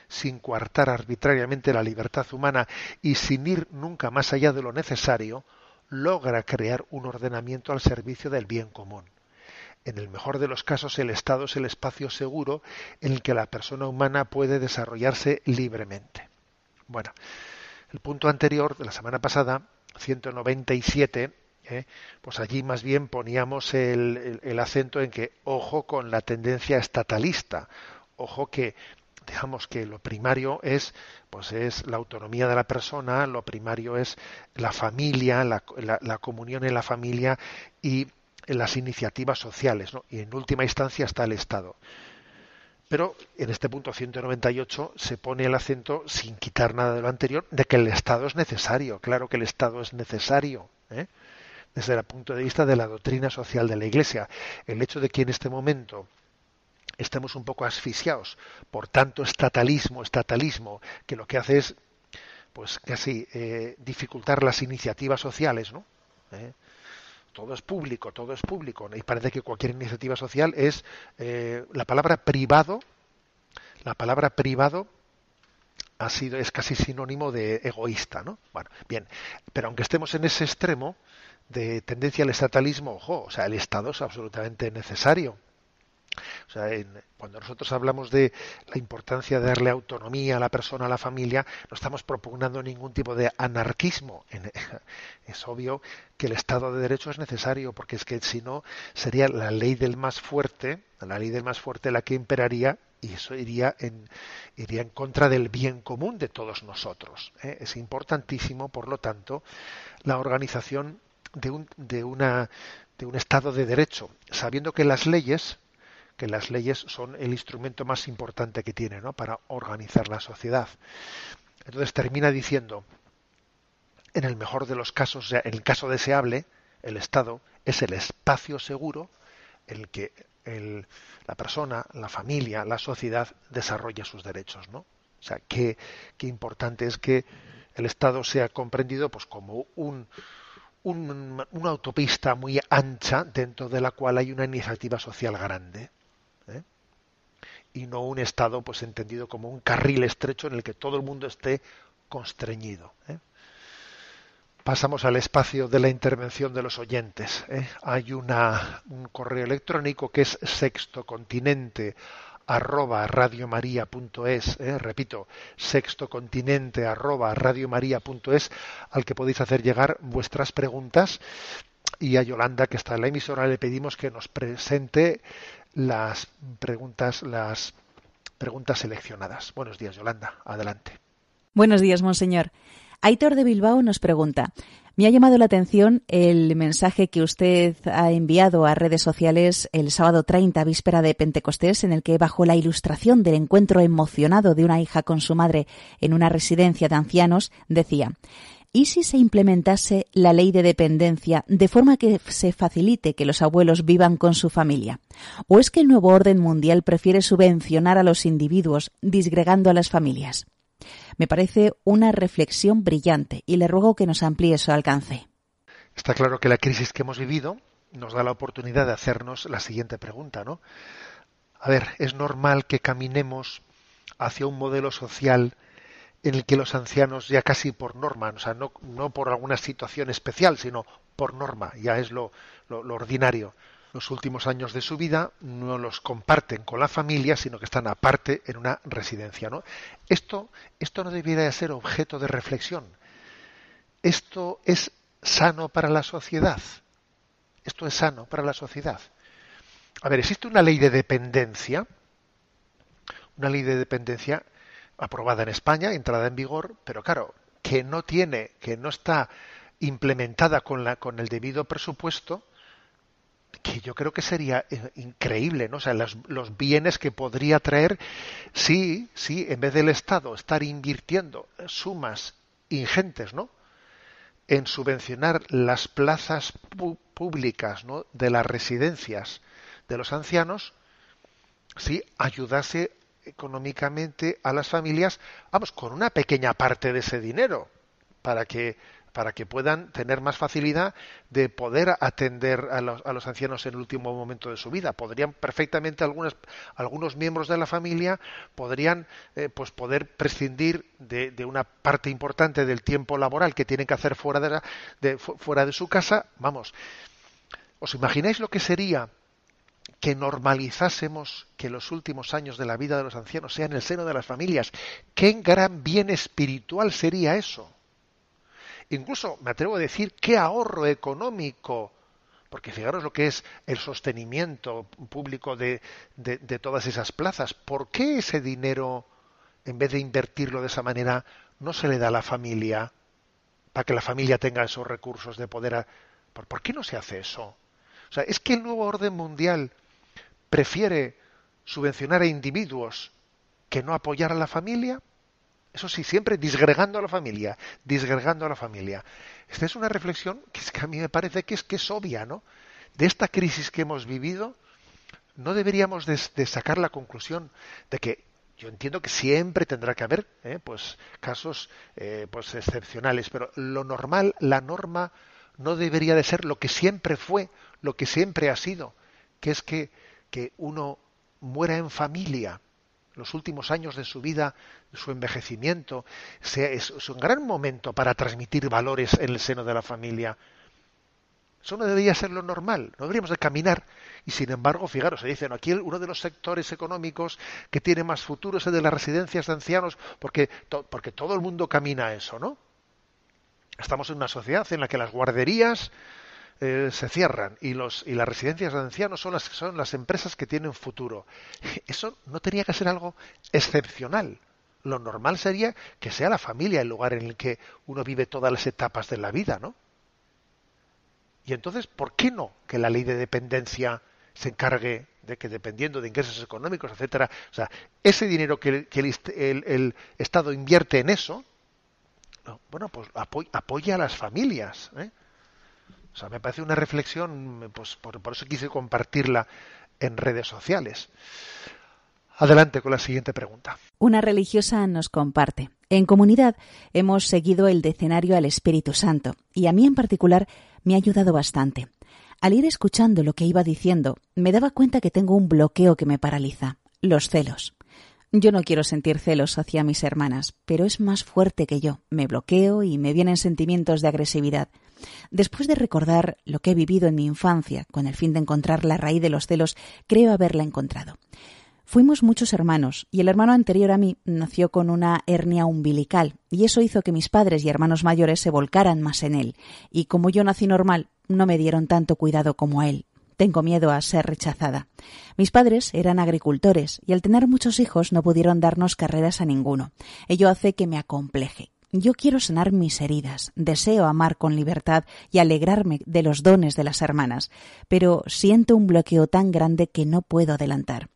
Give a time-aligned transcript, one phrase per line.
[0.09, 2.67] sin coartar arbitrariamente la libertad humana
[3.01, 5.45] y sin ir nunca más allá de lo necesario,
[5.87, 9.05] logra crear un ordenamiento al servicio del bien común.
[9.85, 12.61] En el mejor de los casos, el Estado es el espacio seguro
[12.99, 16.27] en el que la persona humana puede desarrollarse libremente.
[16.87, 17.11] Bueno,
[17.91, 19.63] el punto anterior de la semana pasada,
[19.97, 21.33] 197,
[21.65, 21.85] ¿eh?
[22.21, 27.69] pues allí más bien poníamos el, acento en que ojo con la tendencia estatalista,
[28.15, 28.75] ojo que
[29.29, 30.93] digamos que lo primario es
[31.29, 34.17] pues es la autonomía de la persona, lo primario es
[34.55, 35.63] la familia, la,
[36.01, 37.37] la comunión en la familia
[37.81, 38.07] y
[38.47, 40.05] las iniciativas sociales, ¿no?
[40.09, 41.75] y en última instancia está el Estado.
[42.87, 47.45] Pero en este punto 198 se pone el acento, sin quitar nada de lo anterior,
[47.51, 48.97] de que el Estado es necesario.
[48.97, 50.67] Claro que el Estado es necesario.
[50.89, 51.05] ¿eh?
[51.75, 54.27] Desde el punto de vista de la doctrina social de la Iglesia.
[54.65, 56.07] El hecho de que en este momento
[56.99, 58.37] estemos un poco asfixiados
[58.69, 61.75] por tanto estatalismo, estatalismo, que lo que hace es
[62.53, 65.85] pues casi eh, dificultar las iniciativas sociales, ¿no?
[66.31, 66.53] ¿Eh?
[67.39, 68.89] todo es público, todo es público.
[68.93, 70.83] Y parece que cualquier iniciativa social es
[71.17, 72.81] eh, la palabra privado,
[73.83, 74.87] la palabra privado
[75.99, 78.39] ha sido es casi sinónimo de egoísta, ¿no?
[78.53, 79.07] Bueno, bien,
[79.53, 80.95] pero aunque estemos en ese extremo
[81.49, 85.37] de tendencia al estatalismo, ojo, o sea, el Estado es absolutamente necesario.
[86.47, 86.69] O sea,
[87.17, 88.33] cuando nosotros hablamos de
[88.67, 92.93] la importancia de darle autonomía a la persona, a la familia, no estamos propugnando ningún
[92.93, 94.25] tipo de anarquismo.
[95.25, 95.81] Es obvio
[96.17, 98.63] que el Estado de Derecho es necesario, porque es que si no,
[98.95, 103.13] sería la ley del más fuerte, la ley del más fuerte la que imperaría y
[103.13, 104.09] eso iría en,
[104.57, 107.31] iría en contra del bien común de todos nosotros.
[107.43, 107.57] ¿eh?
[107.61, 109.43] Es importantísimo, por lo tanto,
[110.03, 110.99] la organización
[111.33, 112.49] de un, de, una,
[112.97, 115.59] de un Estado de Derecho, sabiendo que las leyes
[116.19, 119.13] que las leyes son el instrumento más importante que tiene ¿no?
[119.13, 120.67] para organizar la sociedad.
[121.63, 122.83] Entonces termina diciendo,
[124.13, 126.45] en el mejor de los casos, en el caso deseable,
[126.83, 129.09] el Estado es el espacio seguro
[129.65, 130.11] en el que
[131.25, 134.79] la persona, la familia, la sociedad desarrolla sus derechos, ¿no?
[134.79, 135.77] O sea, qué,
[136.19, 137.23] importante es que
[137.75, 140.05] el Estado sea comprendido pues como un,
[140.83, 145.91] una autopista muy ancha dentro de la cual hay una iniciativa social grande
[147.73, 151.03] y no un estado pues entendido como un carril estrecho en el que todo el
[151.03, 151.61] mundo esté
[152.07, 152.93] constreñido.
[153.07, 153.17] ¿eh?
[154.63, 157.45] Pasamos al espacio de la intervención de los oyentes.
[157.49, 157.67] ¿eh?
[157.81, 161.95] Hay una, un correo electrónico que es sextocontinente
[162.45, 164.77] arroba radiomaria.es, ¿eh?
[164.79, 168.51] repito, sextocontinente arroba radiomaria.es,
[168.89, 171.19] al que podéis hacer llegar vuestras preguntas
[171.99, 175.21] y a Yolanda, que está en la emisora, le pedimos que nos presente
[175.73, 176.27] las
[176.59, 177.73] preguntas, las
[178.37, 179.53] preguntas seleccionadas.
[179.55, 180.35] Buenos días, Yolanda.
[180.45, 180.93] Adelante.
[181.53, 182.51] Buenos días, monseñor.
[183.01, 184.53] Aitor de Bilbao nos pregunta,
[184.99, 189.91] me ha llamado la atención el mensaje que usted ha enviado a redes sociales el
[189.91, 194.65] sábado 30, víspera de Pentecostés, en el que, bajo la ilustración del encuentro emocionado de
[194.65, 195.67] una hija con su madre
[196.01, 198.11] en una residencia de ancianos, decía,
[198.71, 203.41] ¿Y si se implementase la ley de dependencia de forma que se facilite que los
[203.41, 204.99] abuelos vivan con su familia?
[205.47, 209.89] ¿O es que el nuevo orden mundial prefiere subvencionar a los individuos disgregando a las
[209.89, 210.45] familias?
[211.17, 215.27] Me parece una reflexión brillante y le ruego que nos amplíe su alcance.
[215.95, 217.57] Está claro que la crisis que hemos vivido
[217.91, 220.61] nos da la oportunidad de hacernos la siguiente pregunta, ¿no?
[221.59, 223.63] A ver, es normal que caminemos
[224.19, 225.55] hacia un modelo social
[226.23, 228.69] en el que los ancianos ya casi por norma, o sea, no,
[229.11, 232.31] por alguna situación especial, sino por norma, ya es lo,
[232.67, 233.53] lo, ordinario.
[233.93, 237.87] Los últimos años de su vida no los comparten con la familia, sino que están
[237.87, 239.49] aparte en una residencia.
[240.07, 242.85] Esto, esto no debiera de ser objeto de reflexión.
[244.03, 244.91] Esto es
[245.23, 246.61] sano para la sociedad.
[247.63, 249.01] Esto es sano para la sociedad.
[250.01, 251.87] A ver, existe una ley de dependencia,
[253.37, 254.43] una ley de dependencia
[254.99, 259.29] aprobada en España, entrada en vigor, pero claro, que no tiene, que no está
[259.79, 262.43] implementada con, la, con el debido presupuesto,
[263.63, 265.77] que yo creo que sería eh, increíble, ¿no?
[265.77, 267.97] O sea, los, los, bienes que podría traer
[268.53, 272.35] si, si en vez del Estado estar invirtiendo sumas
[272.69, 273.49] ingentes, ¿no?
[274.47, 276.53] En subvencionar las plazas
[277.13, 278.05] públicas, ¿no?
[278.13, 279.41] De las residencias
[279.87, 280.73] de los ancianos,
[281.77, 282.91] si ayudase
[283.29, 285.19] económicamente a las familias,
[285.51, 287.67] vamos, con una pequeña parte de ese dinero,
[288.21, 288.77] para que
[289.13, 290.93] para que puedan tener más facilidad
[291.29, 294.93] de poder atender a los, a los, ancianos en el último momento de su vida.
[294.93, 296.35] Podrían perfectamente algunas,
[296.75, 298.19] algunos miembros de la familia
[298.55, 303.87] podrían eh, pues poder prescindir de, de, una parte importante del tiempo laboral que tienen
[303.87, 304.63] que hacer fuera de, la,
[305.01, 306.27] de, fuera de su casa.
[306.37, 306.73] Vamos,
[307.79, 309.09] ¿os imagináis lo que sería
[309.99, 313.81] que normalizásemos que los últimos años de la vida de los ancianos sean en el
[313.81, 314.71] seno de las familias.
[315.13, 317.69] ¿Qué gran bien espiritual sería eso?
[318.89, 321.91] Incluso me atrevo a decir qué ahorro económico,
[322.49, 325.81] porque fijaros lo que es el sostenimiento público de,
[326.15, 327.53] de, todas esas plazas.
[327.53, 329.05] ¿Por qué ese dinero,
[329.65, 331.25] en vez de invertirlo de esa manera,
[331.59, 332.91] no se le da a la familia
[333.73, 335.75] para que la familia tenga esos recursos de poder...
[335.75, 335.87] A...
[336.33, 337.43] ¿Por, ¿Por qué no se hace eso?
[338.09, 339.71] O sea, es que el nuevo orden mundial
[340.49, 341.17] prefiere
[341.65, 343.11] subvencionar a individuos
[343.69, 345.01] que no apoyar a la familia?
[345.71, 349.03] Eso sí, siempre disgregando a la familia, disgregando a la familia.
[349.47, 352.43] Esta es una reflexión que, a mí me parece que es, que es obvia, ¿no?
[352.95, 354.55] De esta crisis que hemos vivido,
[355.35, 357.51] no deberíamos de, de sacar la conclusión
[357.91, 358.29] de que
[358.59, 360.59] yo entiendo que siempre tendrá que haber ¿eh?
[360.61, 365.13] pues casos eh, pues excepcionales, pero lo normal, la norma,
[365.57, 367.49] no debería de ser lo que siempre fue,
[367.81, 368.93] lo que siempre ha sido,
[369.39, 369.91] que es que
[370.29, 370.99] que uno
[371.41, 372.61] muera en familia,
[373.15, 374.55] los últimos años de su vida,
[374.93, 376.05] su envejecimiento,
[376.41, 380.37] sea, es, un gran momento para transmitir valores en el seno de la familia.
[381.63, 383.83] Eso no debería ser lo normal, no deberíamos de caminar.
[384.25, 387.37] Y sin embargo, fijaros, se dice, aquí uno de los sectores económicos
[387.69, 390.49] que tiene más futuro es el de las residencias de ancianos, porque,
[390.89, 392.57] porque todo el mundo camina a eso, ¿no?
[393.77, 395.91] Estamos en una sociedad en la que las guarderías,
[396.61, 400.35] eh, se cierran y, los, y las residencias de ancianos son las, son las empresas
[400.35, 401.25] que tienen futuro.
[401.87, 403.15] Eso no tenía que ser algo
[403.53, 404.37] excepcional.
[404.83, 408.51] Lo normal sería que sea la familia el lugar en el que uno vive todas
[408.51, 409.73] las etapas de la vida, ¿no?
[411.45, 414.01] Y entonces, ¿por qué no que la ley de dependencia
[414.33, 417.69] se encargue de que dependiendo de ingresos económicos, etcétera, o sea,
[418.03, 421.43] ese dinero que, que el, el, el, Estado invierte en eso,
[422.45, 425.09] no, bueno, pues apoya a las familias, ¿eh?
[426.13, 429.47] O sea, me parece una reflexión, pues por, por eso quise compartirla
[429.99, 431.09] en redes sociales.
[432.37, 433.77] Adelante con la siguiente pregunta.
[433.97, 435.69] Una religiosa nos comparte.
[435.89, 436.55] En comunidad
[436.93, 440.47] hemos seguido el decenario al Espíritu Santo y a mí en particular
[440.83, 441.87] me ha ayudado bastante.
[442.39, 446.05] Al ir escuchando lo que iba diciendo, me daba cuenta que tengo un bloqueo que
[446.05, 447.75] me paraliza, los celos.
[448.31, 451.99] Yo no quiero sentir celos hacia mis hermanas, pero es más fuerte que yo.
[452.09, 454.69] Me bloqueo y me vienen sentimientos de agresividad.
[455.31, 458.85] Después de recordar lo que he vivido en mi infancia, con el fin de encontrar
[458.85, 459.75] la raíz de los celos,
[460.07, 461.15] creo haberla encontrado.
[461.91, 466.65] Fuimos muchos hermanos, y el hermano anterior a mí nació con una hernia umbilical, y
[466.65, 469.55] eso hizo que mis padres y hermanos mayores se volcaran más en él,
[469.89, 473.07] y como yo nací normal, no me dieron tanto cuidado como a él.
[473.37, 474.87] Tengo miedo a ser rechazada.
[475.35, 479.91] Mis padres eran agricultores, y al tener muchos hijos no pudieron darnos carreras a ninguno.
[480.27, 485.39] Ello hace que me acompleje, yo quiero sanar mis heridas, deseo amar con libertad y
[485.39, 487.51] alegrarme de los dones de las hermanas,
[487.87, 491.09] pero siento un bloqueo tan grande que no puedo adelantar.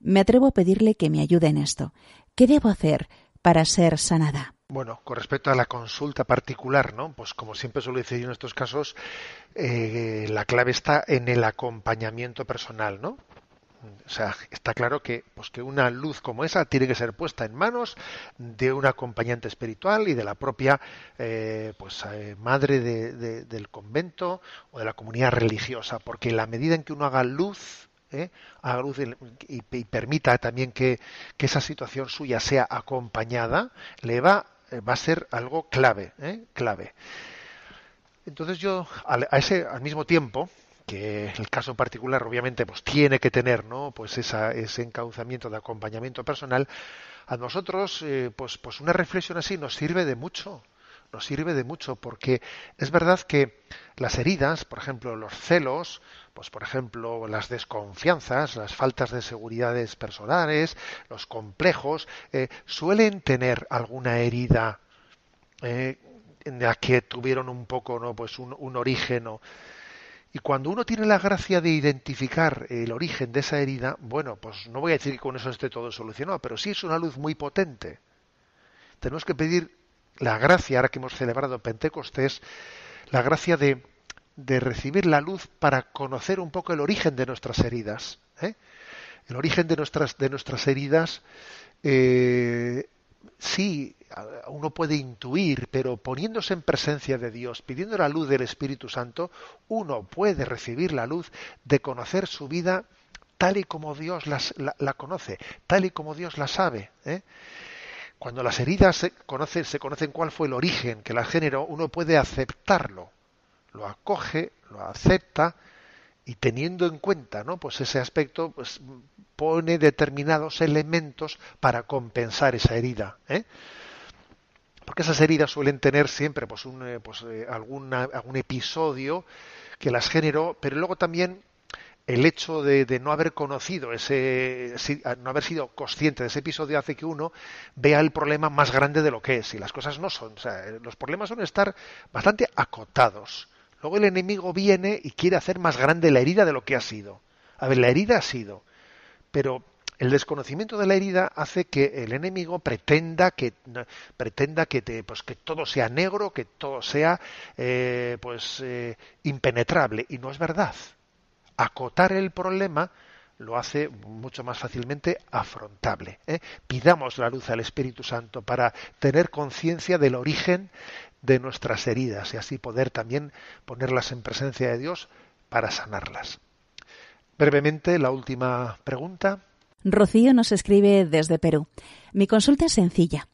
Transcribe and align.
Me 0.00 0.20
atrevo 0.20 0.46
a 0.46 0.52
pedirle 0.52 0.94
que 0.94 1.10
me 1.10 1.20
ayude 1.20 1.48
en 1.48 1.58
esto. 1.58 1.92
¿Qué 2.34 2.46
debo 2.46 2.68
hacer 2.68 3.08
para 3.42 3.64
ser 3.64 3.98
sanada? 3.98 4.54
Bueno, 4.68 5.00
con 5.04 5.16
respecto 5.16 5.50
a 5.50 5.54
la 5.54 5.66
consulta 5.66 6.24
particular, 6.24 6.92
¿no? 6.92 7.12
Pues 7.12 7.34
como 7.34 7.54
siempre 7.54 7.82
suelo 7.82 7.98
decir 7.98 8.24
en 8.24 8.32
estos 8.32 8.52
casos, 8.52 8.96
eh, 9.54 10.26
la 10.28 10.44
clave 10.44 10.72
está 10.72 11.04
en 11.06 11.28
el 11.28 11.44
acompañamiento 11.44 12.44
personal, 12.44 13.00
¿no? 13.00 13.16
O 14.06 14.08
sea, 14.08 14.34
está 14.50 14.74
claro 14.74 15.02
que, 15.02 15.24
pues 15.34 15.50
que 15.50 15.62
una 15.62 15.90
luz 15.90 16.20
como 16.20 16.44
esa 16.44 16.64
tiene 16.64 16.86
que 16.86 16.94
ser 16.94 17.12
puesta 17.12 17.44
en 17.44 17.54
manos 17.54 17.96
de 18.38 18.72
un 18.72 18.86
acompañante 18.86 19.48
espiritual 19.48 20.08
y 20.08 20.14
de 20.14 20.24
la 20.24 20.34
propia 20.34 20.80
eh, 21.18 21.74
pues, 21.78 22.04
eh, 22.12 22.36
madre 22.38 22.80
del 22.80 23.68
convento 23.68 24.40
o 24.70 24.78
de 24.78 24.84
la 24.84 24.94
comunidad 24.94 25.32
religiosa, 25.32 25.98
porque 25.98 26.30
la 26.30 26.46
medida 26.46 26.74
en 26.74 26.84
que 26.84 26.92
uno 26.92 27.06
haga 27.06 27.24
luz, 27.24 27.88
haga 28.62 28.80
luz 28.80 28.98
y, 29.48 29.62
permita 29.84 30.38
también 30.38 30.72
que, 30.72 31.00
que 31.36 31.46
esa 31.46 31.60
situación 31.60 32.08
suya 32.08 32.40
sea 32.40 32.66
acompañada, 32.70 33.72
le 34.02 34.20
va 34.20 34.46
eh, 34.70 34.80
va 34.80 34.94
a 34.94 34.96
ser 34.96 35.28
algo 35.30 35.68
clave, 35.68 36.12
¿eh? 36.18 36.44
clave. 36.52 36.94
Entonces 38.26 38.58
yo, 38.58 38.86
a 39.04 39.38
ese, 39.38 39.64
al 39.64 39.80
mismo 39.80 40.04
tiempo, 40.04 40.50
que 40.86 41.32
el 41.36 41.50
caso 41.50 41.74
particular 41.74 42.22
obviamente 42.22 42.64
pues 42.64 42.82
tiene 42.82 43.18
que 43.18 43.30
tener 43.30 43.64
no 43.64 43.92
pues 43.94 44.18
esa, 44.18 44.52
ese 44.52 44.82
encauzamiento 44.82 45.50
de 45.50 45.56
acompañamiento 45.56 46.24
personal 46.24 46.68
a 47.26 47.36
nosotros 47.36 48.02
eh, 48.02 48.30
pues 48.34 48.56
pues 48.58 48.80
una 48.80 48.92
reflexión 48.92 49.36
así 49.36 49.58
nos 49.58 49.74
sirve 49.74 50.04
de 50.04 50.14
mucho 50.14 50.62
nos 51.12 51.26
sirve 51.26 51.54
de 51.54 51.64
mucho 51.64 51.96
porque 51.96 52.40
es 52.78 52.90
verdad 52.90 53.20
que 53.20 53.64
las 53.96 54.18
heridas 54.18 54.64
por 54.64 54.78
ejemplo 54.78 55.16
los 55.16 55.34
celos 55.34 56.00
pues 56.36 56.50
por 56.50 56.62
ejemplo 56.62 57.26
las 57.26 57.48
desconfianzas, 57.48 58.56
las 58.56 58.74
faltas 58.74 59.10
de 59.10 59.22
seguridades 59.22 59.96
personales, 59.96 60.76
los 61.08 61.26
complejos, 61.26 62.06
eh, 62.30 62.48
suelen 62.66 63.22
tener 63.22 63.66
alguna 63.70 64.18
herida 64.18 64.80
eh, 65.62 65.98
en 66.44 66.60
la 66.60 66.74
que 66.74 67.00
tuvieron 67.00 67.48
un 67.48 67.64
poco, 67.64 67.98
no, 67.98 68.14
pues 68.14 68.38
un 68.38 68.76
origen. 68.76 69.26
Y 70.36 70.38
cuando 70.40 70.68
uno 70.68 70.84
tiene 70.84 71.06
la 71.06 71.18
gracia 71.18 71.62
de 71.62 71.70
identificar 71.70 72.66
el 72.68 72.92
origen 72.92 73.32
de 73.32 73.40
esa 73.40 73.58
herida, 73.58 73.96
bueno, 74.00 74.36
pues 74.36 74.68
no 74.68 74.80
voy 74.80 74.92
a 74.92 74.96
decir 74.98 75.14
que 75.14 75.18
con 75.18 75.34
eso 75.34 75.48
esté 75.48 75.70
todo 75.70 75.90
solucionado, 75.90 76.40
pero 76.40 76.58
sí 76.58 76.70
es 76.70 76.84
una 76.84 76.98
luz 76.98 77.16
muy 77.16 77.34
potente. 77.34 78.00
Tenemos 79.00 79.24
que 79.24 79.34
pedir 79.34 79.74
la 80.18 80.36
gracia, 80.36 80.76
ahora 80.76 80.90
que 80.90 80.98
hemos 80.98 81.14
celebrado 81.14 81.58
Pentecostés, 81.60 82.42
la 83.10 83.22
gracia 83.22 83.56
de 83.56 83.82
de 84.36 84.60
recibir 84.60 85.06
la 85.06 85.20
luz 85.20 85.46
para 85.58 85.90
conocer 85.92 86.40
un 86.40 86.50
poco 86.50 86.74
el 86.74 86.80
origen 86.80 87.16
de 87.16 87.26
nuestras 87.26 87.58
heridas. 87.60 88.20
¿eh? 88.42 88.54
El 89.28 89.36
origen 89.36 89.66
de 89.66 89.76
nuestras, 89.76 90.18
de 90.18 90.28
nuestras 90.28 90.68
heridas, 90.68 91.22
eh, 91.82 92.88
sí, 93.38 93.95
uno 94.48 94.70
puede 94.70 94.96
intuir, 94.96 95.68
pero 95.70 95.96
poniéndose 95.96 96.54
en 96.54 96.62
presencia 96.62 97.18
de 97.18 97.30
Dios, 97.30 97.62
pidiendo 97.62 97.98
la 97.98 98.08
luz 98.08 98.28
del 98.28 98.42
Espíritu 98.42 98.88
Santo, 98.88 99.30
uno 99.68 100.04
puede 100.04 100.44
recibir 100.44 100.92
la 100.92 101.06
luz 101.06 101.30
de 101.64 101.80
conocer 101.80 102.26
su 102.26 102.48
vida 102.48 102.84
tal 103.38 103.56
y 103.56 103.64
como 103.64 103.94
Dios 103.94 104.24
la, 104.26 104.94
conoce, 104.94 105.38
tal 105.66 105.84
y 105.84 105.90
como 105.90 106.14
Dios 106.14 106.38
la 106.38 106.48
sabe. 106.48 106.90
¿eh? 107.04 107.22
Cuando 108.18 108.42
las 108.42 108.60
heridas 108.60 108.96
se 108.96 109.10
conocen, 109.10 109.64
se 109.64 109.78
conocen 109.78 110.12
cuál 110.12 110.30
fue 110.30 110.46
el 110.46 110.54
origen 110.54 111.02
que 111.02 111.12
las 111.12 111.28
generó, 111.28 111.64
uno 111.64 111.88
puede 111.88 112.16
aceptarlo 112.16 113.10
lo 113.76 113.86
acoge, 113.86 114.52
lo 114.70 114.80
acepta 114.80 115.54
y 116.24 116.34
teniendo 116.36 116.86
en 116.86 116.98
cuenta 116.98 117.44
¿no? 117.44 117.58
pues 117.58 117.80
ese 117.80 118.00
aspecto, 118.00 118.50
pues 118.50 118.80
pone 119.36 119.78
determinados 119.78 120.60
elementos 120.60 121.38
para 121.60 121.84
compensar 121.84 122.54
esa 122.54 122.74
herida. 122.74 123.18
¿eh? 123.28 123.44
Porque 124.86 125.02
esas 125.02 125.20
heridas 125.20 125.50
suelen 125.50 125.80
tener 125.80 126.08
siempre 126.08 126.46
pues, 126.46 126.64
un, 126.64 126.86
eh, 126.86 127.00
pues, 127.00 127.22
eh, 127.22 127.44
alguna, 127.50 128.04
algún 128.04 128.36
episodio 128.36 129.26
que 129.78 129.90
las 129.90 130.08
generó, 130.08 130.56
pero 130.60 130.76
luego 130.76 130.96
también 130.96 131.42
el 132.06 132.24
hecho 132.24 132.62
de, 132.62 132.86
no 133.00 133.10
haber 133.10 133.34
conocido 133.34 133.92
ese, 133.92 134.76
no 135.18 135.30
haber 135.30 135.42
sido 135.42 135.66
consciente 135.74 136.22
de 136.22 136.28
ese 136.28 136.38
episodio 136.38 136.78
hace 136.78 136.94
que 136.94 137.04
uno 137.04 137.32
vea 137.74 137.98
el 137.98 138.12
problema 138.12 138.48
más 138.48 138.70
grande 138.70 139.02
de 139.02 139.10
lo 139.10 139.20
que 139.20 139.38
es. 139.38 139.54
Y 139.54 139.58
las 139.58 139.72
cosas 139.72 139.98
no 139.98 140.08
son. 140.08 140.34
O 140.34 140.38
sea, 140.38 140.70
los 140.80 140.94
problemas 140.94 141.28
son 141.28 141.42
estar 141.42 141.74
bastante 142.12 142.48
acotados. 142.54 143.48
Luego 143.82 143.96
el 143.96 144.04
enemigo 144.04 144.52
viene 144.52 145.00
y 145.02 145.10
quiere 145.10 145.34
hacer 145.34 145.58
más 145.58 145.76
grande 145.76 146.12
la 146.12 146.20
herida 146.20 146.44
de 146.44 146.52
lo 146.52 146.64
que 146.64 146.76
ha 146.76 146.80
sido. 146.80 147.22
A 147.58 147.66
ver, 147.66 147.78
la 147.78 147.88
herida 147.88 148.18
ha 148.18 148.22
sido, 148.22 148.62
pero 149.32 149.64
el 149.98 150.10
desconocimiento 150.10 150.76
de 150.76 150.86
la 150.86 150.94
herida 150.94 151.32
hace 151.34 151.66
que 151.66 152.04
el 152.04 152.12
enemigo 152.12 152.58
pretenda 152.58 153.30
que 153.30 153.54
pretenda 154.16 154.66
que 154.66 154.82
te, 154.82 155.02
pues 155.04 155.22
que 155.22 155.34
todo 155.36 155.64
sea 155.64 155.88
negro, 155.88 156.32
que 156.32 156.44
todo 156.44 156.82
sea 156.82 157.20
eh, 157.56 158.18
pues 158.20 158.60
eh, 158.60 158.96
impenetrable 159.22 160.04
y 160.08 160.18
no 160.18 160.30
es 160.30 160.38
verdad. 160.38 160.74
Acotar 161.56 162.12
el 162.12 162.30
problema 162.30 162.90
lo 163.38 163.56
hace 163.56 163.88
mucho 163.88 164.44
más 164.44 164.58
fácilmente 164.58 165.18
afrontable. 165.30 166.18
¿eh? 166.26 166.40
Pidamos 166.66 167.18
la 167.18 167.30
luz 167.30 167.48
al 167.50 167.60
Espíritu 167.60 168.02
Santo 168.02 168.42
para 168.42 168.72
tener 168.98 169.30
conciencia 169.30 169.98
del 169.98 170.14
origen 170.14 170.70
de 171.22 171.38
nuestras 171.38 171.86
heridas 171.86 172.32
y 172.34 172.36
así 172.36 172.58
poder 172.58 172.90
también 172.90 173.32
ponerlas 173.64 174.12
en 174.12 174.22
presencia 174.22 174.68
de 174.70 174.78
Dios 174.78 175.08
para 175.48 175.70
sanarlas. 175.70 176.40
Brevemente, 177.38 177.98
la 177.98 178.10
última 178.10 178.78
pregunta. 178.84 179.40
Rocío 179.92 180.34
nos 180.34 180.52
escribe 180.52 181.06
desde 181.06 181.38
Perú. 181.38 181.68
Mi 182.12 182.26
consulta 182.26 182.66
es 182.66 182.72
sencilla. 182.72 183.28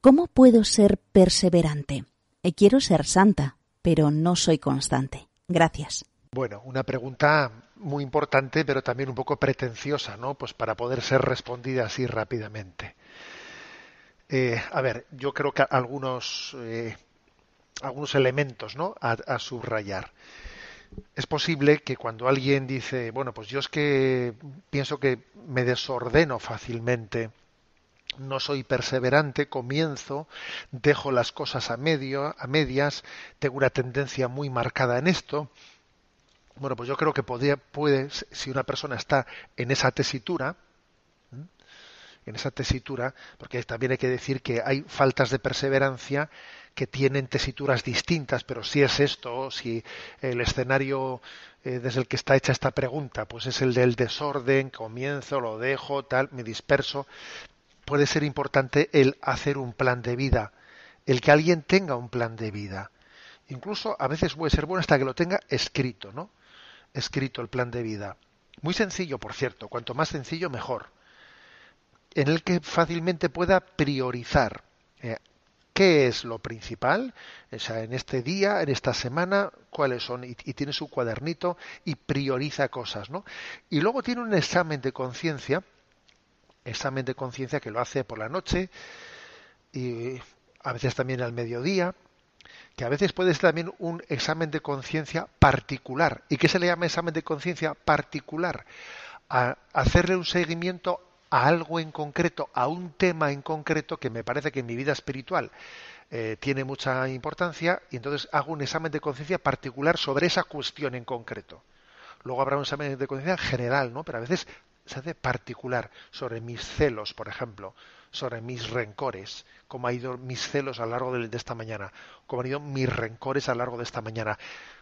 ¿Cómo 0.00 0.28
puedo 0.28 0.64
ser 0.64 0.98
perseverante? 0.98 2.04
Eh, 2.42 2.52
quiero 2.54 2.80
ser 2.80 3.04
santa, 3.04 3.56
pero 3.82 4.10
no 4.10 4.36
soy 4.36 4.58
constante. 4.58 5.28
Gracias. 5.48 6.04
Bueno, 6.30 6.62
una 6.64 6.84
pregunta 6.84 7.50
muy 7.76 8.04
importante, 8.04 8.64
pero 8.64 8.82
también 8.82 9.08
un 9.08 9.14
poco 9.14 9.36
pretenciosa, 9.36 10.16
¿no? 10.16 10.34
Pues 10.34 10.54
para 10.54 10.76
poder 10.76 11.02
ser 11.02 11.22
respondida 11.22 11.86
así 11.86 12.06
rápidamente. 12.06 12.94
Eh, 14.28 14.60
a 14.72 14.80
ver, 14.80 15.06
yo 15.10 15.34
creo 15.34 15.52
que 15.52 15.64
algunos 15.68 16.56
eh, 16.60 16.96
algunos 17.82 18.14
elementos 18.14 18.76
¿no? 18.76 18.94
a, 19.00 19.38
subrayar. 19.38 20.12
Es 21.14 21.26
posible 21.26 21.78
que 21.78 21.96
cuando 21.96 22.28
alguien 22.28 22.66
dice, 22.66 23.10
bueno, 23.10 23.32
pues 23.32 23.48
yo 23.48 23.58
es 23.58 23.68
que 23.68 24.34
pienso 24.70 24.98
que 24.98 25.24
me 25.46 25.64
desordeno 25.64 26.38
fácilmente, 26.38 27.30
no 28.18 28.40
soy 28.40 28.64
perseverante, 28.64 29.48
comienzo, 29.48 30.28
dejo 30.70 31.12
las 31.12 31.32
cosas 31.32 31.70
a 31.70 31.76
medio, 31.76 32.34
a 32.38 32.46
medias, 32.46 33.04
tengo 33.38 33.56
una 33.56 33.70
tendencia 33.70 34.28
muy 34.28 34.50
marcada 34.50 34.98
en 34.98 35.06
esto. 35.06 35.50
Bueno, 36.56 36.76
pues 36.76 36.88
yo 36.88 36.96
creo 36.96 37.12
que 37.12 37.22
podría, 37.22 37.56
puede, 37.56 38.08
si 38.10 38.50
una 38.50 38.62
persona 38.62 38.96
está 38.96 39.26
en 39.56 39.70
esa 39.70 39.90
tesitura, 39.90 40.56
en 42.26 42.34
esa 42.34 42.50
tesitura, 42.50 43.14
porque 43.38 43.62
también 43.62 43.92
hay 43.92 43.98
que 43.98 44.08
decir 44.08 44.42
que 44.42 44.60
hay 44.64 44.82
faltas 44.88 45.30
de 45.30 45.38
perseverancia 45.38 46.28
que 46.76 46.86
tienen 46.86 47.26
tesituras 47.26 47.82
distintas, 47.82 48.44
pero 48.44 48.62
si 48.62 48.82
es 48.82 49.00
esto, 49.00 49.50
si 49.50 49.82
el 50.20 50.42
escenario 50.42 51.22
eh, 51.64 51.80
desde 51.80 52.00
el 52.00 52.06
que 52.06 52.16
está 52.16 52.36
hecha 52.36 52.52
esta 52.52 52.70
pregunta, 52.70 53.24
pues 53.24 53.46
es 53.46 53.62
el 53.62 53.72
del 53.72 53.94
desorden, 53.94 54.68
comienzo, 54.68 55.40
lo 55.40 55.58
dejo, 55.58 56.04
tal, 56.04 56.28
me 56.32 56.44
disperso, 56.44 57.06
puede 57.86 58.06
ser 58.06 58.24
importante 58.24 58.90
el 58.92 59.16
hacer 59.22 59.56
un 59.56 59.72
plan 59.72 60.02
de 60.02 60.16
vida, 60.16 60.52
el 61.06 61.22
que 61.22 61.32
alguien 61.32 61.62
tenga 61.62 61.96
un 61.96 62.10
plan 62.10 62.36
de 62.36 62.50
vida. 62.50 62.90
Incluso 63.48 63.96
a 63.98 64.06
veces 64.06 64.34
puede 64.34 64.50
ser 64.50 64.66
bueno 64.66 64.80
hasta 64.80 64.98
que 64.98 65.06
lo 65.06 65.14
tenga 65.14 65.40
escrito, 65.48 66.12
¿no? 66.12 66.28
Escrito 66.92 67.40
el 67.40 67.48
plan 67.48 67.70
de 67.70 67.82
vida. 67.82 68.18
Muy 68.60 68.74
sencillo, 68.74 69.16
por 69.18 69.32
cierto, 69.32 69.68
cuanto 69.68 69.94
más 69.94 70.10
sencillo 70.10 70.50
mejor. 70.50 70.90
En 72.14 72.28
el 72.28 72.42
que 72.42 72.60
fácilmente 72.60 73.30
pueda 73.30 73.60
priorizar. 73.60 74.62
Eh, 75.00 75.16
¿Qué 75.76 76.06
es 76.06 76.24
lo 76.24 76.38
principal? 76.38 77.12
O 77.52 77.58
sea, 77.58 77.82
en 77.82 77.92
este 77.92 78.22
día, 78.22 78.62
en 78.62 78.70
esta 78.70 78.94
semana, 78.94 79.52
cuáles 79.68 80.02
son. 80.02 80.24
Y, 80.24 80.34
tiene 80.34 80.72
su 80.72 80.88
cuadernito 80.88 81.58
y 81.84 81.96
prioriza 81.96 82.70
cosas, 82.70 83.10
¿no? 83.10 83.26
Y 83.68 83.82
luego 83.82 84.02
tiene 84.02 84.22
un 84.22 84.32
examen 84.32 84.80
de 84.80 84.92
conciencia, 84.92 85.62
examen 86.64 87.04
de 87.04 87.14
conciencia 87.14 87.60
que 87.60 87.70
lo 87.70 87.78
hace 87.78 88.04
por 88.04 88.18
la 88.18 88.30
noche 88.30 88.70
y 89.70 90.18
a 90.62 90.72
veces 90.72 90.94
también 90.94 91.20
al 91.20 91.34
mediodía, 91.34 91.94
que 92.74 92.86
a 92.86 92.88
veces 92.88 93.12
puede 93.12 93.34
ser 93.34 93.42
también 93.42 93.70
un 93.78 94.02
examen 94.08 94.50
de 94.50 94.60
conciencia 94.60 95.28
particular. 95.38 96.24
¿Y 96.30 96.38
qué 96.38 96.48
se 96.48 96.58
le 96.58 96.68
llama 96.68 96.86
examen 96.86 97.12
de 97.12 97.22
conciencia 97.22 97.74
particular? 97.74 98.64
A 99.28 99.58
hacerle 99.74 100.16
un 100.16 100.24
seguimiento 100.24 101.06
a 101.30 101.46
algo 101.46 101.80
en 101.80 101.92
concreto, 101.92 102.48
a 102.54 102.68
un 102.68 102.92
tema 102.92 103.32
en 103.32 103.42
concreto 103.42 103.96
que 103.98 104.10
me 104.10 104.24
parece 104.24 104.52
que 104.52 104.60
en 104.60 104.66
mi 104.66 104.76
vida 104.76 104.92
espiritual 104.92 105.50
eh, 106.10 106.36
tiene 106.38 106.64
mucha 106.64 107.08
importancia 107.08 107.82
y 107.90 107.96
entonces 107.96 108.28
hago 108.32 108.52
un 108.52 108.62
examen 108.62 108.92
de 108.92 109.00
conciencia 109.00 109.38
particular 109.38 109.96
sobre 109.96 110.26
esa 110.26 110.44
cuestión 110.44 110.94
en 110.94 111.04
concreto. 111.04 111.62
Luego 112.22 112.42
habrá 112.42 112.56
un 112.56 112.62
examen 112.62 112.96
de 112.96 113.06
conciencia 113.06 113.36
general, 113.36 113.92
¿no? 113.92 114.04
Pero 114.04 114.18
a 114.18 114.20
veces 114.20 114.46
se 114.84 115.00
hace 115.00 115.14
particular 115.14 115.90
sobre 116.10 116.40
mis 116.40 116.60
celos, 116.60 117.12
por 117.12 117.28
ejemplo, 117.28 117.74
sobre 118.10 118.40
mis 118.40 118.70
rencores, 118.70 119.44
cómo 119.68 119.88
ha 119.88 119.92
ido 119.92 120.16
mis 120.16 120.48
celos 120.48 120.80
a 120.80 120.86
lo 120.86 120.92
largo 120.92 121.18
de, 121.18 121.36
esta 121.36 121.54
mañana, 121.54 121.92
cómo 122.26 122.42
han 122.42 122.48
ido 122.48 122.60
mis 122.60 122.88
rencores 122.88 123.48
a 123.48 123.52
lo 123.52 123.58
largo 123.58 123.76
de 123.76 123.84
esta 123.84 124.00
mañana. 124.00 124.38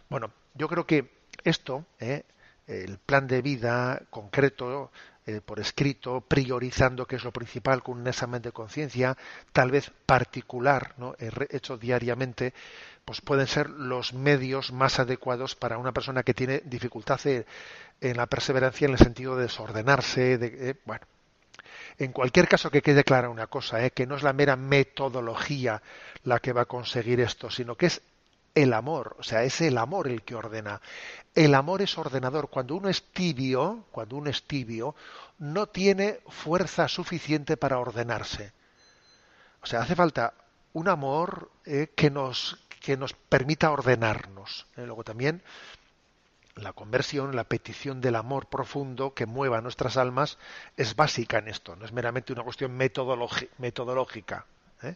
Bueno, 0.09 0.31
yo 0.53 0.67
creo 0.69 0.85
que 0.85 1.11
esto, 1.43 1.85
¿eh? 1.99 2.23
El 2.67 2.97
plan 2.97 3.27
de 3.27 3.41
vida 3.41 4.01
concreto, 4.09 4.91
eh, 5.27 5.41
por 5.43 5.59
escrito, 5.59 6.21
priorizando 6.21 7.05
qué 7.05 7.15
es 7.15 7.23
lo 7.23 7.31
principal 7.31 7.83
con 7.83 7.99
un 7.99 8.07
examen 8.07 8.41
de 8.41 8.51
conciencia, 8.51 9.17
tal 9.51 9.71
vez 9.71 9.91
particular, 10.05 10.93
¿no? 10.97 11.15
hecho 11.49 11.77
diariamente, 11.77 12.53
pues 13.05 13.21
pueden 13.21 13.47
ser 13.47 13.69
los 13.69 14.13
medios 14.13 14.71
más 14.71 14.99
adecuados 14.99 15.55
para 15.55 15.77
una 15.77 15.93
persona 15.93 16.23
que 16.23 16.33
tiene 16.33 16.61
dificultad 16.65 17.19
en 17.25 18.17
la 18.17 18.25
perseverancia 18.25 18.85
en 18.85 18.93
el 18.93 18.99
sentido 18.99 19.35
de 19.35 19.43
desordenarse, 19.43 20.37
de, 20.37 20.69
eh, 20.69 20.75
bueno. 20.85 21.05
En 21.97 22.11
cualquier 22.11 22.47
caso 22.47 22.69
que 22.69 22.81
quede 22.81 23.03
clara 23.03 23.29
una 23.29 23.47
cosa, 23.47 23.83
¿eh? 23.85 23.91
que 23.91 24.05
no 24.05 24.15
es 24.15 24.23
la 24.23 24.33
mera 24.33 24.55
metodología 24.57 25.81
la 26.23 26.39
que 26.39 26.51
va 26.51 26.61
a 26.63 26.65
conseguir 26.65 27.21
esto, 27.21 27.49
sino 27.49 27.75
que 27.75 27.85
es 27.85 28.01
el 28.55 28.73
amor, 28.73 29.15
o 29.19 29.23
sea, 29.23 29.43
es 29.43 29.61
el 29.61 29.77
amor 29.77 30.07
el 30.07 30.23
que 30.23 30.35
ordena. 30.35 30.81
El 31.35 31.53
amor 31.53 31.81
es 31.81 31.97
ordenador. 31.97 32.49
Cuando 32.49 32.75
uno 32.75 32.89
es 32.89 33.03
tibio, 33.11 33.85
cuando 33.91 34.15
uno 34.15 34.29
es 34.29 34.43
tibio, 34.43 34.95
no 35.39 35.67
tiene 35.67 36.21
fuerza 36.29 36.87
suficiente 36.87 37.57
para 37.57 37.77
ordenarse. 37.77 38.53
O 39.61 39.65
sea, 39.65 39.81
hace 39.81 39.95
falta 39.95 40.33
un 40.73 40.87
amor 40.87 41.51
eh, 41.65 41.91
que 41.95 42.09
nos 42.09 42.57
que 42.85 42.97
nos 42.97 43.13
permita 43.13 43.71
ordenarnos. 43.71 44.67
Eh, 44.77 44.85
luego 44.85 45.03
también 45.03 45.41
la 46.55 46.71
conversión, 46.73 47.35
la 47.35 47.43
petición 47.43 47.99
del 47.99 48.15
amor 48.15 48.47
profundo 48.47 49.15
que 49.15 49.25
mueva 49.25 49.59
nuestras 49.59 49.97
almas 49.97 50.37
es 50.77 50.95
básica 50.95 51.39
en 51.39 51.47
esto, 51.47 51.75
no 51.75 51.83
es 51.85 51.91
meramente 51.91 52.31
una 52.31 52.43
cuestión 52.43 52.77
metodológica. 52.77 54.45
¿eh? 54.83 54.95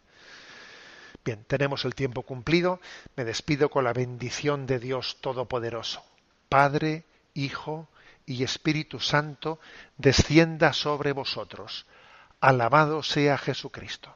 Bien, 1.24 1.44
tenemos 1.46 1.86
el 1.86 1.96
tiempo 1.96 2.24
cumplido. 2.24 2.80
Me 3.16 3.26
despido 3.26 3.70
con 3.70 3.84
la 3.84 3.94
bendición 3.94 4.66
de 4.66 4.80
Dios 4.80 5.18
Todopoderoso. 5.22 6.04
Padre, 6.48 7.06
Hijo 7.34 7.88
y 8.26 8.44
Espíritu 8.44 9.00
Santo, 9.00 9.60
descienda 9.98 10.74
sobre 10.74 11.12
vosotros. 11.12 11.86
Alabado 12.40 13.04
sea 13.04 13.38
Jesucristo. 13.38 14.16